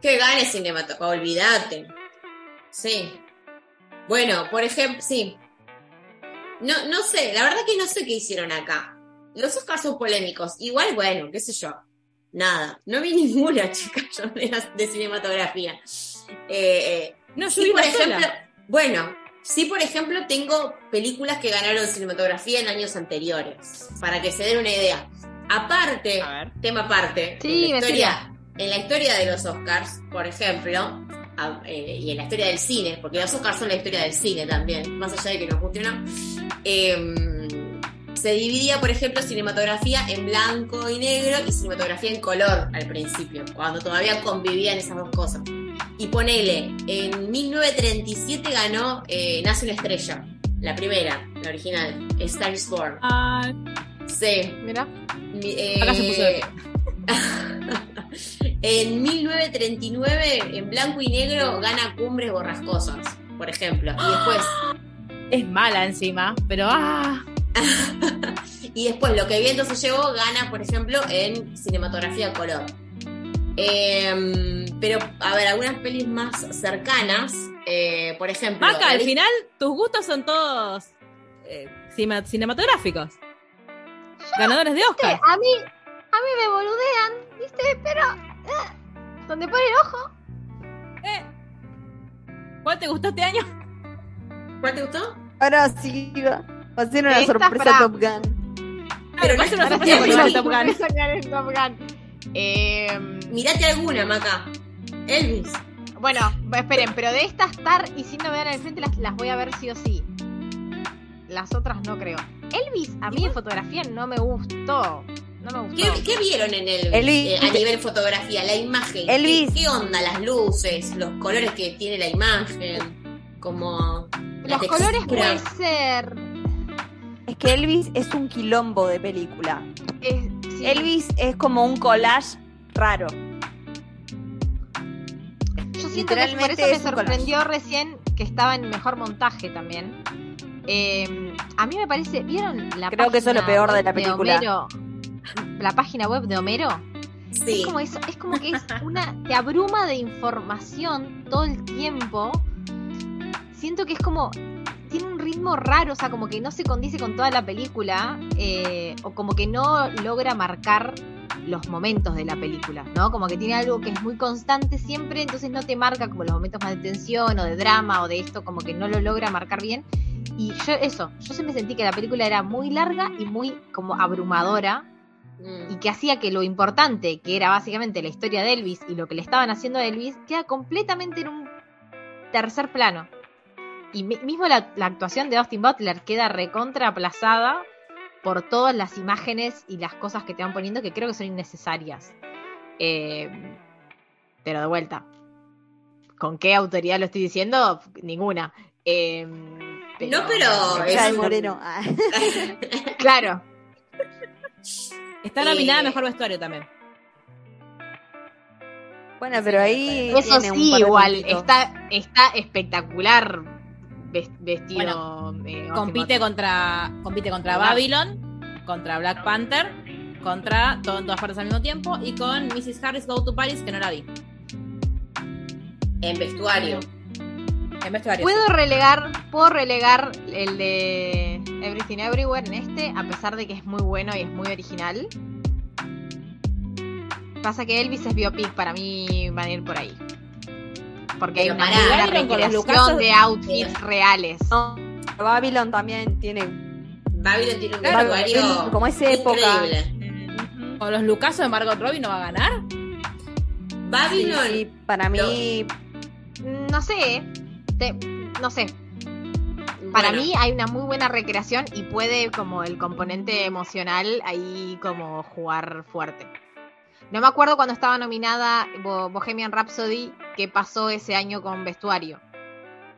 que 0.00 0.16
gane 0.18 0.44
cinematografía, 0.44 1.06
olvídate. 1.06 1.86
Sí. 2.70 3.12
Bueno, 4.08 4.48
por 4.50 4.64
ejemplo, 4.64 5.00
sí. 5.00 5.36
No, 6.60 6.74
no 6.88 7.02
sé, 7.02 7.32
la 7.32 7.44
verdad 7.44 7.60
que 7.64 7.76
no 7.76 7.86
sé 7.86 8.04
qué 8.04 8.14
hicieron 8.14 8.50
acá. 8.50 8.96
Los 9.36 9.56
Oscars 9.56 9.82
son 9.82 9.96
polémicos. 9.98 10.56
Igual, 10.58 10.96
bueno, 10.96 11.30
qué 11.30 11.38
sé 11.38 11.52
yo. 11.52 11.72
Nada. 12.32 12.80
No 12.86 13.00
vi 13.00 13.14
ninguna, 13.14 13.70
chica, 13.70 14.00
yo 14.18 14.26
de, 14.76 14.86
cinematografía. 14.88 15.74
Eh, 16.48 16.48
eh, 16.48 17.16
No, 17.36 17.46
yo 17.46 17.50
Sí, 17.50 17.64
vi 17.64 17.70
por 17.70 17.80
ejemplo, 17.82 18.14
sola. 18.18 18.50
bueno, 18.66 19.14
sí, 19.42 19.66
por 19.66 19.80
ejemplo, 19.80 20.18
tengo 20.28 20.74
películas 20.90 21.38
que 21.38 21.50
ganaron 21.50 21.86
cinematografía 21.86 22.60
en 22.60 22.68
años 22.68 22.96
anteriores, 22.96 23.88
para 24.00 24.20
que 24.22 24.32
se 24.32 24.44
den 24.44 24.58
una 24.58 24.70
idea. 24.70 25.08
Aparte, 25.48 26.22
tema 26.60 26.80
aparte, 26.84 27.38
Sí, 27.42 27.66
en, 27.66 27.70
la 27.72 27.78
historia, 27.78 28.32
en 28.58 28.70
la 28.70 28.76
historia 28.78 29.14
de 29.14 29.26
los 29.26 29.44
Oscars, 29.44 30.00
por 30.10 30.26
ejemplo, 30.26 31.06
a- 31.36 31.60
eh, 31.66 31.98
y 32.00 32.10
en 32.12 32.16
la 32.18 32.22
historia 32.24 32.46
del 32.46 32.58
cine, 32.58 32.98
porque 33.02 33.20
los 33.20 33.32
Oscars 33.34 33.58
son 33.58 33.68
la 33.68 33.74
historia 33.74 34.02
del 34.02 34.12
cine 34.14 34.46
también, 34.46 34.98
más 34.98 35.12
allá 35.12 35.30
de 35.32 35.38
que 35.40 35.46
nos 35.48 35.60
guste 35.60 35.80
o 35.86 35.90
no, 35.90 36.04
eh, 36.64 37.48
se 38.14 38.32
dividía, 38.34 38.78
por 38.80 38.90
ejemplo, 38.90 39.20
cinematografía 39.22 40.06
en 40.08 40.26
blanco 40.26 40.88
y 40.88 40.98
negro 40.98 41.38
y 41.46 41.50
cinematografía 41.52 42.10
en 42.10 42.20
color 42.20 42.68
al 42.72 42.86
principio, 42.86 43.44
cuando 43.54 43.80
todavía 43.80 44.20
convivían 44.22 44.78
esas 44.78 44.96
dos 44.96 45.10
cosas. 45.10 45.42
Y 45.98 46.06
ponele, 46.08 46.74
en 46.86 47.30
1937 47.30 48.50
ganó 48.50 49.02
eh, 49.08 49.42
Nace 49.44 49.66
una 49.66 49.74
estrella, 49.74 50.24
la 50.60 50.74
primera, 50.74 51.28
la 51.42 51.48
original, 51.50 52.08
Star 52.20 52.52
is 52.54 52.68
Born. 52.68 52.98
Ah, 53.02 53.52
Sí. 54.06 54.52
Mira. 54.64 54.84
Mi- 55.32 55.52
eh, 55.56 55.80
Acá 55.82 55.94
se 55.94 56.02
puso 56.02 56.22
de 56.22 56.40
en 58.62 59.02
1939, 59.02 60.42
en 60.58 60.70
blanco 60.70 61.00
y 61.00 61.08
negro, 61.08 61.60
gana 61.60 61.94
Cumbres 61.96 62.30
Borrascosas, 62.32 63.16
por 63.38 63.48
ejemplo. 63.48 63.92
Y 63.92 64.10
después, 64.10 64.38
es 65.30 65.46
mala 65.48 65.86
encima, 65.86 66.34
pero 66.48 66.66
ah. 66.68 67.24
y 68.74 68.86
después 68.88 69.16
Lo 69.16 69.26
que 69.28 69.40
viento 69.40 69.64
se 69.64 69.74
llevó 69.76 70.12
gana, 70.12 70.50
por 70.50 70.60
ejemplo, 70.62 71.00
en 71.08 71.56
cinematografía 71.56 72.32
color. 72.32 72.64
Eh, 73.56 74.64
pero, 74.80 74.98
a 75.20 75.34
ver, 75.36 75.48
algunas 75.48 75.74
pelis 75.74 76.06
más 76.06 76.40
cercanas, 76.58 77.32
eh, 77.66 78.14
por 78.18 78.30
ejemplo. 78.30 78.66
Maca, 78.66 78.90
al 78.90 79.00
final 79.00 79.28
tus 79.58 79.68
gustos 79.70 80.06
son 80.06 80.24
todos 80.24 80.86
eh, 81.46 81.68
cinematográficos. 82.24 83.10
Ganadores 84.38 84.74
de 84.74 84.82
Oscar. 84.84 85.20
a 85.22 85.36
mí, 85.36 85.46
a 85.56 86.16
mí 86.16 86.30
me 86.40 86.48
boludean, 86.48 87.12
¿viste? 87.38 87.80
Pero 87.82 88.00
eh, 88.46 89.26
donde 89.28 89.48
pone 89.48 89.62
el 89.66 89.86
ojo, 89.86 90.10
Eh, 91.04 91.22
¿Cuál 92.62 92.78
te 92.78 92.86
gustó 92.86 93.08
este 93.08 93.22
año? 93.22 93.40
¿Cuál 94.60 94.74
te 94.74 94.82
gustó? 94.82 95.16
Ahora 95.40 95.68
sí 95.68 96.12
va 96.24 96.42
va 96.78 96.84
a 96.84 96.86
ser 96.86 97.04
una 97.04 97.18
Esta 97.20 97.32
sorpresa 97.32 97.64
fra- 97.64 97.78
Top 97.80 97.92
Gun. 98.00 98.92
Pero 99.20 99.36
no 99.36 99.42
es 99.42 99.52
una 99.52 99.68
sorpresa. 99.68 100.32
Top 100.32 100.44
Gun. 100.46 101.20
Top 101.30 101.44
Gun. 101.46 102.32
Eh, 102.34 103.11
Mirate 103.32 103.64
alguna, 103.66 104.04
Maca. 104.06 104.44
Elvis. 105.08 105.48
bueno, 106.00 106.20
esperen, 106.54 106.92
pero 106.94 107.10
de 107.12 107.24
estas 107.24 107.50
Star 107.52 107.84
y 107.96 108.04
sin 108.04 108.18
novedad 108.18 108.46
en 108.48 108.54
el 108.54 108.60
frente 108.60 108.80
las, 108.80 108.96
las 108.98 109.14
voy 109.16 109.28
a 109.28 109.36
ver 109.36 109.50
sí 109.58 109.70
o 109.70 109.74
sí. 109.74 110.02
Las 111.28 111.54
otras 111.54 111.78
no 111.86 111.98
creo. 111.98 112.18
Elvis, 112.52 112.90
a 113.00 113.10
mí 113.10 113.24
en 113.24 113.32
fotografía 113.32 113.82
no 113.84 114.06
me 114.06 114.16
gustó. 114.18 115.02
No 115.42 115.50
me 115.50 115.68
gustó. 115.68 115.94
¿Qué, 115.94 116.02
qué 116.02 116.18
vieron 116.18 116.52
en 116.54 116.68
Elvis, 116.68 116.92
Elvis- 116.92 117.26
eh, 117.26 117.38
a 117.42 117.50
nivel 117.52 117.78
fotografía? 117.78 118.44
La 118.44 118.54
imagen. 118.54 119.06
¿Qué- 119.06 119.14
Elvis. 119.14 119.50
¿Qué, 119.54 119.68
onda? 119.68 120.00
Las 120.02 120.20
luces, 120.20 120.94
los 120.96 121.10
colores 121.20 121.50
que 121.52 121.70
tiene 121.78 121.98
la 121.98 122.08
imagen. 122.08 123.34
Como. 123.40 124.08
Los 124.44 124.62
colores 124.64 125.02
puede 125.08 125.38
ser. 125.56 126.14
Es 127.26 127.36
que 127.36 127.54
Elvis 127.54 127.90
es 127.94 128.12
un 128.14 128.28
quilombo 128.28 128.86
de 128.86 129.00
película. 129.00 129.62
sí. 130.02 130.28
Elvis 130.66 131.08
es 131.16 131.34
como 131.36 131.64
un 131.64 131.76
collage 131.78 132.36
raro. 132.74 133.06
Siento 135.92 136.14
que 136.14 136.36
por 136.38 136.50
eso 136.50 136.66
me 136.66 136.78
sorprendió 136.78 137.44
recién 137.44 137.98
que 138.16 138.22
estaba 138.22 138.54
en 138.54 138.70
mejor 138.70 138.96
montaje 138.96 139.50
también. 139.50 140.02
Eh, 140.66 141.34
a 141.56 141.66
mí 141.66 141.76
me 141.76 141.86
parece, 141.86 142.22
¿vieron 142.22 142.70
la 142.76 142.90
Creo 142.90 143.10
que 143.10 143.18
eso 143.18 143.30
es 143.30 143.36
lo 143.36 143.40
página 143.40 143.66
peor 143.66 143.72
de 143.72 143.82
la 143.82 143.92
película. 143.92 144.36
Homero? 144.36 144.68
la 145.58 145.72
página 145.72 146.08
web 146.08 146.24
de 146.24 146.36
Homero. 146.36 146.68
Sí. 147.30 147.60
Es 147.60 147.66
como 147.66 147.80
eso, 147.80 147.98
es 148.08 148.16
como 148.16 148.38
que 148.38 148.50
es 148.50 148.62
una, 148.82 149.16
te 149.24 149.34
abruma 149.34 149.86
de 149.86 149.94
información 149.94 151.24
todo 151.30 151.44
el 151.44 151.64
tiempo. 151.64 152.30
siento 153.54 153.86
que 153.86 153.94
es 153.94 153.98
como 153.98 154.30
tiene 154.90 155.06
un 155.06 155.18
ritmo 155.18 155.56
raro, 155.56 155.94
o 155.94 155.96
sea, 155.96 156.10
como 156.10 156.28
que 156.28 156.40
no 156.40 156.50
se 156.50 156.64
condice 156.64 156.98
con 156.98 157.16
toda 157.16 157.30
la 157.30 157.44
película, 157.46 158.20
eh, 158.36 158.94
o 159.02 159.12
como 159.12 159.34
que 159.34 159.46
no 159.46 159.88
logra 160.02 160.34
marcar 160.34 160.94
los 161.46 161.68
momentos 161.68 162.14
de 162.14 162.24
la 162.24 162.36
película, 162.36 162.84
¿no? 162.94 163.10
Como 163.10 163.26
que 163.26 163.36
tiene 163.36 163.54
algo 163.54 163.80
que 163.80 163.90
es 163.90 164.02
muy 164.02 164.16
constante 164.16 164.78
siempre, 164.78 165.22
entonces 165.22 165.50
no 165.50 165.62
te 165.62 165.76
marca 165.76 166.08
como 166.08 166.24
los 166.24 166.32
momentos 166.32 166.62
más 166.62 166.76
de 166.76 166.82
tensión 166.82 167.38
o 167.38 167.44
de 167.44 167.56
drama 167.56 168.02
o 168.02 168.08
de 168.08 168.20
esto, 168.20 168.44
como 168.44 168.60
que 168.60 168.74
no 168.74 168.88
lo 168.88 169.00
logra 169.00 169.30
marcar 169.30 169.60
bien. 169.60 169.84
Y 170.38 170.52
yo 170.66 170.72
eso, 170.74 171.10
yo 171.20 171.34
se 171.34 171.42
me 171.42 171.52
sentí 171.52 171.74
que 171.74 171.84
la 171.84 171.92
película 171.92 172.26
era 172.26 172.42
muy 172.42 172.70
larga 172.70 173.10
y 173.18 173.26
muy 173.26 173.54
como 173.72 173.94
abrumadora 173.94 174.84
y 175.70 175.76
que 175.76 175.90
hacía 175.90 176.20
que 176.20 176.30
lo 176.30 176.42
importante, 176.42 177.20
que 177.20 177.36
era 177.36 177.48
básicamente 177.48 178.00
la 178.00 178.08
historia 178.08 178.42
de 178.42 178.52
Elvis 178.52 178.80
y 178.88 178.94
lo 178.94 179.08
que 179.08 179.16
le 179.16 179.22
estaban 179.22 179.50
haciendo 179.50 179.78
a 179.78 179.84
Elvis, 179.84 180.16
queda 180.28 180.44
completamente 180.44 181.22
en 181.22 181.28
un 181.28 181.48
tercer 182.30 182.70
plano. 182.70 183.08
Y 183.92 184.04
mismo 184.04 184.46
la, 184.46 184.68
actuación 184.80 185.28
de 185.30 185.36
Austin 185.36 185.60
Butler 185.60 186.02
queda 186.02 186.28
recontra 186.28 186.88
aplazada 186.88 187.62
por 188.22 188.42
todas 188.42 188.74
las 188.74 188.98
imágenes 188.98 189.64
y 189.68 189.78
las 189.78 189.94
cosas 189.94 190.24
que 190.24 190.34
te 190.34 190.42
van 190.42 190.52
poniendo 190.52 190.82
que 190.82 190.92
creo 190.92 191.08
que 191.08 191.14
son 191.14 191.26
innecesarias. 191.26 192.12
Eh, 192.78 193.30
pero 194.44 194.60
de 194.60 194.66
vuelta, 194.66 195.04
¿con 196.18 196.38
qué 196.38 196.54
autoridad 196.54 196.98
lo 196.98 197.06
estoy 197.06 197.22
diciendo? 197.22 197.80
Ninguna. 198.02 198.52
Eh, 198.84 199.26
no, 199.26 200.26
pero 200.26 200.84
es 200.84 201.16
Moreno. 201.16 201.60
claro. 202.98 203.42
Está 205.22 205.44
nominada 205.44 205.80
a 205.80 205.82
Mejor 205.84 206.04
Vestuario 206.04 206.38
también. 206.38 206.66
Bueno, 209.20 209.38
pero 209.44 209.60
ahí. 209.60 210.12
Eso 210.16 210.40
sí, 210.40 210.74
igual. 210.76 211.24
Está, 211.26 211.86
está 211.90 212.28
espectacular 212.34 213.61
vestido. 214.40 215.34
Eh, 215.46 215.68
compite 215.74 216.18
contra, 216.18 216.92
compite 217.02 217.30
contra 217.30 217.56
Babylon, 217.58 218.50
contra 218.64 218.98
Black 218.98 219.24
Panther, 219.24 219.72
contra 220.22 220.80
todo 220.82 220.98
en 220.98 221.06
todas 221.06 221.20
partes 221.20 221.38
al 221.38 221.46
mismo 221.46 221.60
tiempo 221.60 221.98
y 222.02 222.14
con 222.14 222.46
Mrs. 222.48 222.82
Harris 222.82 223.06
Go 223.06 223.24
to 223.24 223.34
Paris, 223.34 223.62
que 223.62 223.72
no 223.72 223.78
la 223.78 223.90
vi. 223.90 224.04
En 226.00 226.18
vestuario. 226.18 226.80
En 227.84 227.92
vestuario. 227.92 228.22
Puedo 228.22 228.46
relegar, 228.48 229.12
puedo 229.30 229.50
relegar 229.50 230.12
el 230.32 230.58
de 230.58 231.34
Everything 231.62 231.98
Everywhere 231.98 232.46
en 232.46 232.54
este, 232.54 232.92
a 232.96 233.04
pesar 233.04 233.36
de 233.36 233.46
que 233.46 233.54
es 233.54 233.64
muy 233.64 233.82
bueno 233.82 234.12
y 234.16 234.20
es 234.20 234.28
muy 234.28 234.48
original. 234.48 235.06
Pasa 237.42 237.66
que 237.66 237.80
Elvis 237.80 238.06
es 238.06 238.14
biopic, 238.14 238.50
para 238.52 238.72
mí 238.72 239.28
van 239.30 239.46
a 239.46 239.50
ir 239.50 239.64
por 239.64 239.76
ahí. 239.76 239.92
Porque 241.22 241.42
hay 241.42 241.50
una, 241.50 241.70
una 241.70 242.06
recreación 242.06 242.98
de 242.98 243.12
outfits 243.12 243.80
reales. 243.80 244.40
Babylon 245.16 245.70
también 245.70 246.18
tiene. 246.18 246.48
Babylon 247.12 247.60
tiene 247.60 247.76
un 247.76 247.82
vestuario. 247.82 248.70
Como 248.72 248.88
esa 248.88 249.12
época. 249.12 249.62
Con 250.80 250.90
los 250.90 251.02
Lucasos 251.04 251.38
de 251.38 251.48
Margot 251.48 251.78
Robbie 251.78 252.00
no 252.00 252.08
va 252.08 252.16
a 252.16 252.32
ganar. 252.32 252.50
Babylon. 253.88 254.46
Sí, 254.48 254.68
para 254.84 255.08
mí. 255.08 255.64
No 256.42 256.82
sé. 256.82 257.22
no 258.40 258.50
sé. 258.50 258.66
Para 259.92 260.10
mí 260.10 260.32
hay 260.36 260.50
una 260.50 260.66
muy 260.66 260.82
buena 260.82 261.06
recreación 261.06 261.66
y 261.72 261.84
puede 261.84 262.32
como 262.32 262.64
el 262.64 262.78
componente 262.78 263.44
emocional 263.44 264.20
ahí 264.24 264.76
como 264.82 265.22
jugar 265.22 265.84
fuerte. 265.92 266.26
No 267.12 267.20
me 267.20 267.26
acuerdo 267.26 267.56
cuando 267.56 267.74
estaba 267.74 267.98
nominada 267.98 268.66
Bohemian 268.82 269.52
Rhapsody 269.52 270.10
qué 270.34 270.48
pasó 270.48 270.88
ese 270.88 271.14
año 271.14 271.42
con 271.42 271.62
vestuario. 271.62 272.18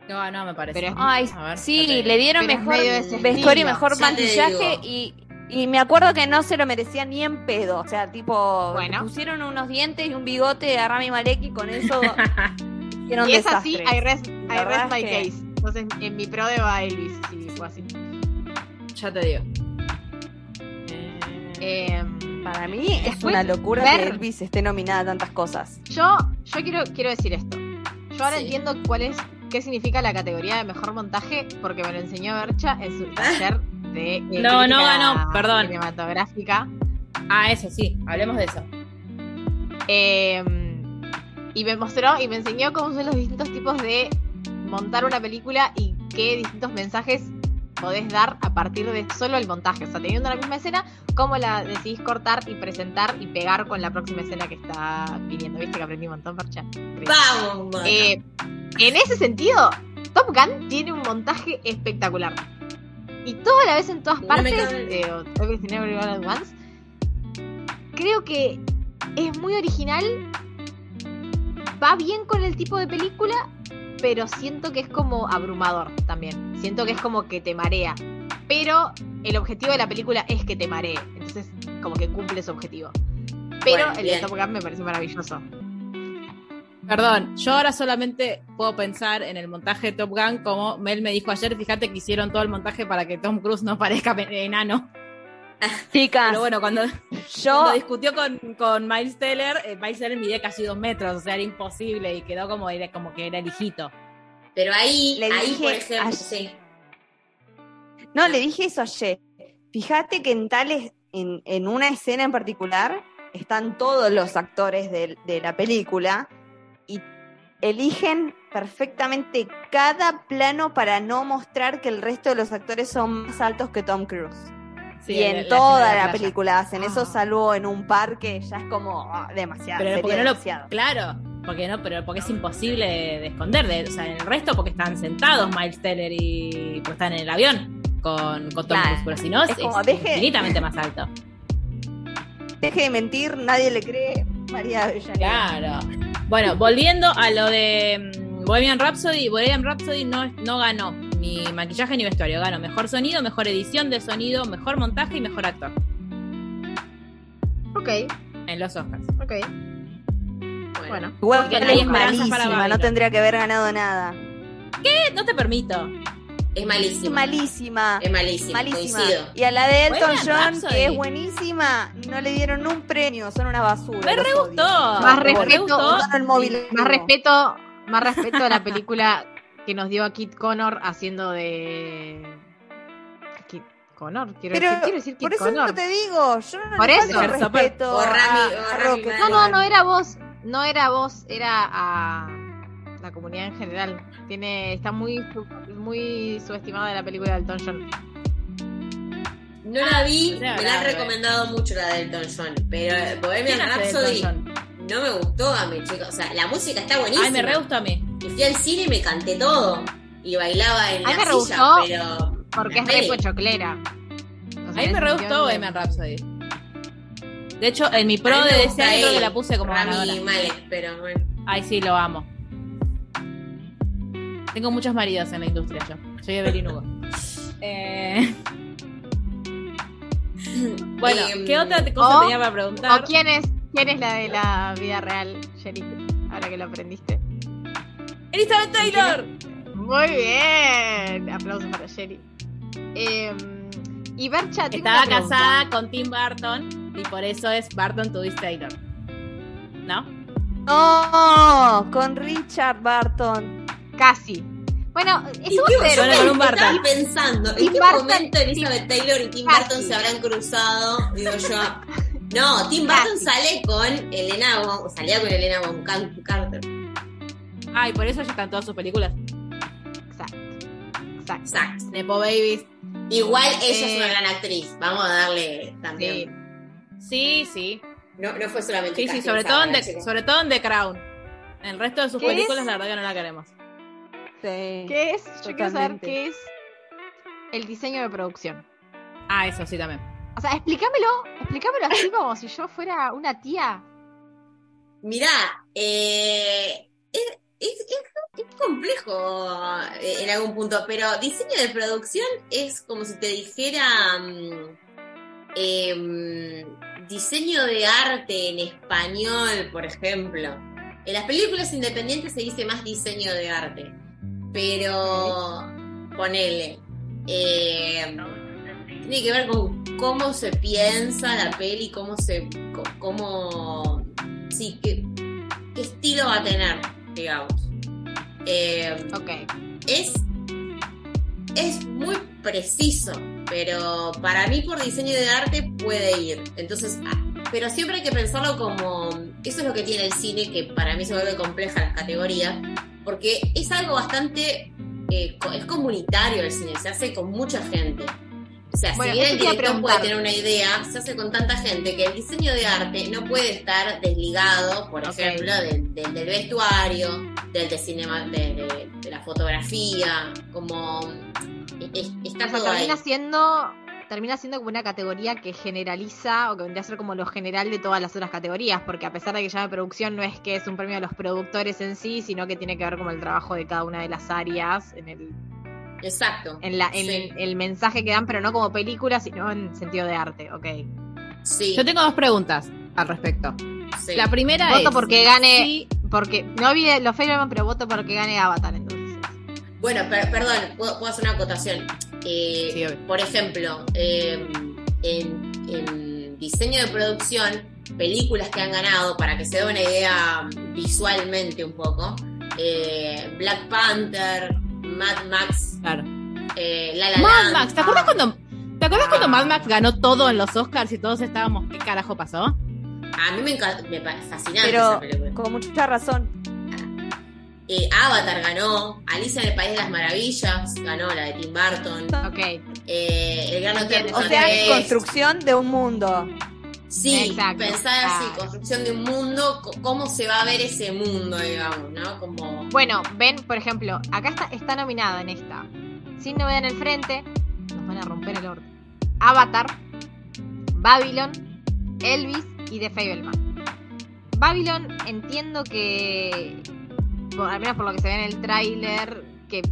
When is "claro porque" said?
130.68-131.68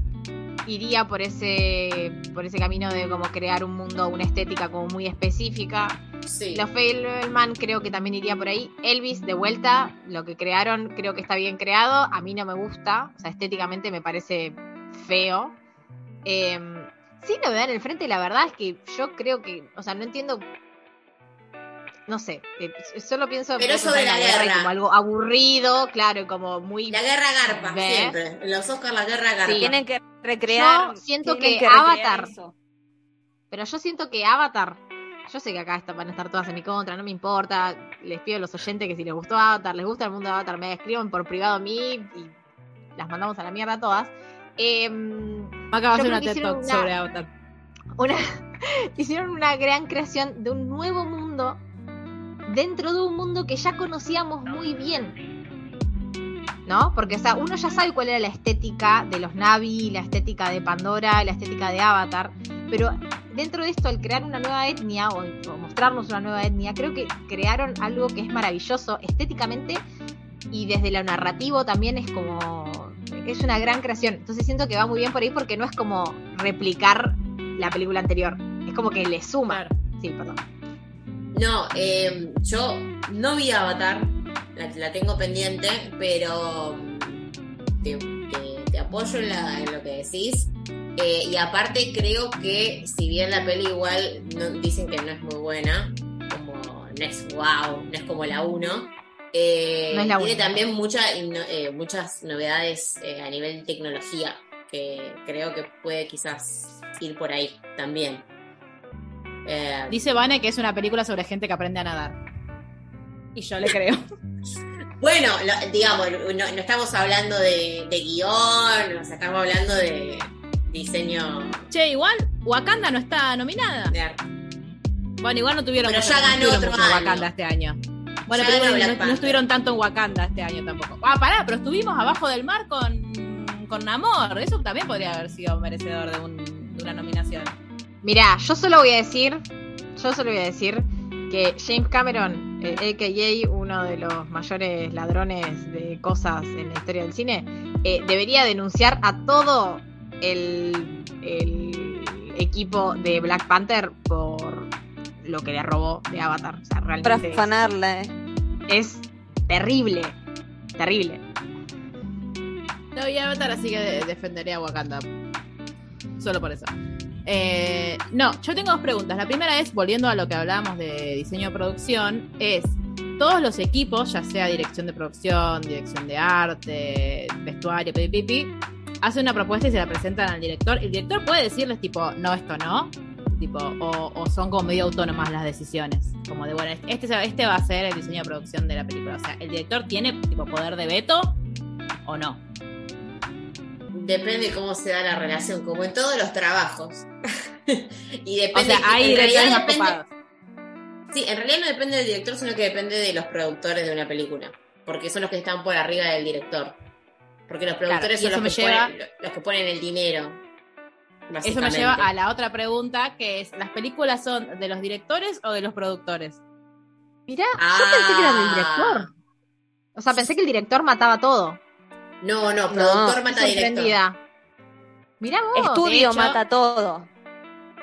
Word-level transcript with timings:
iría 0.67 1.07
por 1.07 1.23
ese, 1.23 2.13
por 2.35 2.45
ese 2.45 2.59
camino 2.59 2.93
de 2.93 3.09
como 3.09 3.25
crear 3.25 3.65
un 3.65 3.75
mundo, 3.75 4.09
una 4.09 4.25
estética 4.25 4.69
como 4.69 4.89
muy 4.89 5.07
específica. 5.07 5.89
Sí. 6.27 6.55
Los 6.57 6.71
Fableman 6.71 7.55
creo 7.55 7.81
que 7.81 7.91
también 7.91 8.15
iría 8.15 8.37
por 8.37 8.49
ahí. 8.49 8.71
Elvis, 8.83 9.21
de 9.21 9.35
vuelta, 9.35 9.95
lo 10.09 10.25
que 10.25 10.37
crearon 10.37 10.89
creo 10.97 11.15
que 11.15 11.21
está 11.21 11.37
bien 11.37 11.57
creado. 11.57 12.09
A 12.13 12.21
mí 12.21 12.35
no 12.35 12.45
me 12.45 12.55
gusta. 12.55 13.13
O 13.17 13.21
sea, 13.21 13.31
estéticamente 13.31 13.91
me 13.91 14.01
parece 14.01 14.53
feo. 15.07 15.53
Eh, 16.25 16.59
sin 17.25 17.41
novedad 17.41 17.65
en 17.65 17.71
el 17.71 17.81
frente, 17.81 18.09
la 18.09 18.19
verdad 18.19 18.47
es 18.47 18.53
que 18.53 18.77
yo 18.97 19.15
creo 19.17 19.43
que, 19.43 19.69
o 19.77 19.83
sea, 19.83 19.95
no 19.95 20.03
entiendo. 20.03 20.39
No 22.07 22.19
sé, 22.19 22.43
eh, 22.59 23.01
solo 23.01 23.29
pienso 23.29 23.57
Pero 23.59 23.75
eso 23.75 23.93
de 23.93 24.05
la, 24.05 24.19
guerra, 24.19 24.55
como 24.55 24.69
algo 24.69 24.93
aburrido, 24.93 25.89
claro, 25.93 26.27
como 26.27 26.61
muy... 26.61 26.91
La 26.91 27.01
guerra 27.01 27.27
garpa, 27.47 27.75
siempre. 27.75 28.27
En 28.43 28.51
los 28.51 28.69
Oscars 28.69 28.93
la 28.93 29.05
guerra 29.05 29.35
garpa. 29.35 29.55
tienen 29.55 29.85
que 29.85 30.01
recrear. 30.23 30.95
Yo 30.95 30.97
siento 30.97 31.37
que, 31.39 31.65
Avatar... 31.65 32.29
Pero 33.51 33.65
yo 33.65 33.79
siento 33.79 34.11
que 34.11 34.25
Avatar... 34.25 34.77
Yo 35.33 35.39
sé 35.39 35.53
que 35.53 35.61
acá 35.61 35.81
van 35.95 36.09
a 36.09 36.11
estar 36.11 36.31
todas 36.31 36.49
en 36.49 36.57
mi 36.57 36.63
contra, 36.63 36.97
no 36.97 37.05
me 37.05 37.11
importa. 37.11 37.77
Les 38.03 38.21
pido 38.21 38.39
a 38.39 38.41
los 38.41 38.53
oyentes 38.55 38.89
que 38.89 38.97
si 38.97 39.05
les 39.05 39.15
gustó 39.15 39.37
Avatar, 39.37 39.75
les 39.75 39.87
gusta 39.87 40.07
el 40.07 40.11
mundo 40.11 40.29
de 40.29 40.35
Avatar, 40.35 40.59
me 40.59 40.73
escriban 40.73 41.11
por 41.11 41.25
privado 41.25 41.55
a 41.55 41.59
mí 41.61 41.95
y 41.95 42.31
las 42.97 43.09
mandamos 43.09 43.39
a 43.39 43.45
la 43.45 43.53
mierda 43.53 43.79
todas. 43.79 44.09
Eh, 44.59 44.91
Acá 45.71 45.97
de 45.97 46.09
una 46.09 46.21
TED 46.21 46.43
Talk 46.43 46.65
sobre 46.65 46.93
Avatar. 46.93 47.27
Una, 47.97 48.17
hicieron 48.97 49.31
una 49.31 49.57
gran 49.57 49.87
creación 49.87 50.43
de 50.43 50.51
un 50.51 50.69
nuevo 50.69 51.05
mundo 51.05 51.57
dentro 52.55 52.93
de 52.93 53.01
un 53.01 53.17
mundo 53.17 53.47
que 53.47 53.57
ya 53.57 53.77
conocíamos 53.77 54.45
muy 54.45 54.75
bien. 54.75 55.43
¿No? 56.67 56.93
Porque, 56.95 57.17
o 57.17 57.19
sea, 57.19 57.35
uno 57.35 57.57
ya 57.57 57.71
sabe 57.71 57.93
cuál 57.93 58.09
era 58.09 58.19
la 58.21 58.29
estética 58.29 59.05
de 59.11 59.19
los 59.19 59.35
Navi, 59.35 59.91
la 59.91 60.01
estética 60.01 60.49
de 60.49 60.61
Pandora, 60.61 61.23
la 61.25 61.33
estética 61.33 61.71
de 61.71 61.81
Avatar, 61.81 62.31
pero 62.73 62.91
dentro 63.35 63.65
de 63.65 63.69
esto, 63.69 63.89
al 63.89 64.01
crear 64.01 64.25
una 64.25 64.39
nueva 64.39 64.67
etnia 64.67 65.11
o, 65.11 65.23
mostrarnos 65.59 66.09
una 66.09 66.21
nueva 66.21 66.43
etnia, 66.43 66.73
creo 66.73 66.95
que 66.95 67.07
crearon 67.29 67.75
algo 67.83 68.07
que 68.07 68.21
es 68.21 68.33
maravilloso 68.33 68.99
estéticamente 69.01 69.75
y 70.51 70.65
desde 70.65 70.91
lo 70.91 71.05
narrativo 71.05 71.67
también 71.67 71.99
es 71.99 72.11
como. 72.11 72.71
Es 73.27 73.41
una 73.41 73.59
gran 73.59 73.83
creación. 73.83 74.15
Entonces 74.15 74.47
siento 74.47 74.69
que 74.69 74.77
va 74.77 74.87
muy 74.87 75.01
bien 75.01 75.13
por 75.13 75.21
ahí 75.21 75.31
porque 75.31 75.59
no 75.59 75.67
es 75.67 75.73
como 75.73 76.15
replicar 76.39 77.15
la 77.59 77.69
película 77.69 78.01
anterior. 78.01 78.39
Es 78.67 78.73
como 78.73 78.89
que 78.89 79.05
le 79.05 79.21
suma. 79.21 79.67
Sí, 80.01 80.09
perdón. 80.09 80.37
No, 81.41 81.69
eh, 81.75 82.33
yo 82.43 82.79
no 83.11 83.37
vi 83.37 83.51
Avatar, 83.51 84.01
la, 84.77 84.93
tengo 84.93 85.17
pendiente, 85.17 85.69
pero 85.99 86.77
te, 87.83 87.99
apoyo 88.79 89.19
en, 89.19 89.73
lo 89.73 89.83
que 89.83 90.03
decís. 90.03 90.49
Eh, 90.99 91.25
y 91.31 91.37
aparte 91.37 91.93
creo 91.95 92.31
que 92.31 92.85
si 92.87 93.09
bien 93.09 93.31
la 93.31 93.45
peli 93.45 93.67
igual 93.67 94.23
no, 94.37 94.51
dicen 94.61 94.87
que 94.89 94.97
no 94.99 95.11
es 95.11 95.21
muy 95.23 95.37
buena, 95.37 95.93
como 96.31 96.55
no 96.55 97.05
es 97.05 97.27
wow, 97.35 97.83
no 97.83 97.93
es 97.93 98.03
como 98.03 98.25
la 98.27 98.43
1, 98.43 98.89
eh, 99.33 99.95
tiene 100.19 100.37
también 100.37 100.75
mucha, 100.75 101.01
muchas 101.73 102.23
novedades 102.23 102.97
a 103.25 103.31
nivel 103.31 103.61
de 103.61 103.63
tecnología 103.65 104.37
que 104.71 105.15
creo 105.27 105.55
que 105.55 105.65
puede 105.83 106.07
quizás 106.07 106.81
ir 107.01 107.17
por 107.17 107.33
ahí 107.33 107.51
también. 107.77 108.23
Eh, 109.47 109.87
Dice 109.91 110.13
Vane 110.13 110.41
que 110.41 110.49
es 110.49 110.59
una 110.59 110.75
película 110.75 111.05
sobre 111.05 111.25
gente 111.25 111.47
que 111.47 111.53
aprende 111.53 111.81
a 111.81 111.85
nadar. 111.85 112.33
Y 113.35 113.41
yo 113.41 113.59
le 113.59 113.69
creo. 113.69 113.97
bueno, 115.01 115.29
digamos, 115.73 116.07
no, 116.35 116.45
estamos 116.45 116.95
hablando 116.95 117.39
de, 117.39 117.87
guion, 117.91 119.03
estamos 119.03 119.41
hablando 119.41 119.75
de 119.75 120.19
diseño. 120.71 121.51
Che, 121.71 121.89
igual, 121.89 122.17
Wakanda 122.45 122.91
no 122.91 122.99
está 122.99 123.37
nominada. 123.37 123.91
Bueno, 125.21 125.39
igual 125.39 125.57
no 125.57 125.65
tuvieron 125.65 125.93
pero 125.93 126.05
ya 126.05 126.21
ganó 126.21 126.51
otro 126.51 126.71
Wakanda 126.71 127.29
este 127.29 127.45
año. 127.45 127.77
Bueno, 128.27 128.45
pero 128.47 128.97
no, 129.07 129.13
estuvieron 129.13 129.49
tanto 129.49 129.73
en 129.73 129.79
Wakanda 129.79 130.25
este 130.25 130.43
año 130.43 130.65
tampoco. 130.65 130.99
Ah, 131.03 131.17
pará, 131.19 131.45
pero 131.45 131.59
estuvimos 131.59 131.99
abajo 131.99 132.29
del 132.29 132.45
mar 132.45 132.67
con, 132.69 133.47
con 133.69 133.85
Namor. 133.85 134.39
Eso 134.39 134.61
también 134.61 134.87
podría 134.87 135.13
haber 135.15 135.31
sido 135.31 135.59
merecedor 135.61 136.11
de, 136.11 136.45
de 136.45 136.83
una 136.83 136.93
nominación. 136.95 137.45
Mirá, 138.03 138.37
yo 138.39 138.57
solo 138.57 138.79
voy 138.79 138.91
a 138.91 138.97
decir, 138.97 139.39
yo 140.03 140.13
solo 140.13 140.31
voy 140.31 140.41
a 140.41 140.45
decir 140.45 140.83
que 141.31 141.55
James 141.65 141.89
Cameron, 141.89 142.61
eh, 142.63 142.75
a.k.a. 142.75 143.51
uno 143.51 143.85
de 143.85 143.97
los 143.97 144.29
mayores 144.29 144.93
ladrones 144.93 145.73
de 145.73 145.99
cosas 146.01 146.43
en 146.43 146.69
la 146.69 146.75
historia 146.75 147.03
del 147.03 147.13
cine, 147.13 147.45
eh, 147.85 148.03
debería 148.07 148.45
denunciar 148.45 148.99
a 149.03 149.25
todo 149.25 149.81
el, 150.21 150.99
equipo 152.39 152.95
de 152.95 153.21
Black 153.21 153.47
Panther 153.47 153.93
por 154.05 154.67
lo 155.25 155.41
que 155.41 155.53
le 155.53 155.63
robó 155.63 156.03
de 156.11 156.21
Avatar. 156.21 156.59
O 156.61 156.65
sea, 156.65 156.81
realmente 156.81 157.31
Para 157.37 158.03
Es 158.69 158.99
terrible, 159.47 160.03
terrible. 160.77 161.21
No 162.95 163.03
voy 163.03 163.17
a 163.17 163.27
Avatar, 163.27 163.53
así 163.53 163.71
que 163.71 164.03
defenderé 164.07 164.55
a 164.55 164.61
Wakanda. 164.61 164.99
Solo 166.19 166.41
por 166.41 166.53
eso. 166.53 166.65
Eh, 167.27 167.99
no, 168.13 168.33
yo 168.43 168.55
tengo 168.55 168.73
dos 168.73 168.81
preguntas. 168.81 169.17
La 169.17 169.27
primera 169.27 169.59
es, 169.61 169.73
volviendo 169.73 170.09
a 170.09 170.15
lo 170.15 170.27
que 170.27 170.35
hablábamos 170.35 170.79
de 170.79 171.15
diseño 171.17 171.49
de 171.49 171.55
producción, 171.55 172.31
es 172.39 172.65
todos 173.19 173.41
los 173.41 173.59
equipos, 173.59 174.13
ya 174.13 174.25
sea 174.25 174.47
dirección 174.47 174.87
de 174.87 174.93
producción, 174.93 175.63
dirección 175.63 176.09
de 176.09 176.17
arte, 176.17 177.27
vestuario, 177.45 177.93
pipi, 177.93 178.47
hacen 179.01 179.23
una 179.23 179.35
propuesta 179.35 179.69
y 179.69 179.71
se 179.71 179.77
la 179.77 179.87
presentan 179.87 180.31
al 180.31 180.41
director. 180.41 180.79
El 180.79 180.91
director 180.91 181.25
puede 181.25 181.45
decirles 181.45 181.81
tipo, 181.81 182.11
no, 182.13 182.35
esto 182.35 182.57
no, 182.57 182.91
tipo, 183.39 183.59
o, 183.81 184.27
son 184.27 184.51
como 184.51 184.63
medio 184.65 184.85
autónomas 184.85 185.31
las 185.31 185.45
decisiones. 185.45 186.13
Como 186.29 186.47
de, 186.47 186.55
bueno, 186.55 186.71
este, 186.87 187.07
este 187.25 187.47
va 187.47 187.57
a 187.57 187.65
ser 187.65 187.87
el 187.87 187.95
diseño 187.95 188.23
de 188.23 188.29
producción 188.29 188.69
de 188.69 188.77
la 188.77 188.87
película. 188.87 189.17
O 189.17 189.21
sea, 189.21 189.37
¿el 189.41 189.51
director 189.51 189.85
tiene 189.85 190.13
tipo 190.29 190.45
poder 190.45 190.77
de 190.77 190.87
veto 190.87 191.21
o 192.07 192.17
no? 192.17 192.39
Depende 194.05 194.51
cómo 194.53 194.75
se 194.75 194.91
da 194.91 195.03
la 195.03 195.17
relación, 195.17 195.65
como 195.65 195.85
en 195.85 195.93
todos 195.93 196.17
los 196.17 196.33
trabajos. 196.33 197.07
y 198.25 198.41
depende. 198.41 198.75
O 198.75 198.77
sea, 198.77 198.93
hay 198.93 199.09
directores 199.09 199.79
más 199.79 200.07
Sí, 201.13 201.25
en 201.29 201.37
realidad 201.37 201.59
no 201.61 201.67
depende 201.67 201.97
del 201.99 202.07
director, 202.07 202.37
sino 202.37 202.55
que 202.55 202.63
depende 202.63 202.97
de 202.97 203.13
los 203.13 203.27
productores 203.27 203.87
de 203.87 203.93
una 203.93 204.09
película. 204.09 204.51
Porque 204.87 205.11
son 205.11 205.23
los 205.23 205.31
que 205.31 205.39
están 205.39 205.63
por 205.63 205.77
arriba 205.77 206.07
del 206.07 206.25
director. 206.25 206.75
Porque 207.47 207.67
los 207.67 207.77
productores 207.77 208.21
son 208.21 208.43
los 208.43 208.55
que, 208.55 208.63
ponen, 208.63 208.99
los 209.21 209.33
que 209.33 209.41
ponen 209.41 209.67
el 209.67 209.81
dinero. 209.81 210.33
Eso 211.45 211.61
me 211.61 211.71
lleva 211.71 211.95
a 211.95 212.13
la 212.15 212.31
otra 212.31 212.51
pregunta, 212.51 213.15
que 213.17 213.41
es, 213.41 213.53
¿las 213.53 213.71
películas 213.71 214.25
son 214.25 214.59
de 214.59 214.69
los 214.69 214.81
directores 214.81 215.39
o 215.45 215.53
de 215.53 215.61
los 215.61 215.75
productores? 215.75 216.41
Mirá, 217.27 217.45
yo 217.53 217.85
pensé 217.91 218.15
que 218.15 218.21
era 218.21 218.33
del 218.33 218.51
director. 218.51 219.15
O 219.95 220.01
sea, 220.01 220.15
pensé 220.15 220.35
que 220.35 220.41
el 220.41 220.47
director 220.47 220.83
mataba 220.83 221.21
todo. 221.21 221.59
No, 222.23 222.53
no, 222.53 222.73
productor 222.73 223.25
mata 223.25 223.45
director. 223.45 224.17
Mirá 225.21 225.41
vos. 225.43 225.67
Estudio 225.67 226.13
mata 226.15 226.49
todo. 226.49 227.07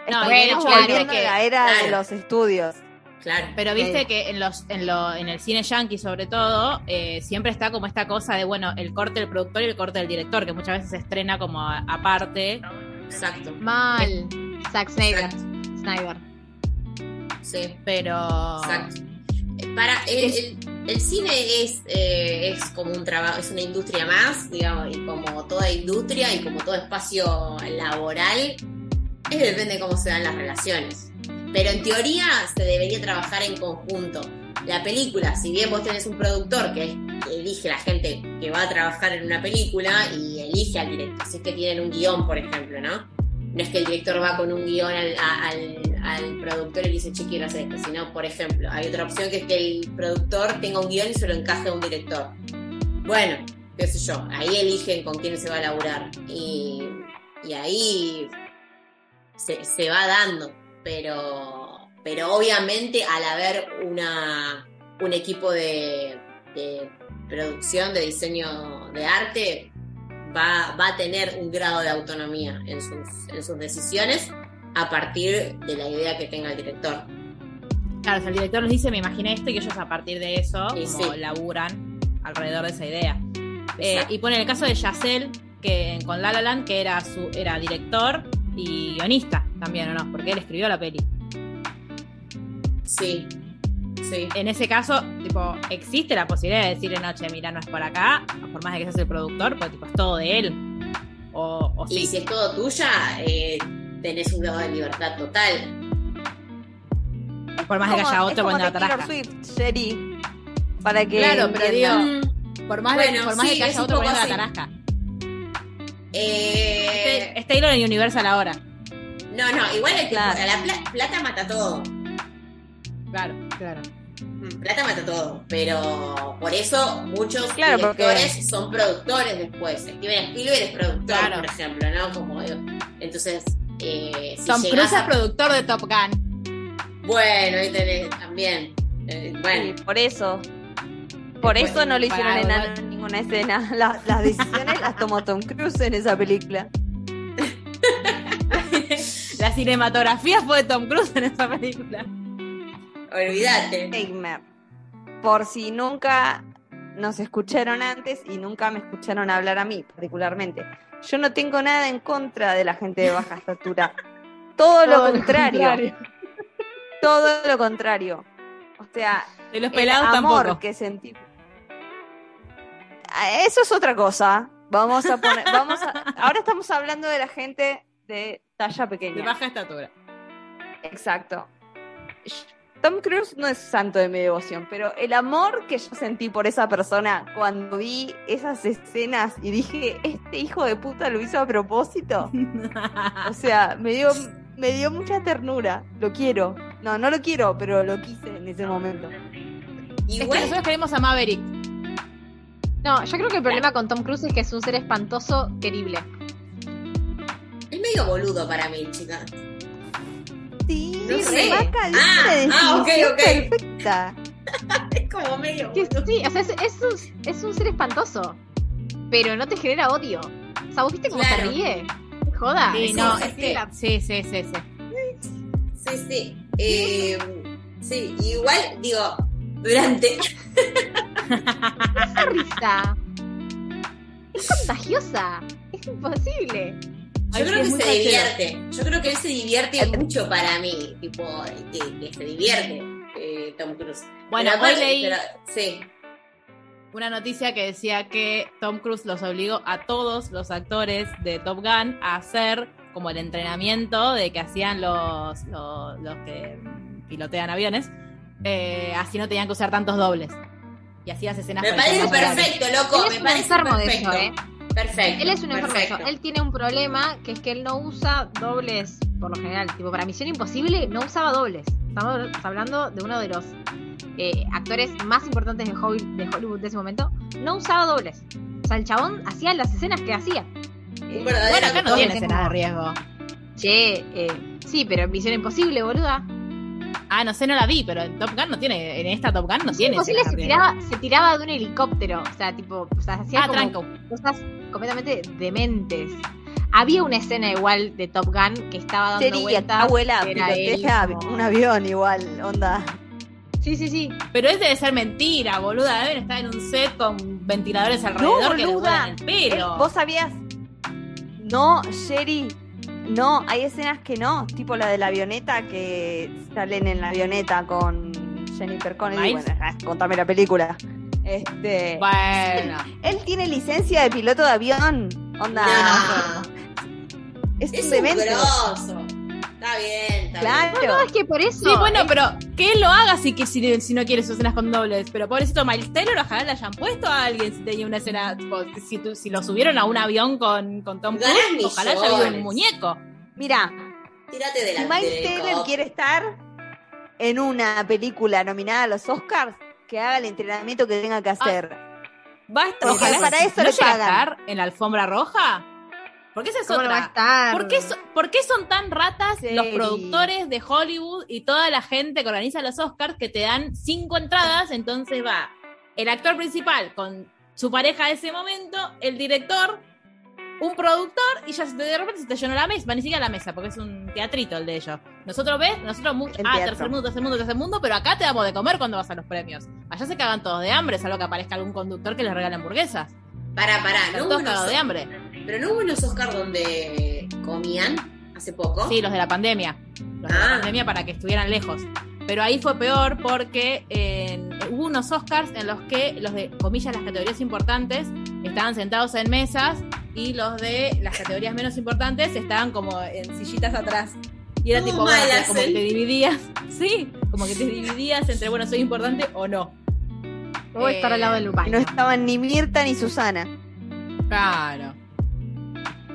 No, 0.09 0.25
bueno, 0.25 0.59
que 1.07 1.23
la 1.23 1.41
era 1.41 1.83
de 1.83 1.91
los 1.91 2.11
estudios. 2.11 2.75
Claro. 3.21 3.47
Pero 3.55 3.73
viste 3.73 4.05
que 4.05 4.29
en 4.29 4.39
los 4.39 4.65
en, 4.69 4.87
lo, 4.87 5.13
en 5.13 5.27
el 5.27 5.41
cine 5.41 5.61
yankee 5.61 5.97
sobre 5.97 6.25
todo 6.25 6.81
eh, 6.87 7.21
siempre 7.21 7.51
está 7.51 7.69
como 7.69 7.85
esta 7.85 8.07
cosa 8.07 8.35
de 8.35 8.45
bueno 8.45 8.71
el 8.77 8.93
corte 8.93 9.19
del 9.19 9.29
productor 9.29 9.61
y 9.63 9.65
el 9.65 9.75
corte 9.75 9.99
del 9.99 10.07
director 10.07 10.45
que 10.45 10.53
muchas 10.53 10.77
veces 10.77 10.89
se 10.91 10.97
estrena 10.97 11.37
como 11.37 11.61
aparte. 11.61 12.61
Exacto. 13.05 13.51
Mal. 13.59 14.27
Zack 14.71 14.89
Snyder. 14.89 15.31
Snyder. 15.31 16.17
Sí. 17.41 17.75
Pero. 17.83 18.17
Exacto. 18.63 19.01
Para 19.75 20.03
el, 20.05 20.57
el, 20.87 21.01
cine 21.01 21.63
es, 21.63 21.81
eh, 21.87 22.53
es 22.55 22.65
como 22.71 22.91
un 22.91 23.03
trabajo, 23.03 23.39
es 23.39 23.51
una 23.51 23.61
industria 23.61 24.05
más, 24.05 24.49
digamos, 24.49 24.95
y 24.95 25.05
como 25.05 25.45
toda 25.45 25.71
industria 25.71 26.33
y 26.33 26.43
como 26.43 26.59
todo 26.63 26.75
espacio 26.75 27.57
laboral, 27.77 28.55
es 29.31 29.39
depende 29.39 29.75
de 29.75 29.79
cómo 29.79 29.97
se 29.97 30.09
dan 30.09 30.23
las 30.23 30.35
relaciones. 30.35 31.11
Pero 31.53 31.69
en 31.69 31.83
teoría 31.83 32.25
se 32.55 32.63
debería 32.63 33.01
trabajar 33.01 33.43
en 33.43 33.57
conjunto. 33.57 34.21
La 34.65 34.83
película, 34.83 35.35
si 35.35 35.51
bien 35.51 35.69
vos 35.69 35.83
tenés 35.83 36.05
un 36.05 36.17
productor 36.17 36.73
que, 36.73 36.95
elige 37.31 37.69
a 37.69 37.73
la 37.73 37.79
gente 37.79 38.21
que 38.41 38.49
va 38.49 38.63
a 38.63 38.69
trabajar 38.69 39.13
en 39.13 39.25
una 39.25 39.41
película 39.41 39.91
y 40.13 40.39
elige 40.39 40.79
al 40.79 40.89
director, 40.89 41.27
si 41.27 41.37
es 41.37 41.43
que 41.43 41.51
tienen 41.53 41.83
un 41.83 41.91
guion, 41.91 42.25
por 42.25 42.37
ejemplo, 42.37 42.81
¿no? 42.81 43.07
No 43.37 43.63
es 43.63 43.69
que 43.69 43.79
el 43.79 43.85
director 43.85 44.21
va 44.21 44.37
con 44.37 44.51
un 44.51 44.65
guion 44.65 44.91
al, 44.91 45.15
productor 46.41 46.83
y 46.83 46.87
le 46.87 46.93
dice, 46.93 47.11
che, 47.11 47.25
quiero 47.27 47.45
hacer 47.45 47.61
esto, 47.61 47.77
sino, 47.85 48.11
por 48.13 48.25
ejemplo, 48.25 48.69
hay 48.71 48.87
otra 48.87 49.03
opción 49.05 49.29
que 49.29 49.37
es 49.37 49.43
que 49.45 49.55
el 49.55 49.91
productor 49.95 50.59
tenga 50.61 50.79
un 50.79 50.89
guion 50.89 51.09
y 51.09 51.13
se 51.13 51.27
lo 51.27 51.33
encaje 51.33 51.69
a 51.69 51.73
un 51.73 51.81
director. 51.81 52.27
Bueno, 53.05 53.45
qué 53.77 53.87
sé 53.87 53.99
yo, 53.99 54.27
ahí 54.31 54.57
eligen 54.57 55.03
con 55.03 55.17
quién 55.17 55.37
se 55.37 55.49
va 55.49 55.57
a 55.57 55.61
laburar. 55.61 56.11
Y, 56.27 56.83
ahí 57.55 58.29
se, 59.37 59.89
va 59.89 60.07
dando, 60.07 60.53
pero, 60.83 61.89
pero 62.03 62.35
obviamente 62.35 63.03
al 63.03 63.23
haber 63.23 63.67
una, 63.85 64.67
un 65.01 65.13
equipo 65.13 65.51
de, 65.51 66.19
producción, 67.29 67.93
de 67.93 68.01
diseño 68.01 68.89
de 68.93 69.05
arte, 69.05 69.71
va, 70.35 70.75
va, 70.79 70.89
a 70.89 70.97
tener 70.97 71.37
un 71.39 71.51
grado 71.51 71.79
de 71.79 71.89
autonomía 71.89 72.61
en 72.65 72.81
sus, 72.81 73.33
en 73.33 73.43
sus 73.43 73.57
decisiones 73.57 74.29
a 74.75 74.89
partir 74.89 75.57
de 75.59 75.75
la 75.75 75.87
idea 75.89 76.17
que 76.17 76.25
tenga 76.25 76.51
el 76.51 76.57
director. 76.57 77.03
Claro, 78.01 78.27
el 78.27 78.33
director 78.33 78.63
les 78.63 78.71
dice, 78.71 78.91
me 78.91 78.97
imaginé 78.97 79.33
esto, 79.33 79.49
y 79.49 79.57
ellos 79.57 79.77
a 79.77 79.87
partir 79.87 80.19
de 80.19 80.35
eso 80.35 80.67
como 80.97 81.13
laburan 81.15 81.99
alrededor 82.23 82.63
de 82.63 82.69
esa 82.69 82.85
idea. 82.85 83.21
Eh, 83.77 84.05
y 84.09 84.17
pone 84.19 84.39
el 84.39 84.47
caso 84.47 84.65
de 84.65 84.73
Yacel, 84.73 85.29
que 85.61 85.99
con 86.05 86.21
La 86.21 86.31
La 86.31 86.41
Land, 86.41 86.65
que 86.65 86.81
era 86.81 87.01
su, 87.01 87.29
era 87.33 87.59
director 87.59 88.23
y 88.55 88.95
guionista 88.95 89.45
también, 89.59 89.89
¿o 89.89 89.93
no? 89.93 90.11
Porque 90.11 90.31
él 90.31 90.37
escribió 90.37 90.67
la 90.69 90.79
peli. 90.79 90.99
Sí. 92.83 93.27
En 94.11 94.47
ese 94.47 94.67
caso, 94.67 95.03
tipo, 95.21 95.55
existe 95.69 96.15
la 96.15 96.25
posibilidad 96.25 96.63
de 96.63 96.75
decirle, 96.75 96.99
noche, 96.99 97.27
mira, 97.31 97.51
no 97.51 97.59
es 97.59 97.67
por 97.67 97.83
acá, 97.83 98.25
por 98.51 98.63
más 98.63 98.73
de 98.73 98.79
que 98.79 98.85
seas 98.85 98.97
el 98.97 99.07
productor, 99.07 99.57
pues 99.57 99.71
tipo, 99.71 99.85
es 99.85 99.93
todo 99.93 100.17
de 100.17 100.39
él. 100.39 100.53
O, 101.33 101.85
y 101.89 102.07
si 102.07 102.17
es 102.17 102.25
todo 102.25 102.55
tuya, 102.55 102.89
eh, 103.19 103.59
tenés 104.01 104.31
un 104.33 104.41
grado 104.41 104.59
de 104.59 104.69
libertad 104.69 105.17
total. 105.17 105.53
Por 107.67 107.79
más 107.79 107.89
de 107.89 107.95
que 107.95 108.01
haya 108.01 108.23
otro 108.23 108.43
cuando 108.43 108.63
la 108.63 108.71
tarasca. 108.71 109.07
para 110.81 111.05
que 111.05 111.17
claro, 111.19 111.51
pero 111.53 111.71
digo, 111.71 112.67
por 112.67 112.81
más, 112.81 112.97
de, 112.97 113.21
por 113.23 113.35
más 113.35 113.49
de 113.49 113.55
que 113.55 113.63
haya 113.63 113.83
otro 113.83 113.97
poniendo 113.97 114.19
la 114.21 114.27
tarasca. 114.27 114.69
Eh... 116.13 117.33
Es 117.35 117.47
Taylor 117.47 117.71
en 117.71 117.83
Universal 117.83 118.25
ahora. 118.25 118.53
No, 119.31 119.51
no, 119.53 119.75
igual 119.75 119.93
el 119.99 120.09
tipo, 120.09 120.21
la 120.21 120.91
plata 120.91 121.23
mata 121.23 121.47
todo. 121.47 121.83
Claro, 123.11 123.35
claro. 123.57 123.81
Mm, 124.21 124.59
plata 124.59 124.83
mata 124.83 125.05
todo, 125.05 125.43
pero 125.47 126.37
por 126.39 126.53
eso 126.53 127.03
muchos 127.05 127.55
directores 127.55 128.47
son 128.49 128.71
productores 128.71 129.37
después. 129.37 129.81
Steven 129.81 130.25
Spielberg 130.29 130.61
es 130.61 130.71
productor, 130.71 131.33
por 131.35 131.45
ejemplo, 131.45 131.89
¿no? 131.91 132.13
Como 132.13 132.41
entonces, 132.99 133.43
eh, 133.79 134.37
Tom 134.45 134.61
Cruise 134.61 134.91
es 134.93 135.03
productor 135.03 135.51
de 135.53 135.63
Top 135.63 135.81
Gun. 135.81 136.77
Bueno, 137.05 137.57
ahí 137.57 137.71
tenés 137.71 138.09
también. 138.09 138.73
Eh, 139.07 139.33
bueno, 139.41 139.75
por 139.83 139.97
eso. 139.97 140.39
Por 141.41 141.57
eso 141.57 141.85
no 141.85 141.97
lo 141.97 142.05
hicieron 142.05 142.37
en 142.37 142.89
ninguna 142.89 143.19
escena. 143.19 143.71
las 143.75 144.23
decisiones 144.23 144.81
las 144.81 144.95
tomó 144.97 145.23
Tom 145.23 145.41
Cruise 145.41 145.79
en 145.81 145.93
esa 145.93 146.17
película. 146.17 146.67
La 149.39 149.51
cinematografía 149.53 150.41
fue 150.41 150.63
de 150.63 150.63
Tom 150.65 150.87
Cruise 150.87 151.11
en 151.15 151.23
esa 151.25 151.47
película. 151.47 152.05
Olvídate. 153.11 153.89
Por 155.21 155.45
si 155.45 155.71
nunca 155.71 156.43
nos 156.97 157.19
escucharon 157.19 157.81
antes 157.81 158.21
y 158.29 158.37
nunca 158.37 158.69
me 158.69 158.79
escucharon 158.79 159.29
hablar 159.29 159.57
a 159.57 159.65
mí, 159.65 159.83
particularmente. 159.83 160.65
Yo 161.01 161.17
no 161.17 161.33
tengo 161.33 161.61
nada 161.61 161.87
en 161.87 161.99
contra 161.99 162.53
de 162.53 162.63
la 162.63 162.73
gente 162.73 163.01
de 163.01 163.11
baja 163.11 163.35
estatura. 163.35 163.93
Todo, 164.55 164.85
lo, 164.85 165.11
contrario. 165.11 165.95
Todo 167.01 167.47
lo 167.47 167.57
contrario. 167.57 168.25
O 168.77 168.85
sea, 168.93 169.25
de 169.51 169.59
los 169.61 169.71
pelados 169.71 170.09
el 170.09 170.15
amor 170.17 170.59
que 170.59 170.73
sentí. 170.73 171.13
Ah, 173.09 173.41
eso 173.45 173.61
es 173.61 173.71
otra 173.71 173.95
cosa. 173.95 174.49
Vamos 174.69 175.05
a 175.05 175.17
poner, 175.17 175.45
vamos 175.45 175.81
a, 175.81 175.89
ahora 176.17 176.39
estamos 176.39 176.69
hablando 176.69 177.07
de 177.07 177.17
la 177.17 177.27
gente 177.27 177.85
de 178.07 178.41
talla 178.55 178.87
pequeña. 178.87 179.15
De 179.15 179.21
baja 179.23 179.45
estatura. 179.45 179.89
Exacto. 180.83 181.47
Tom 182.81 183.01
Cruise 183.01 183.35
no 183.35 183.45
es 183.47 183.57
santo 183.57 183.99
de 183.99 184.07
mi 184.07 184.19
devoción, 184.19 184.65
pero 184.69 184.95
el 184.95 185.11
amor 185.11 185.67
que 185.67 185.77
yo 185.77 185.93
sentí 185.95 186.29
por 186.29 186.47
esa 186.47 186.69
persona 186.69 187.25
cuando 187.35 187.77
vi 187.77 188.15
esas 188.27 188.63
escenas 188.63 189.33
y 189.41 189.51
dije, 189.51 189.99
este 190.03 190.37
hijo 190.37 190.63
de 190.63 190.77
puta 190.77 191.09
lo 191.09 191.19
hizo 191.19 191.39
a 191.39 191.45
propósito. 191.45 192.31
o 193.29 193.33
sea, 193.33 193.75
me 193.77 193.93
dio, 193.93 194.11
me 194.55 194.71
dio 194.71 194.91
mucha 194.91 195.21
ternura. 195.23 195.83
Lo 195.99 196.13
quiero. 196.13 196.55
No, 196.81 196.97
no 196.97 197.11
lo 197.11 197.21
quiero, 197.21 197.57
pero 197.57 197.83
lo 197.83 198.01
quise 198.01 198.37
en 198.37 198.47
ese 198.47 198.65
momento. 198.65 199.09
Y 200.07 200.21
es 200.21 200.27
que 200.29 200.39
nosotros 200.39 200.63
queremos 200.63 200.93
a 200.93 200.99
Maverick. 200.99 201.39
No, 202.81 203.03
yo 203.03 203.17
creo 203.17 203.27
que 203.27 203.37
el 203.37 203.43
problema 203.43 203.73
con 203.73 203.89
Tom 203.89 204.03
Cruise 204.03 204.23
es 204.23 204.33
que 204.33 204.39
es 204.39 204.53
un 204.53 204.61
ser 204.61 204.75
espantoso, 204.75 205.51
querible. 205.59 205.99
Es 207.69 207.79
medio 207.79 208.05
boludo 208.05 208.47
para 208.47 208.69
mí, 208.69 208.87
chicas. 208.91 209.25
Sí, 211.17 211.23
no 211.23 211.29
sé. 211.29 211.51
ah, 211.51 212.47
ah, 212.53 212.81
ok, 212.81 212.89
ok. 213.11 213.49
Perfecta. 213.49 214.15
es 214.95 215.09
como 215.09 215.37
medio. 215.37 215.71
Sí, 215.73 215.81
o 216.25 216.29
sea, 216.29 216.41
es, 216.41 216.49
un, 216.81 216.93
es, 217.25 217.43
un, 217.43 217.53
ser 217.53 217.67
espantoso. 217.67 218.35
Pero 219.09 219.35
no 219.35 219.47
te 219.47 219.57
genera 219.57 219.89
odio. 219.89 220.19
O 220.19 220.73
sea, 220.73 220.83
¿vos 220.83 220.91
viste 220.91 221.09
cómo 221.09 221.23
se 221.23 221.37
ríe? 221.37 221.85
Joda. 222.37 222.73
Sí, 222.73 222.93
no, 222.93 223.17
es 223.17 223.33
que. 223.33 223.57
Sí, 223.71 223.99
sí, 224.01 224.23
sí, 224.23 224.43
sí. 224.43 224.53
Sí, 225.75 225.97
sí. 226.07 226.37
Eh, 226.57 227.17
sí, 227.81 228.15
igual, 228.23 228.77
digo, 228.81 229.17
durante. 229.63 230.19
Esa 231.29 232.25
risa. 232.25 232.95
Es 234.33 234.47
contagiosa. 234.47 235.41
Es 235.71 235.87
imposible. 235.87 236.75
Yo 237.37 237.45
creo 237.45 237.63
que, 237.63 237.69
se 237.69 237.91
divierte. 237.91 238.57
Yo 238.71 238.83
creo 238.83 239.01
que 239.01 239.09
él 239.11 239.17
se 239.17 239.27
divierte 239.27 239.85
mucho 239.85 240.27
para 240.27 240.59
mí. 240.59 240.95
Tipo, 240.99 241.43
que, 241.71 242.11
se 242.11 242.23
divierte 242.23 242.81
eh, 243.17 243.55
Tom 243.57 243.75
Cruise. 243.75 244.03
Bueno, 244.31 244.51
hoy 244.61 244.75
leí 244.75 245.09
sí. 245.47 245.79
una 246.91 247.09
noticia 247.09 247.53
que 247.53 247.65
decía 247.65 248.09
que 248.09 248.47
Tom 248.59 248.79
Cruise 248.79 249.05
los 249.05 249.21
obligó 249.21 249.61
a 249.65 249.85
todos 249.85 250.31
los 250.31 250.49
actores 250.49 251.07
de 251.23 251.39
Top 251.39 251.57
Gun 251.57 251.99
a 252.01 252.15
hacer 252.15 252.67
como 252.93 253.11
el 253.11 253.17
entrenamiento 253.17 254.13
de 254.13 254.31
que 254.31 254.39
hacían 254.39 254.81
los, 254.81 255.43
los, 255.45 256.15
que 256.25 256.59
pilotean 257.07 257.49
aviones. 257.51 257.91
Eh, 258.43 258.93
así 258.95 259.17
no 259.17 259.27
tenían 259.27 259.45
que 259.45 259.53
usar 259.53 259.69
tantos 259.69 259.97
dobles. 259.97 260.29
Y 261.05 261.11
hacías 261.11 261.37
escenas. 261.37 261.63
Me 261.63 261.73
parece 261.73 262.07
perfecto, 262.07 262.65
loco. 262.75 263.09
me 263.09 263.19
parece 263.19 263.55
perfecto. 263.55 264.13
¿eh? 264.13 264.33
Perfecto. 264.83 265.23
Él 265.23 265.29
es 265.29 265.43
un 265.43 265.51
enfermo. 265.51 266.07
Él 266.07 266.19
tiene 266.19 266.41
un 266.41 266.51
problema 266.51 267.17
que 267.23 267.31
es 267.31 267.39
que 267.39 267.51
él 267.51 267.63
no 267.63 267.77
usa 267.79 268.29
dobles 268.39 268.99
por 269.19 269.35
lo 269.35 269.41
general. 269.41 269.67
Tipo, 269.75 269.91
para 269.91 270.05
Misión 270.05 270.29
Imposible 270.29 270.87
no 270.87 271.01
usaba 271.01 271.31
dobles. 271.33 271.65
Estamos 271.87 272.29
hablando 272.43 272.89
de 272.91 273.03
uno 273.03 273.19
de 273.19 273.27
los 273.27 273.45
eh, 274.17 274.45
actores 274.53 274.91
más 275.05 275.25
importantes 275.25 275.67
de 275.67 275.75
Hollywood 275.75 276.59
de 276.59 276.67
ese 276.67 276.77
momento. 276.77 277.11
No 277.39 277.57
usaba 277.57 277.85
dobles. 277.85 278.23
O 278.63 278.67
sea, 278.67 278.77
el 278.77 278.83
chabón 278.85 279.23
hacía 279.25 279.53
las 279.53 279.73
escenas 279.73 280.01
que 280.01 280.13
hacía. 280.13 280.45
Eh, 281.01 281.21
bueno, 281.23 281.37
acá 281.37 281.81
no 281.81 281.95
tiene 281.95 282.13
escenas 282.13 282.43
de 282.43 282.49
riesgo. 282.49 282.93
Che, 283.55 284.05
eh, 284.13 284.57
sí, 284.65 284.85
pero 284.85 285.03
en 285.03 285.11
Misión 285.11 285.33
Imposible, 285.33 285.83
boluda. 285.83 286.25
Ah, 287.09 287.23
no 287.23 287.33
sé, 287.33 287.47
no 287.47 287.55
la 287.55 287.65
vi, 287.65 287.83
pero 287.83 288.03
en 288.03 288.19
Top 288.19 288.29
Gun 288.35 288.51
no 288.51 288.59
tiene, 288.59 289.01
en 289.01 289.07
esta 289.07 289.33
Top 289.33 289.47
Gun 289.49 289.65
no 289.65 289.71
tiene. 289.73 289.95
Imposible 289.95 290.23
se 290.23 290.35
tiraba, 290.35 290.75
se 290.79 290.95
tiraba 290.97 291.37
de 291.37 291.43
un 291.43 291.49
helicóptero, 291.49 292.21
o 292.21 292.37
sea, 292.37 292.55
tipo, 292.55 292.87
o 292.95 293.01
sea, 293.01 293.15
hacía 293.15 293.45
ah, 293.45 293.71
cosas 294.07 294.41
completamente 294.71 295.21
dementes. 295.37 296.09
Había 296.71 297.03
una 297.03 297.17
escena 297.17 297.51
igual 297.51 297.97
de 297.97 298.07
Top 298.07 298.27
Gun 298.27 298.69
que 298.69 298.77
estaba 298.77 299.11
dando 299.11 299.25
Sería, 299.25 299.41
vueltas. 299.41 299.83
abuela, 299.83 300.21
pilotea 300.23 301.09
un 301.31 301.41
avión 301.41 301.85
igual, 301.85 302.41
onda. 302.43 302.83
Sí, 303.61 303.75
sí, 303.75 303.87
sí. 303.89 304.09
Pero 304.31 304.49
es 304.49 304.59
debe 304.59 304.75
ser 304.75 304.93
mentira, 304.93 305.59
boluda. 305.59 306.03
Deben 306.03 306.23
estar 306.23 306.39
en 306.39 306.47
un 306.47 306.71
set 306.71 306.95
con 306.95 307.17
ventiladores 307.45 308.03
alrededor 308.05 308.55
que 308.55 308.65
les 308.65 308.75
el 309.07 309.25
pelo. 309.25 309.77
¿Vos 309.77 309.91
sabías? 309.91 310.31
No, 311.51 311.81
Sherry, 311.83 312.47
no, 313.09 313.43
hay 313.47 313.63
escenas 313.63 313.99
que 313.99 314.15
no, 314.15 314.45
tipo 314.45 314.75
la 314.77 314.87
de 314.87 314.97
la 314.97 315.07
avioneta 315.07 315.63
que 315.63 316.31
salen 316.53 316.87
en 316.87 317.01
la 317.01 317.09
avioneta 317.09 317.65
con 317.65 318.11
Jennifer 318.57 318.95
Connelly. 318.95 319.33
Bueno, 319.33 319.55
contame 319.83 320.15
la 320.15 320.25
película. 320.25 320.77
Este, 321.29 321.97
bueno. 321.99 322.77
Él, 323.03 323.19
tiene 323.23 323.47
licencia 323.47 324.01
de 324.03 324.09
piloto 324.09 324.43
de 324.43 324.49
avión. 324.49 325.09
Onda. 325.39 325.65
Es, 327.59 327.71
un 327.71 328.01
grosso. 328.01 329.05
Está 329.53 329.77
bien, 329.77 330.25
está 330.27 330.39
claro. 330.39 330.79
bien. 330.79 330.91
No, 330.91 331.01
es 331.01 331.11
que 331.11 331.25
por 331.25 331.41
eso. 331.41 331.59
Sí, 331.59 331.75
bueno, 331.77 331.99
pero 332.07 332.23
que 332.57 332.71
él 332.71 332.81
lo 332.81 332.87
haga 332.87 333.17
si, 333.17 333.33
que, 333.33 333.45
si, 333.45 333.79
si 333.81 333.93
no 333.93 334.05
quiere 334.05 334.23
sus 334.23 334.31
escenas 334.31 334.53
con 334.53 334.71
dobles. 334.71 335.11
Pero 335.11 335.27
pobrecito 335.27 335.63
Miles 335.65 335.93
Taylor, 335.93 336.17
ojalá 336.17 336.45
le 336.45 336.51
hayan 336.51 336.71
puesto 336.71 337.07
a 337.07 337.25
alguien 337.25 337.53
si 337.53 337.61
tenía 337.61 337.85
una 337.85 337.97
escena. 337.97 338.35
si, 338.87 338.99
si 339.13 339.29
lo 339.29 339.43
subieron 339.43 339.77
a 339.77 339.83
un 339.83 339.97
avión 339.97 340.39
con, 340.39 340.81
con 340.81 341.01
Tom 341.01 341.17
Cruise, 341.17 341.65
ojalá 341.65 341.91
haya 341.91 342.01
habido 342.01 342.37
un 342.37 342.43
muñeco. 342.43 342.97
Mira, 343.35 343.71
Tírate 344.31 344.65
de 344.65 344.73
la 344.73 344.81
si 344.81 344.87
Miles 344.87 345.23
Taylor 345.23 345.65
quiere 345.65 345.83
estar 345.83 346.37
en 347.19 347.39
una 347.39 347.85
película 347.87 348.43
nominada 348.43 348.83
a 348.83 348.87
los 348.87 349.07
Oscars, 349.09 349.55
que 349.89 349.99
haga 349.99 350.19
el 350.19 350.25
entrenamiento 350.25 350.87
que 350.87 351.01
tenga 351.01 351.21
que 351.21 351.31
hacer. 351.31 351.69
¿Va 352.55 352.63
a 352.63 352.69
estar, 352.69 352.89
ojalá, 352.89 353.19
para 353.19 353.37
eso 353.39 353.53
¿no 353.57 353.63
le 353.63 353.73
pagan. 353.73 353.99
estar 353.99 354.37
en 354.47 354.57
la 354.57 354.63
alfombra 354.63 355.05
roja? 355.05 355.65
¿Por 356.33 356.43
qué 356.43 356.51
es 356.51 356.69
otra? 356.69 357.11
¿Por 357.51 357.67
qué, 357.67 357.79
¿Por 358.13 358.31
qué, 358.31 358.43
son 358.43 358.67
tan 358.67 358.91
ratas 358.91 359.39
los 359.41 359.67
productores 359.67 360.47
de 360.47 360.61
Hollywood 360.65 361.25
y 361.27 361.41
toda 361.41 361.69
la 361.69 361.81
gente 361.81 362.23
que 362.23 362.29
organiza 362.29 362.61
los 362.61 362.79
Oscars 362.79 363.15
que 363.19 363.29
te 363.29 363.41
dan 363.41 363.75
cinco 363.75 364.17
entradas? 364.17 364.71
Entonces 364.71 365.25
va 365.25 365.49
el 365.95 366.07
actor 366.07 366.37
principal 366.37 366.93
con 366.95 367.29
su 367.55 367.69
pareja 367.69 368.05
de 368.05 368.13
ese 368.13 368.31
momento, 368.31 368.77
el 369.01 369.17
director, 369.17 369.79
un 370.61 370.75
productor 370.75 371.43
y 371.45 371.51
ya 371.51 371.65
de 371.65 371.97
repente 371.97 372.21
se 372.21 372.27
te 372.27 372.35
llenó 372.35 372.53
la 372.53 372.67
mesa, 372.67 372.95
ni 372.95 373.01
siquiera 373.01 373.19
la 373.19 373.29
mesa, 373.29 373.53
porque 373.53 373.69
es 373.69 373.77
un 373.77 374.09
teatrito 374.13 374.55
el 374.55 374.65
de 374.65 374.75
ellos. 374.75 374.99
Nosotros 375.29 375.59
ves, 375.59 375.77
nosotros 375.83 376.15
mucho, 376.15 376.41
ah, 376.43 376.57
tercer 376.57 376.89
mundo, 376.89 377.03
tercer 377.03 377.21
mundo, 377.21 377.37
tercer 377.37 377.55
mundo, 377.55 377.79
pero 377.79 377.93
acá 377.93 378.17
te 378.17 378.23
damos 378.23 378.43
de 378.45 378.51
comer 378.51 378.79
cuando 378.79 378.97
vas 378.97 379.11
a 379.11 379.13
los 379.13 379.25
premios. 379.25 379.67
Allá 379.87 380.07
se 380.07 380.17
cagan 380.17 380.41
todos 380.41 380.59
de 380.59 380.71
hambre, 380.71 380.97
salvo 380.97 381.19
que 381.19 381.23
aparezca 381.23 381.53
algún 381.53 381.71
conductor 381.71 382.15
que 382.15 382.23
les 382.23 382.33
regale 382.33 382.55
hamburguesas. 382.55 383.13
Para, 383.53 383.77
para, 383.83 383.99
no 384.17 384.27
todos 384.27 384.41
cagados 384.41 384.67
de 384.67 384.75
hambre. 384.75 385.07
Pero 385.45 385.59
no 385.59 385.73
hubo 385.73 385.81
unos 385.81 386.03
Oscars 386.03 386.33
donde 386.33 387.29
comían 387.45 387.95
hace 388.35 388.53
poco. 388.53 388.89
Sí, 388.89 389.03
los 389.03 389.11
de 389.11 389.19
la 389.19 389.27
pandemia. 389.27 389.77
Los 390.19 390.31
de 390.31 390.39
la 390.39 390.45
ah. 390.45 390.49
pandemia 390.53 390.83
para 390.83 391.05
que 391.05 391.11
estuvieran 391.11 391.51
lejos. 391.51 391.83
Pero 392.25 392.41
ahí 392.41 392.57
fue 392.59 392.79
peor 392.79 393.21
porque 393.21 393.85
hubo 394.71 394.87
unos 394.87 395.11
Oscars 395.11 395.51
en 395.53 395.67
los 395.67 395.79
que 395.81 396.13
los 396.13 396.33
de, 396.33 396.49
comillas, 396.59 396.95
las 396.95 397.03
categorías 397.03 397.39
importantes 397.39 398.07
estaban 398.43 398.73
sentados 398.73 399.13
en 399.13 399.29
mesas 399.29 399.77
y 400.15 400.33
los 400.33 400.57
de 400.59 400.97
las 401.03 401.15
categorías 401.15 401.53
menos 401.53 401.77
importantes 401.77 402.35
estaban 402.35 402.71
como 402.71 402.99
en 402.99 403.37
sillitas 403.37 403.75
atrás. 403.75 404.15
Y 404.63 404.71
era 404.71 404.83
tipo, 404.83 404.97
como 404.97 405.07
que 405.09 405.53
te 405.53 405.67
dividías, 405.67 406.37
sí, 406.69 407.11
como 407.31 407.45
que 407.45 407.55
te 407.55 407.65
dividías 407.65 408.27
entre, 408.29 408.49
bueno, 408.49 408.67
soy 408.67 408.79
importante 408.79 409.29
o 409.33 409.47
no. 409.47 409.71
O 410.73 410.87
estar 410.87 411.11
al 411.11 411.19
lado 411.19 411.35
del 411.35 411.49
baño. 411.49 411.71
No 411.71 411.77
estaban 411.79 412.25
ni 412.25 412.37
Mirta 412.37 412.83
ni 412.83 412.95
Susana. 412.95 413.45
Claro. 414.27 414.93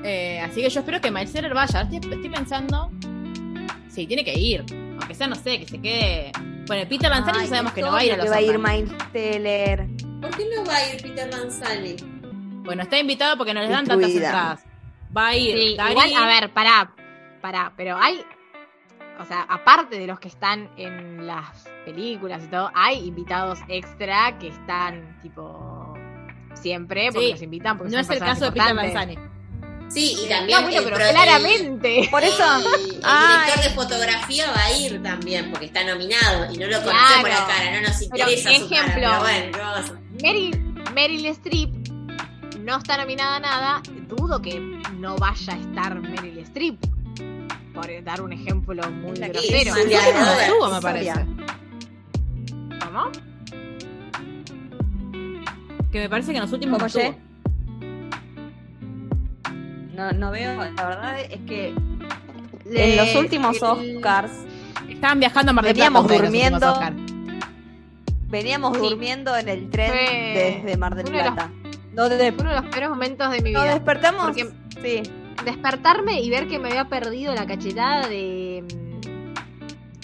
Eh, 0.04 0.38
así 0.40 0.62
que 0.62 0.68
yo 0.68 0.80
espero 0.80 1.00
que 1.00 1.10
Miles 1.10 1.32
vaya. 1.52 1.88
Estoy, 1.90 2.28
pensando. 2.28 2.90
Sí, 3.88 4.06
tiene 4.06 4.24
que 4.24 4.34
ir. 4.34 4.64
Aunque 4.70 5.14
sea, 5.14 5.26
no 5.26 5.34
sé, 5.34 5.58
que 5.58 5.66
se 5.66 5.80
quede. 5.80 6.32
Bueno, 6.66 6.88
Peter 6.88 7.10
Lanzani 7.10 7.40
ya 7.40 7.46
sabemos 7.46 7.72
que 7.72 7.82
no 7.82 7.92
va 7.92 7.98
a 7.98 8.04
ir 8.04 8.12
a 8.12 8.16
los 8.16 8.26
que 8.26 8.30
va 8.30 8.36
a 8.36 8.42
ir 8.42 8.58
Miles 8.58 9.12
Teller. 9.12 9.86
¿Por 10.20 10.36
qué 10.36 10.46
no 10.54 10.64
va 10.64 10.76
a 10.76 10.94
ir 10.94 11.02
Peter 11.02 11.28
Lanzani? 11.32 11.96
Bueno, 12.64 12.82
está 12.82 12.98
invitado 12.98 13.36
porque 13.36 13.52
no 13.52 13.60
les 13.60 13.70
dan 13.70 13.86
tantas 13.86 14.10
entradas. 14.10 14.64
Va 15.16 15.28
a 15.28 15.36
ir. 15.36 15.56
igual, 15.56 16.14
a 16.16 16.26
ver, 16.26 16.52
pará. 16.52 16.94
Pará, 17.40 17.72
pero 17.76 17.96
hay. 17.98 18.24
O 19.20 19.24
sea, 19.24 19.42
aparte 19.42 19.98
de 19.98 20.06
los 20.06 20.18
que 20.18 20.28
están 20.28 20.68
en 20.76 21.26
las 21.26 21.68
películas 21.84 22.42
y 22.44 22.48
todo, 22.48 22.70
hay 22.74 23.06
invitados 23.06 23.60
extra 23.68 24.38
que 24.38 24.48
están, 24.48 25.20
tipo, 25.22 25.94
siempre, 26.54 27.10
porque 27.12 27.30
los 27.30 27.42
invitan. 27.42 27.78
Porque 27.78 27.92
no 27.92 28.00
es 28.00 28.10
el 28.10 28.18
caso 28.18 28.46
de 28.46 28.52
Peter 28.52 28.74
Lanzani. 28.74 29.18
Sí, 29.88 30.16
y 30.24 30.28
también. 30.28 30.60
No, 30.60 30.82
pero 30.82 30.96
claramente. 30.96 32.08
por 32.10 32.24
eso. 32.24 32.42
El, 32.56 32.62
director 32.62 33.62
de 33.62 33.70
fotografía 33.70 34.50
va 34.50 34.64
a 34.64 34.72
ir 34.72 35.02
también, 35.02 35.50
porque 35.50 35.66
está 35.66 35.84
nominado 35.84 36.52
y 36.52 36.56
no 36.56 36.66
lo 36.66 36.82
conoce 36.82 37.20
por 37.20 37.28
la 37.28 37.46
cara, 37.46 37.80
no 37.80 37.86
nos 37.86 38.02
interesa. 38.02 38.50
Pero, 38.50 38.66
ejemplo, 38.66 39.20
bueno, 39.20 40.00
Meryl, 40.22 40.74
Meryl 40.94 41.26
Streep 41.26 41.70
no 42.60 42.78
está 42.78 42.96
nominada 42.96 43.36
a 43.36 43.40
nada. 43.40 43.82
Dudo 44.08 44.40
que 44.40 44.58
no 44.98 45.16
vaya 45.16 45.54
a 45.54 45.58
estar 45.58 46.00
Meryl 46.00 46.38
Streep. 46.38 46.82
Por 47.74 48.04
dar 48.04 48.22
un 48.22 48.32
ejemplo 48.32 48.90
muy 48.90 49.18
grosero. 49.18 49.74
Estuvo, 49.74 50.70
me 50.70 50.80
parece. 50.80 51.26
¿Cómo? 52.84 53.10
Que 55.90 55.98
me 56.00 56.08
parece 56.08 56.30
que 56.32 56.38
en 56.38 56.42
los 56.42 56.52
últimos 56.52 56.80
no 56.80 57.14
no, 59.94 60.10
no 60.10 60.30
veo, 60.32 60.56
la 60.56 60.88
verdad 60.88 61.20
es 61.20 61.40
que 61.46 61.74
en 62.64 62.96
los 62.96 63.14
últimos 63.14 63.62
Oscars 63.62 64.32
estaban 64.88 65.20
viajando 65.20 65.50
a 65.50 65.52
Mar 65.52 65.64
del 65.64 65.74
Veníamos 65.74 66.08
durmiendo. 66.08 66.80
Veníamos 68.28 68.78
durmiendo 68.78 69.36
en 69.36 69.48
el 69.48 69.70
tren 69.70 69.92
desde 70.34 70.76
Mar 70.76 70.96
del 70.96 71.06
Plata. 71.06 71.50
Uno 71.92 72.08
de, 72.08 72.30
los, 72.32 72.40
uno 72.40 72.50
de 72.50 72.56
los 72.56 72.66
peores 72.66 72.88
momentos 72.88 73.30
de 73.30 73.40
mi 73.40 73.50
vida. 73.50 73.64
Nos 73.64 73.74
despertamos. 73.74 74.36
sí. 74.82 75.02
Despertarme 75.44 76.20
y 76.22 76.30
ver 76.30 76.48
que 76.48 76.58
me 76.58 76.68
había 76.68 76.88
perdido 76.88 77.34
la 77.34 77.46
cachetada 77.46 78.08
de 78.08 78.64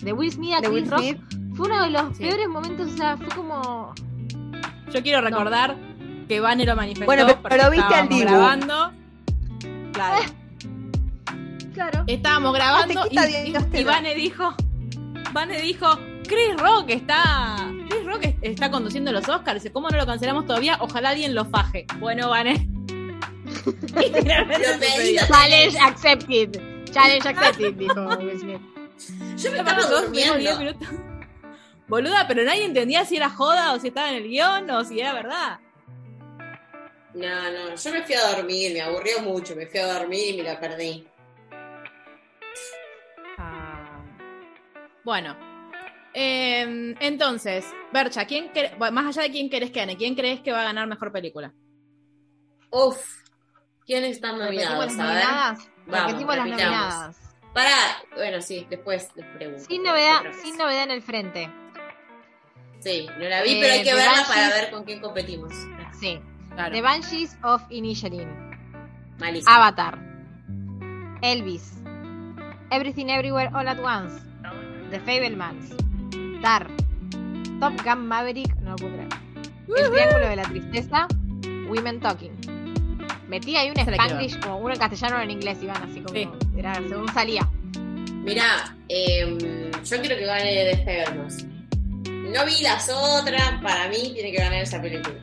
de 0.02 0.12
Will 0.12 0.32
Smith 0.32 0.54
a 0.54 0.62
Chris 0.62 0.88
Rock 0.88 1.18
fue 1.54 1.66
uno 1.66 1.82
de 1.82 1.90
los 1.90 2.16
peores 2.16 2.48
momentos, 2.48 2.92
o 2.92 2.96
sea, 2.96 3.16
fue 3.16 3.28
como 3.28 3.94
Yo 4.92 5.02
quiero 5.02 5.20
recordar 5.20 5.76
que 6.28 6.40
Vane 6.40 6.64
lo 6.64 6.76
manifestó 6.76 7.06
bueno, 7.06 7.26
pero, 7.42 7.70
viste 7.70 7.94
al 7.94 8.08
Dibu. 8.08 8.20
grabando 8.20 8.92
Claro. 9.92 10.32
claro. 11.74 12.04
Estábamos 12.06 12.54
grabando 12.54 13.06
y, 13.10 13.18
y, 13.78 13.84
Vane 13.84 14.14
dijo, 14.14 14.54
Vane 15.32 15.60
dijo, 15.60 15.98
Chris 16.26 16.56
Rock 16.56 16.90
está, 16.90 17.56
Chris 17.88 18.06
Rock 18.06 18.36
está 18.40 18.70
conduciendo 18.70 19.12
los 19.12 19.28
Oscars. 19.28 19.68
¿Cómo 19.72 19.90
no 19.90 19.98
lo 19.98 20.06
cancelamos 20.06 20.46
todavía? 20.46 20.78
Ojalá 20.80 21.10
alguien 21.10 21.34
lo 21.34 21.44
faje. 21.44 21.86
Bueno, 21.98 22.30
Vane. 22.30 22.68
Challenge 25.28 25.76
accepted. 25.78 26.60
Challenge 26.92 27.28
accepted, 27.28 27.74
dijo 27.74 28.18
Yo 29.36 29.50
me 29.52 29.58
estaba 29.58 29.82
durmiendo. 29.86 30.74
Boluda, 31.88 32.26
pero 32.28 32.44
nadie 32.44 32.64
entendía 32.64 33.04
si 33.04 33.16
era 33.16 33.28
joda 33.28 33.72
o 33.72 33.80
si 33.80 33.88
estaba 33.88 34.10
en 34.10 34.16
el 34.16 34.28
guion 34.28 34.70
o 34.70 34.84
si 34.84 35.00
era 35.00 35.12
verdad. 35.12 35.58
No, 37.14 37.50
no, 37.50 37.74
yo 37.74 37.92
me 37.92 38.02
fui 38.04 38.14
a 38.14 38.36
dormir, 38.36 38.72
me 38.72 38.80
aburrió 38.80 39.20
mucho, 39.22 39.56
me 39.56 39.66
fui 39.66 39.80
a 39.80 39.94
dormir 39.98 40.34
y 40.34 40.36
me 40.36 40.42
la 40.44 40.60
perdí. 40.60 41.04
Ah. 43.38 44.04
Bueno, 45.02 45.36
em, 46.14 46.94
entonces, 47.00 47.66
Bercha, 47.92 48.24
¿quién 48.24 48.52
más 48.78 49.06
allá 49.06 49.22
de 49.22 49.32
quién 49.32 49.50
querés 49.50 49.72
que 49.72 49.80
gane, 49.80 49.96
¿quién 49.96 50.14
crees 50.14 50.40
que 50.40 50.52
va 50.52 50.60
a 50.60 50.64
ganar 50.64 50.86
mejor 50.86 51.10
película? 51.10 51.52
Uf, 52.70 53.19
¿quién 53.90 54.04
está 54.04 54.30
nominado? 54.30 54.82
Las 54.84 54.96
nominadas? 54.96 55.68
Vamos, 55.86 56.22
las 56.22 56.36
nominadas. 56.36 57.16
Para, 57.52 57.70
bueno, 58.14 58.40
sí, 58.40 58.64
después 58.70 59.08
les 59.16 59.26
pregunto. 59.26 59.64
Sin 59.64 59.82
novedad, 59.82 60.20
sin 60.44 60.56
novedad 60.56 60.84
en 60.84 60.90
el 60.92 61.02
frente. 61.02 61.50
Sí, 62.78 63.08
no 63.18 63.28
la 63.28 63.42
vi, 63.42 63.58
pero 63.60 63.72
hay 63.72 63.80
eh, 63.80 63.84
que 63.84 63.92
verla 63.92 64.24
para 64.28 64.48
ver 64.50 64.70
con 64.70 64.84
quién 64.84 65.00
competimos. 65.00 65.52
Sí, 65.98 66.20
The 66.70 66.80
Banshees 66.80 67.36
of 67.42 67.62
Inisherin. 67.68 68.28
Avatar. 69.46 69.98
Elvis. 71.22 71.82
Everything 72.70 73.06
Everywhere 73.08 73.50
All 73.52 73.66
at 73.66 73.80
Once. 73.80 74.22
The 74.90 75.00
Fablemans. 75.00 75.74
Tar. 76.40 76.68
Top 77.58 77.72
Gun 77.84 78.06
Maverick. 78.06 78.54
No 78.60 78.70
lo 78.70 78.76
puedo 78.76 78.92
creer. 78.94 79.08
El 79.76 79.90
Triángulo 79.90 80.28
de 80.28 80.36
la 80.36 80.44
Tristeza. 80.44 81.08
Women 81.68 82.00
Talking. 82.00 82.59
Metí 83.30 83.54
ahí 83.56 83.70
un 83.70 83.78
Spanglish, 83.78 84.40
como 84.40 84.58
uno 84.58 84.74
en 84.74 84.80
castellano 84.80 85.18
o 85.18 85.20
en 85.20 85.30
inglés, 85.30 85.58
iban 85.62 85.80
así 85.84 86.00
como. 86.00 86.18
Era 86.58 86.74
según 86.74 87.08
salía. 87.14 87.48
Mira, 88.24 88.76
em, 88.88 89.38
yo 89.84 90.00
quiero 90.00 90.16
que 90.16 90.26
gane 90.26 90.76
Fablemans. 90.78 91.46
No 92.04 92.44
vi 92.44 92.60
las 92.60 92.90
otras, 92.90 93.62
para 93.62 93.88
mí 93.88 94.10
tiene 94.14 94.32
que 94.32 94.36
ganar 94.36 94.60
esa 94.60 94.82
película. 94.82 95.14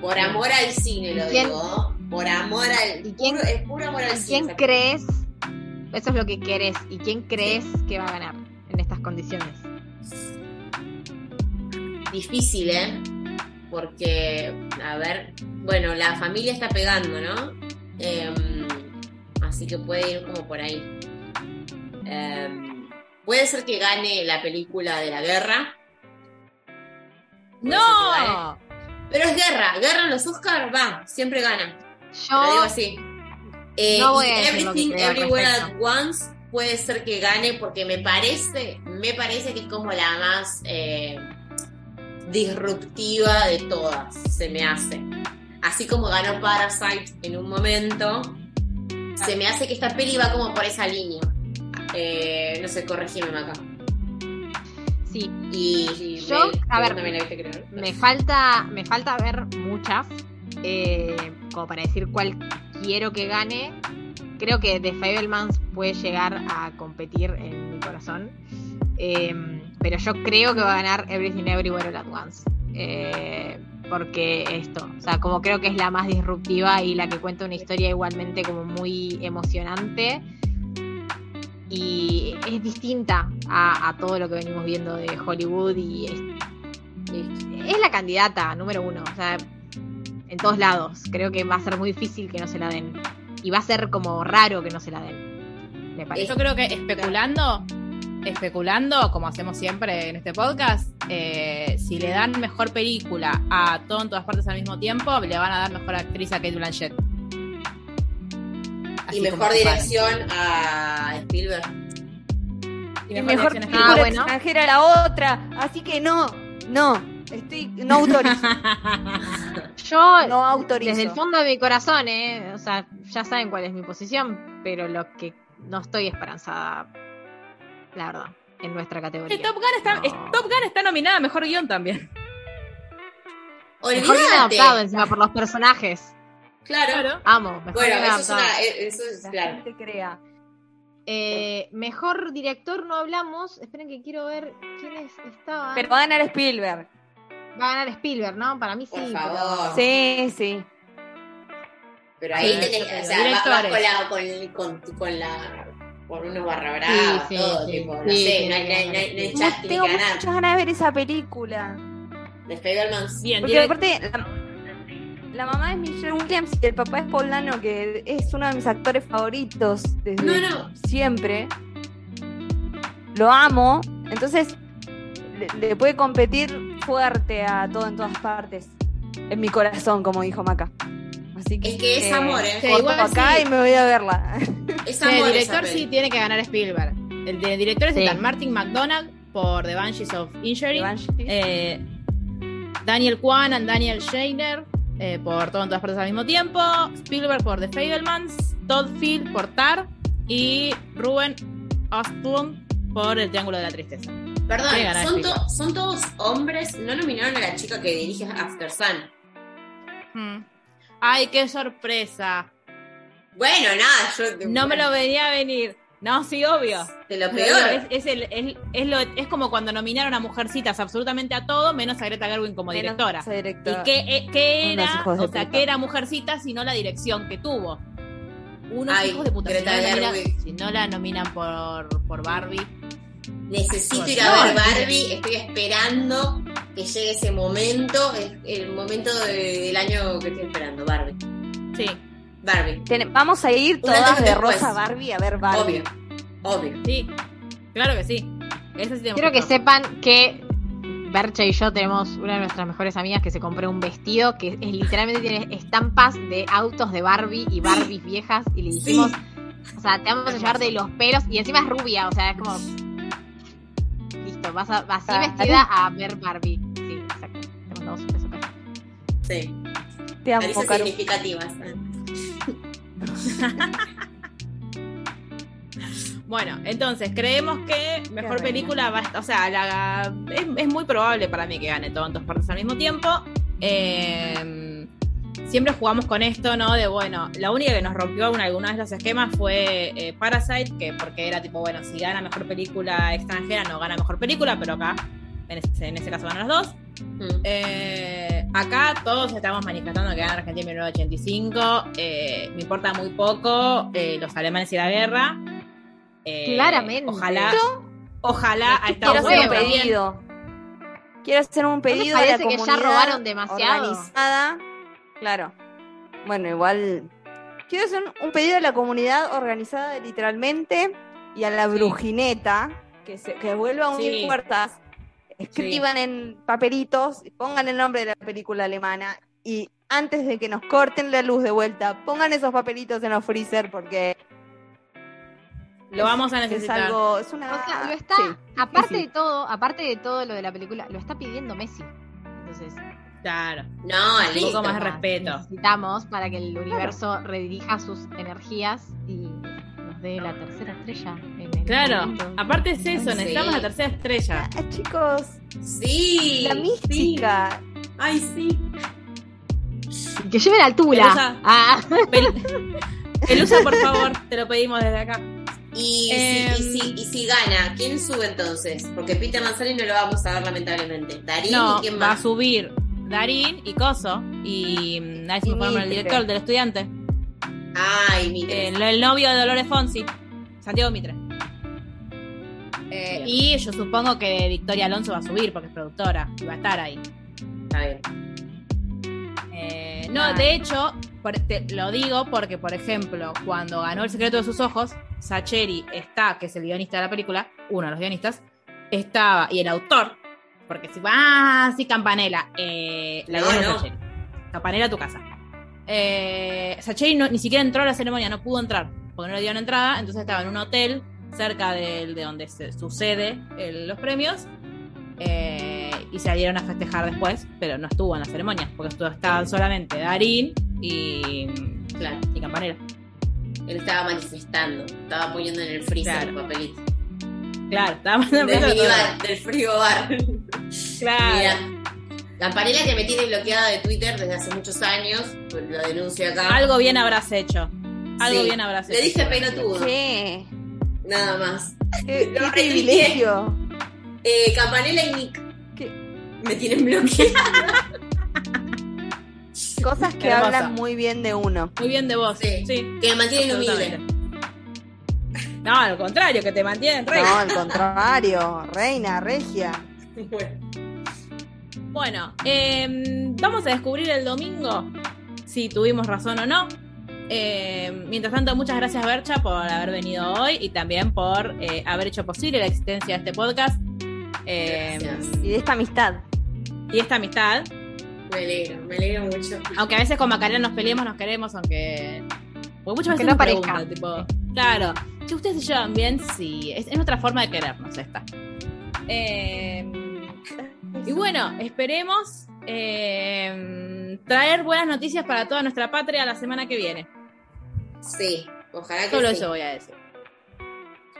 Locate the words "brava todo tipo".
156.76-157.94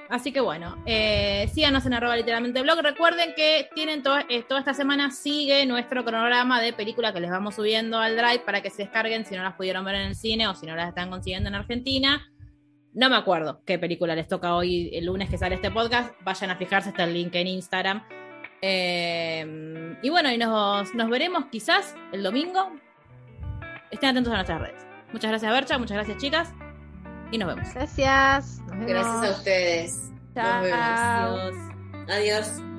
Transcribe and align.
Así 0.09 0.33
que 0.33 0.41
bueno, 0.41 0.77
eh, 0.87 1.49
síganos 1.53 1.85
en 1.87 1.95
arroba 1.95 2.17
literalmente 2.17 2.63
blog. 2.63 2.81
Recuerden 2.83 3.35
que 3.35 3.69
tienen 3.75 4.03
eh, 4.29 4.43
toda 4.43 4.61
esta 4.61 4.75
semana 4.75 5.11
sigue 5.11 5.65
nuestro 5.67 6.05
cronograma 6.05 6.61
de 6.61 6.73
películas 6.73 7.13
que 7.13 7.21
les 7.21 7.31
vamos 7.31 7.55
subiendo 7.55 7.99
al 7.99 8.17
drive 8.17 8.41
para 8.41 8.61
que 8.61 8.71
se 8.71 8.83
descarguen 8.83 9.25
si 9.25 9.35
no 9.35 9.43
las 9.43 9.55
pudieron 9.55 9.85
ver 9.85 9.97
en 9.97 10.03
el 10.03 10.15
cine 10.15 10.47
o 10.47 10.55
si 10.55 10.67
no 10.67 10.77
las 10.77 10.89
están 10.89 11.11
consiguiendo 11.11 11.49
en 11.49 11.55
Argentina. 11.55 12.31
No 12.93 13.11
me 13.11 13.17
acuerdo 13.17 13.63
qué 13.67 13.79
película 13.79 14.15
les 14.15 14.29
toca 14.29 14.55
hoy, 14.55 14.91
el 14.95 15.07
lunes 15.07 15.29
que 15.29 15.39
sale 15.39 15.57
este 15.57 15.71
podcast. 15.71 16.15
Vayan 16.23 16.51
a 16.51 16.57
fijarse, 16.57 16.91
está 16.91 17.05
el 17.05 17.15
link 17.15 17.35
en 17.35 17.49
Instagram. 17.49 18.05
Eh, 18.63 19.97
y 20.03 20.09
bueno, 20.09 20.31
y 20.31 20.39
nos, 20.39 20.95
nos 20.95 21.11
veremos 21.11 21.47
quizás 21.47 21.95
el 22.13 22.23
domingo. 22.23 22.73
Estén 23.91 24.11
atentos 24.11 24.33
a 24.33 24.37
nuestras 24.37 24.61
redes. 24.61 24.87
Muchas 25.13 25.31
gracias, 25.31 25.53
Bercha. 25.53 25.79
Muchas 25.79 25.97
gracias, 25.97 26.19
chicas 26.19 26.53
y 27.35 27.39
nos 27.39 27.49
vemos. 27.49 27.75
Gracias. 27.75 28.61
Gracias 28.87 29.07
a 29.07 29.31
ustedes. 29.31 30.11
Nos 30.35 30.63
vemos. 30.63 31.55
Adiós. 32.09 32.74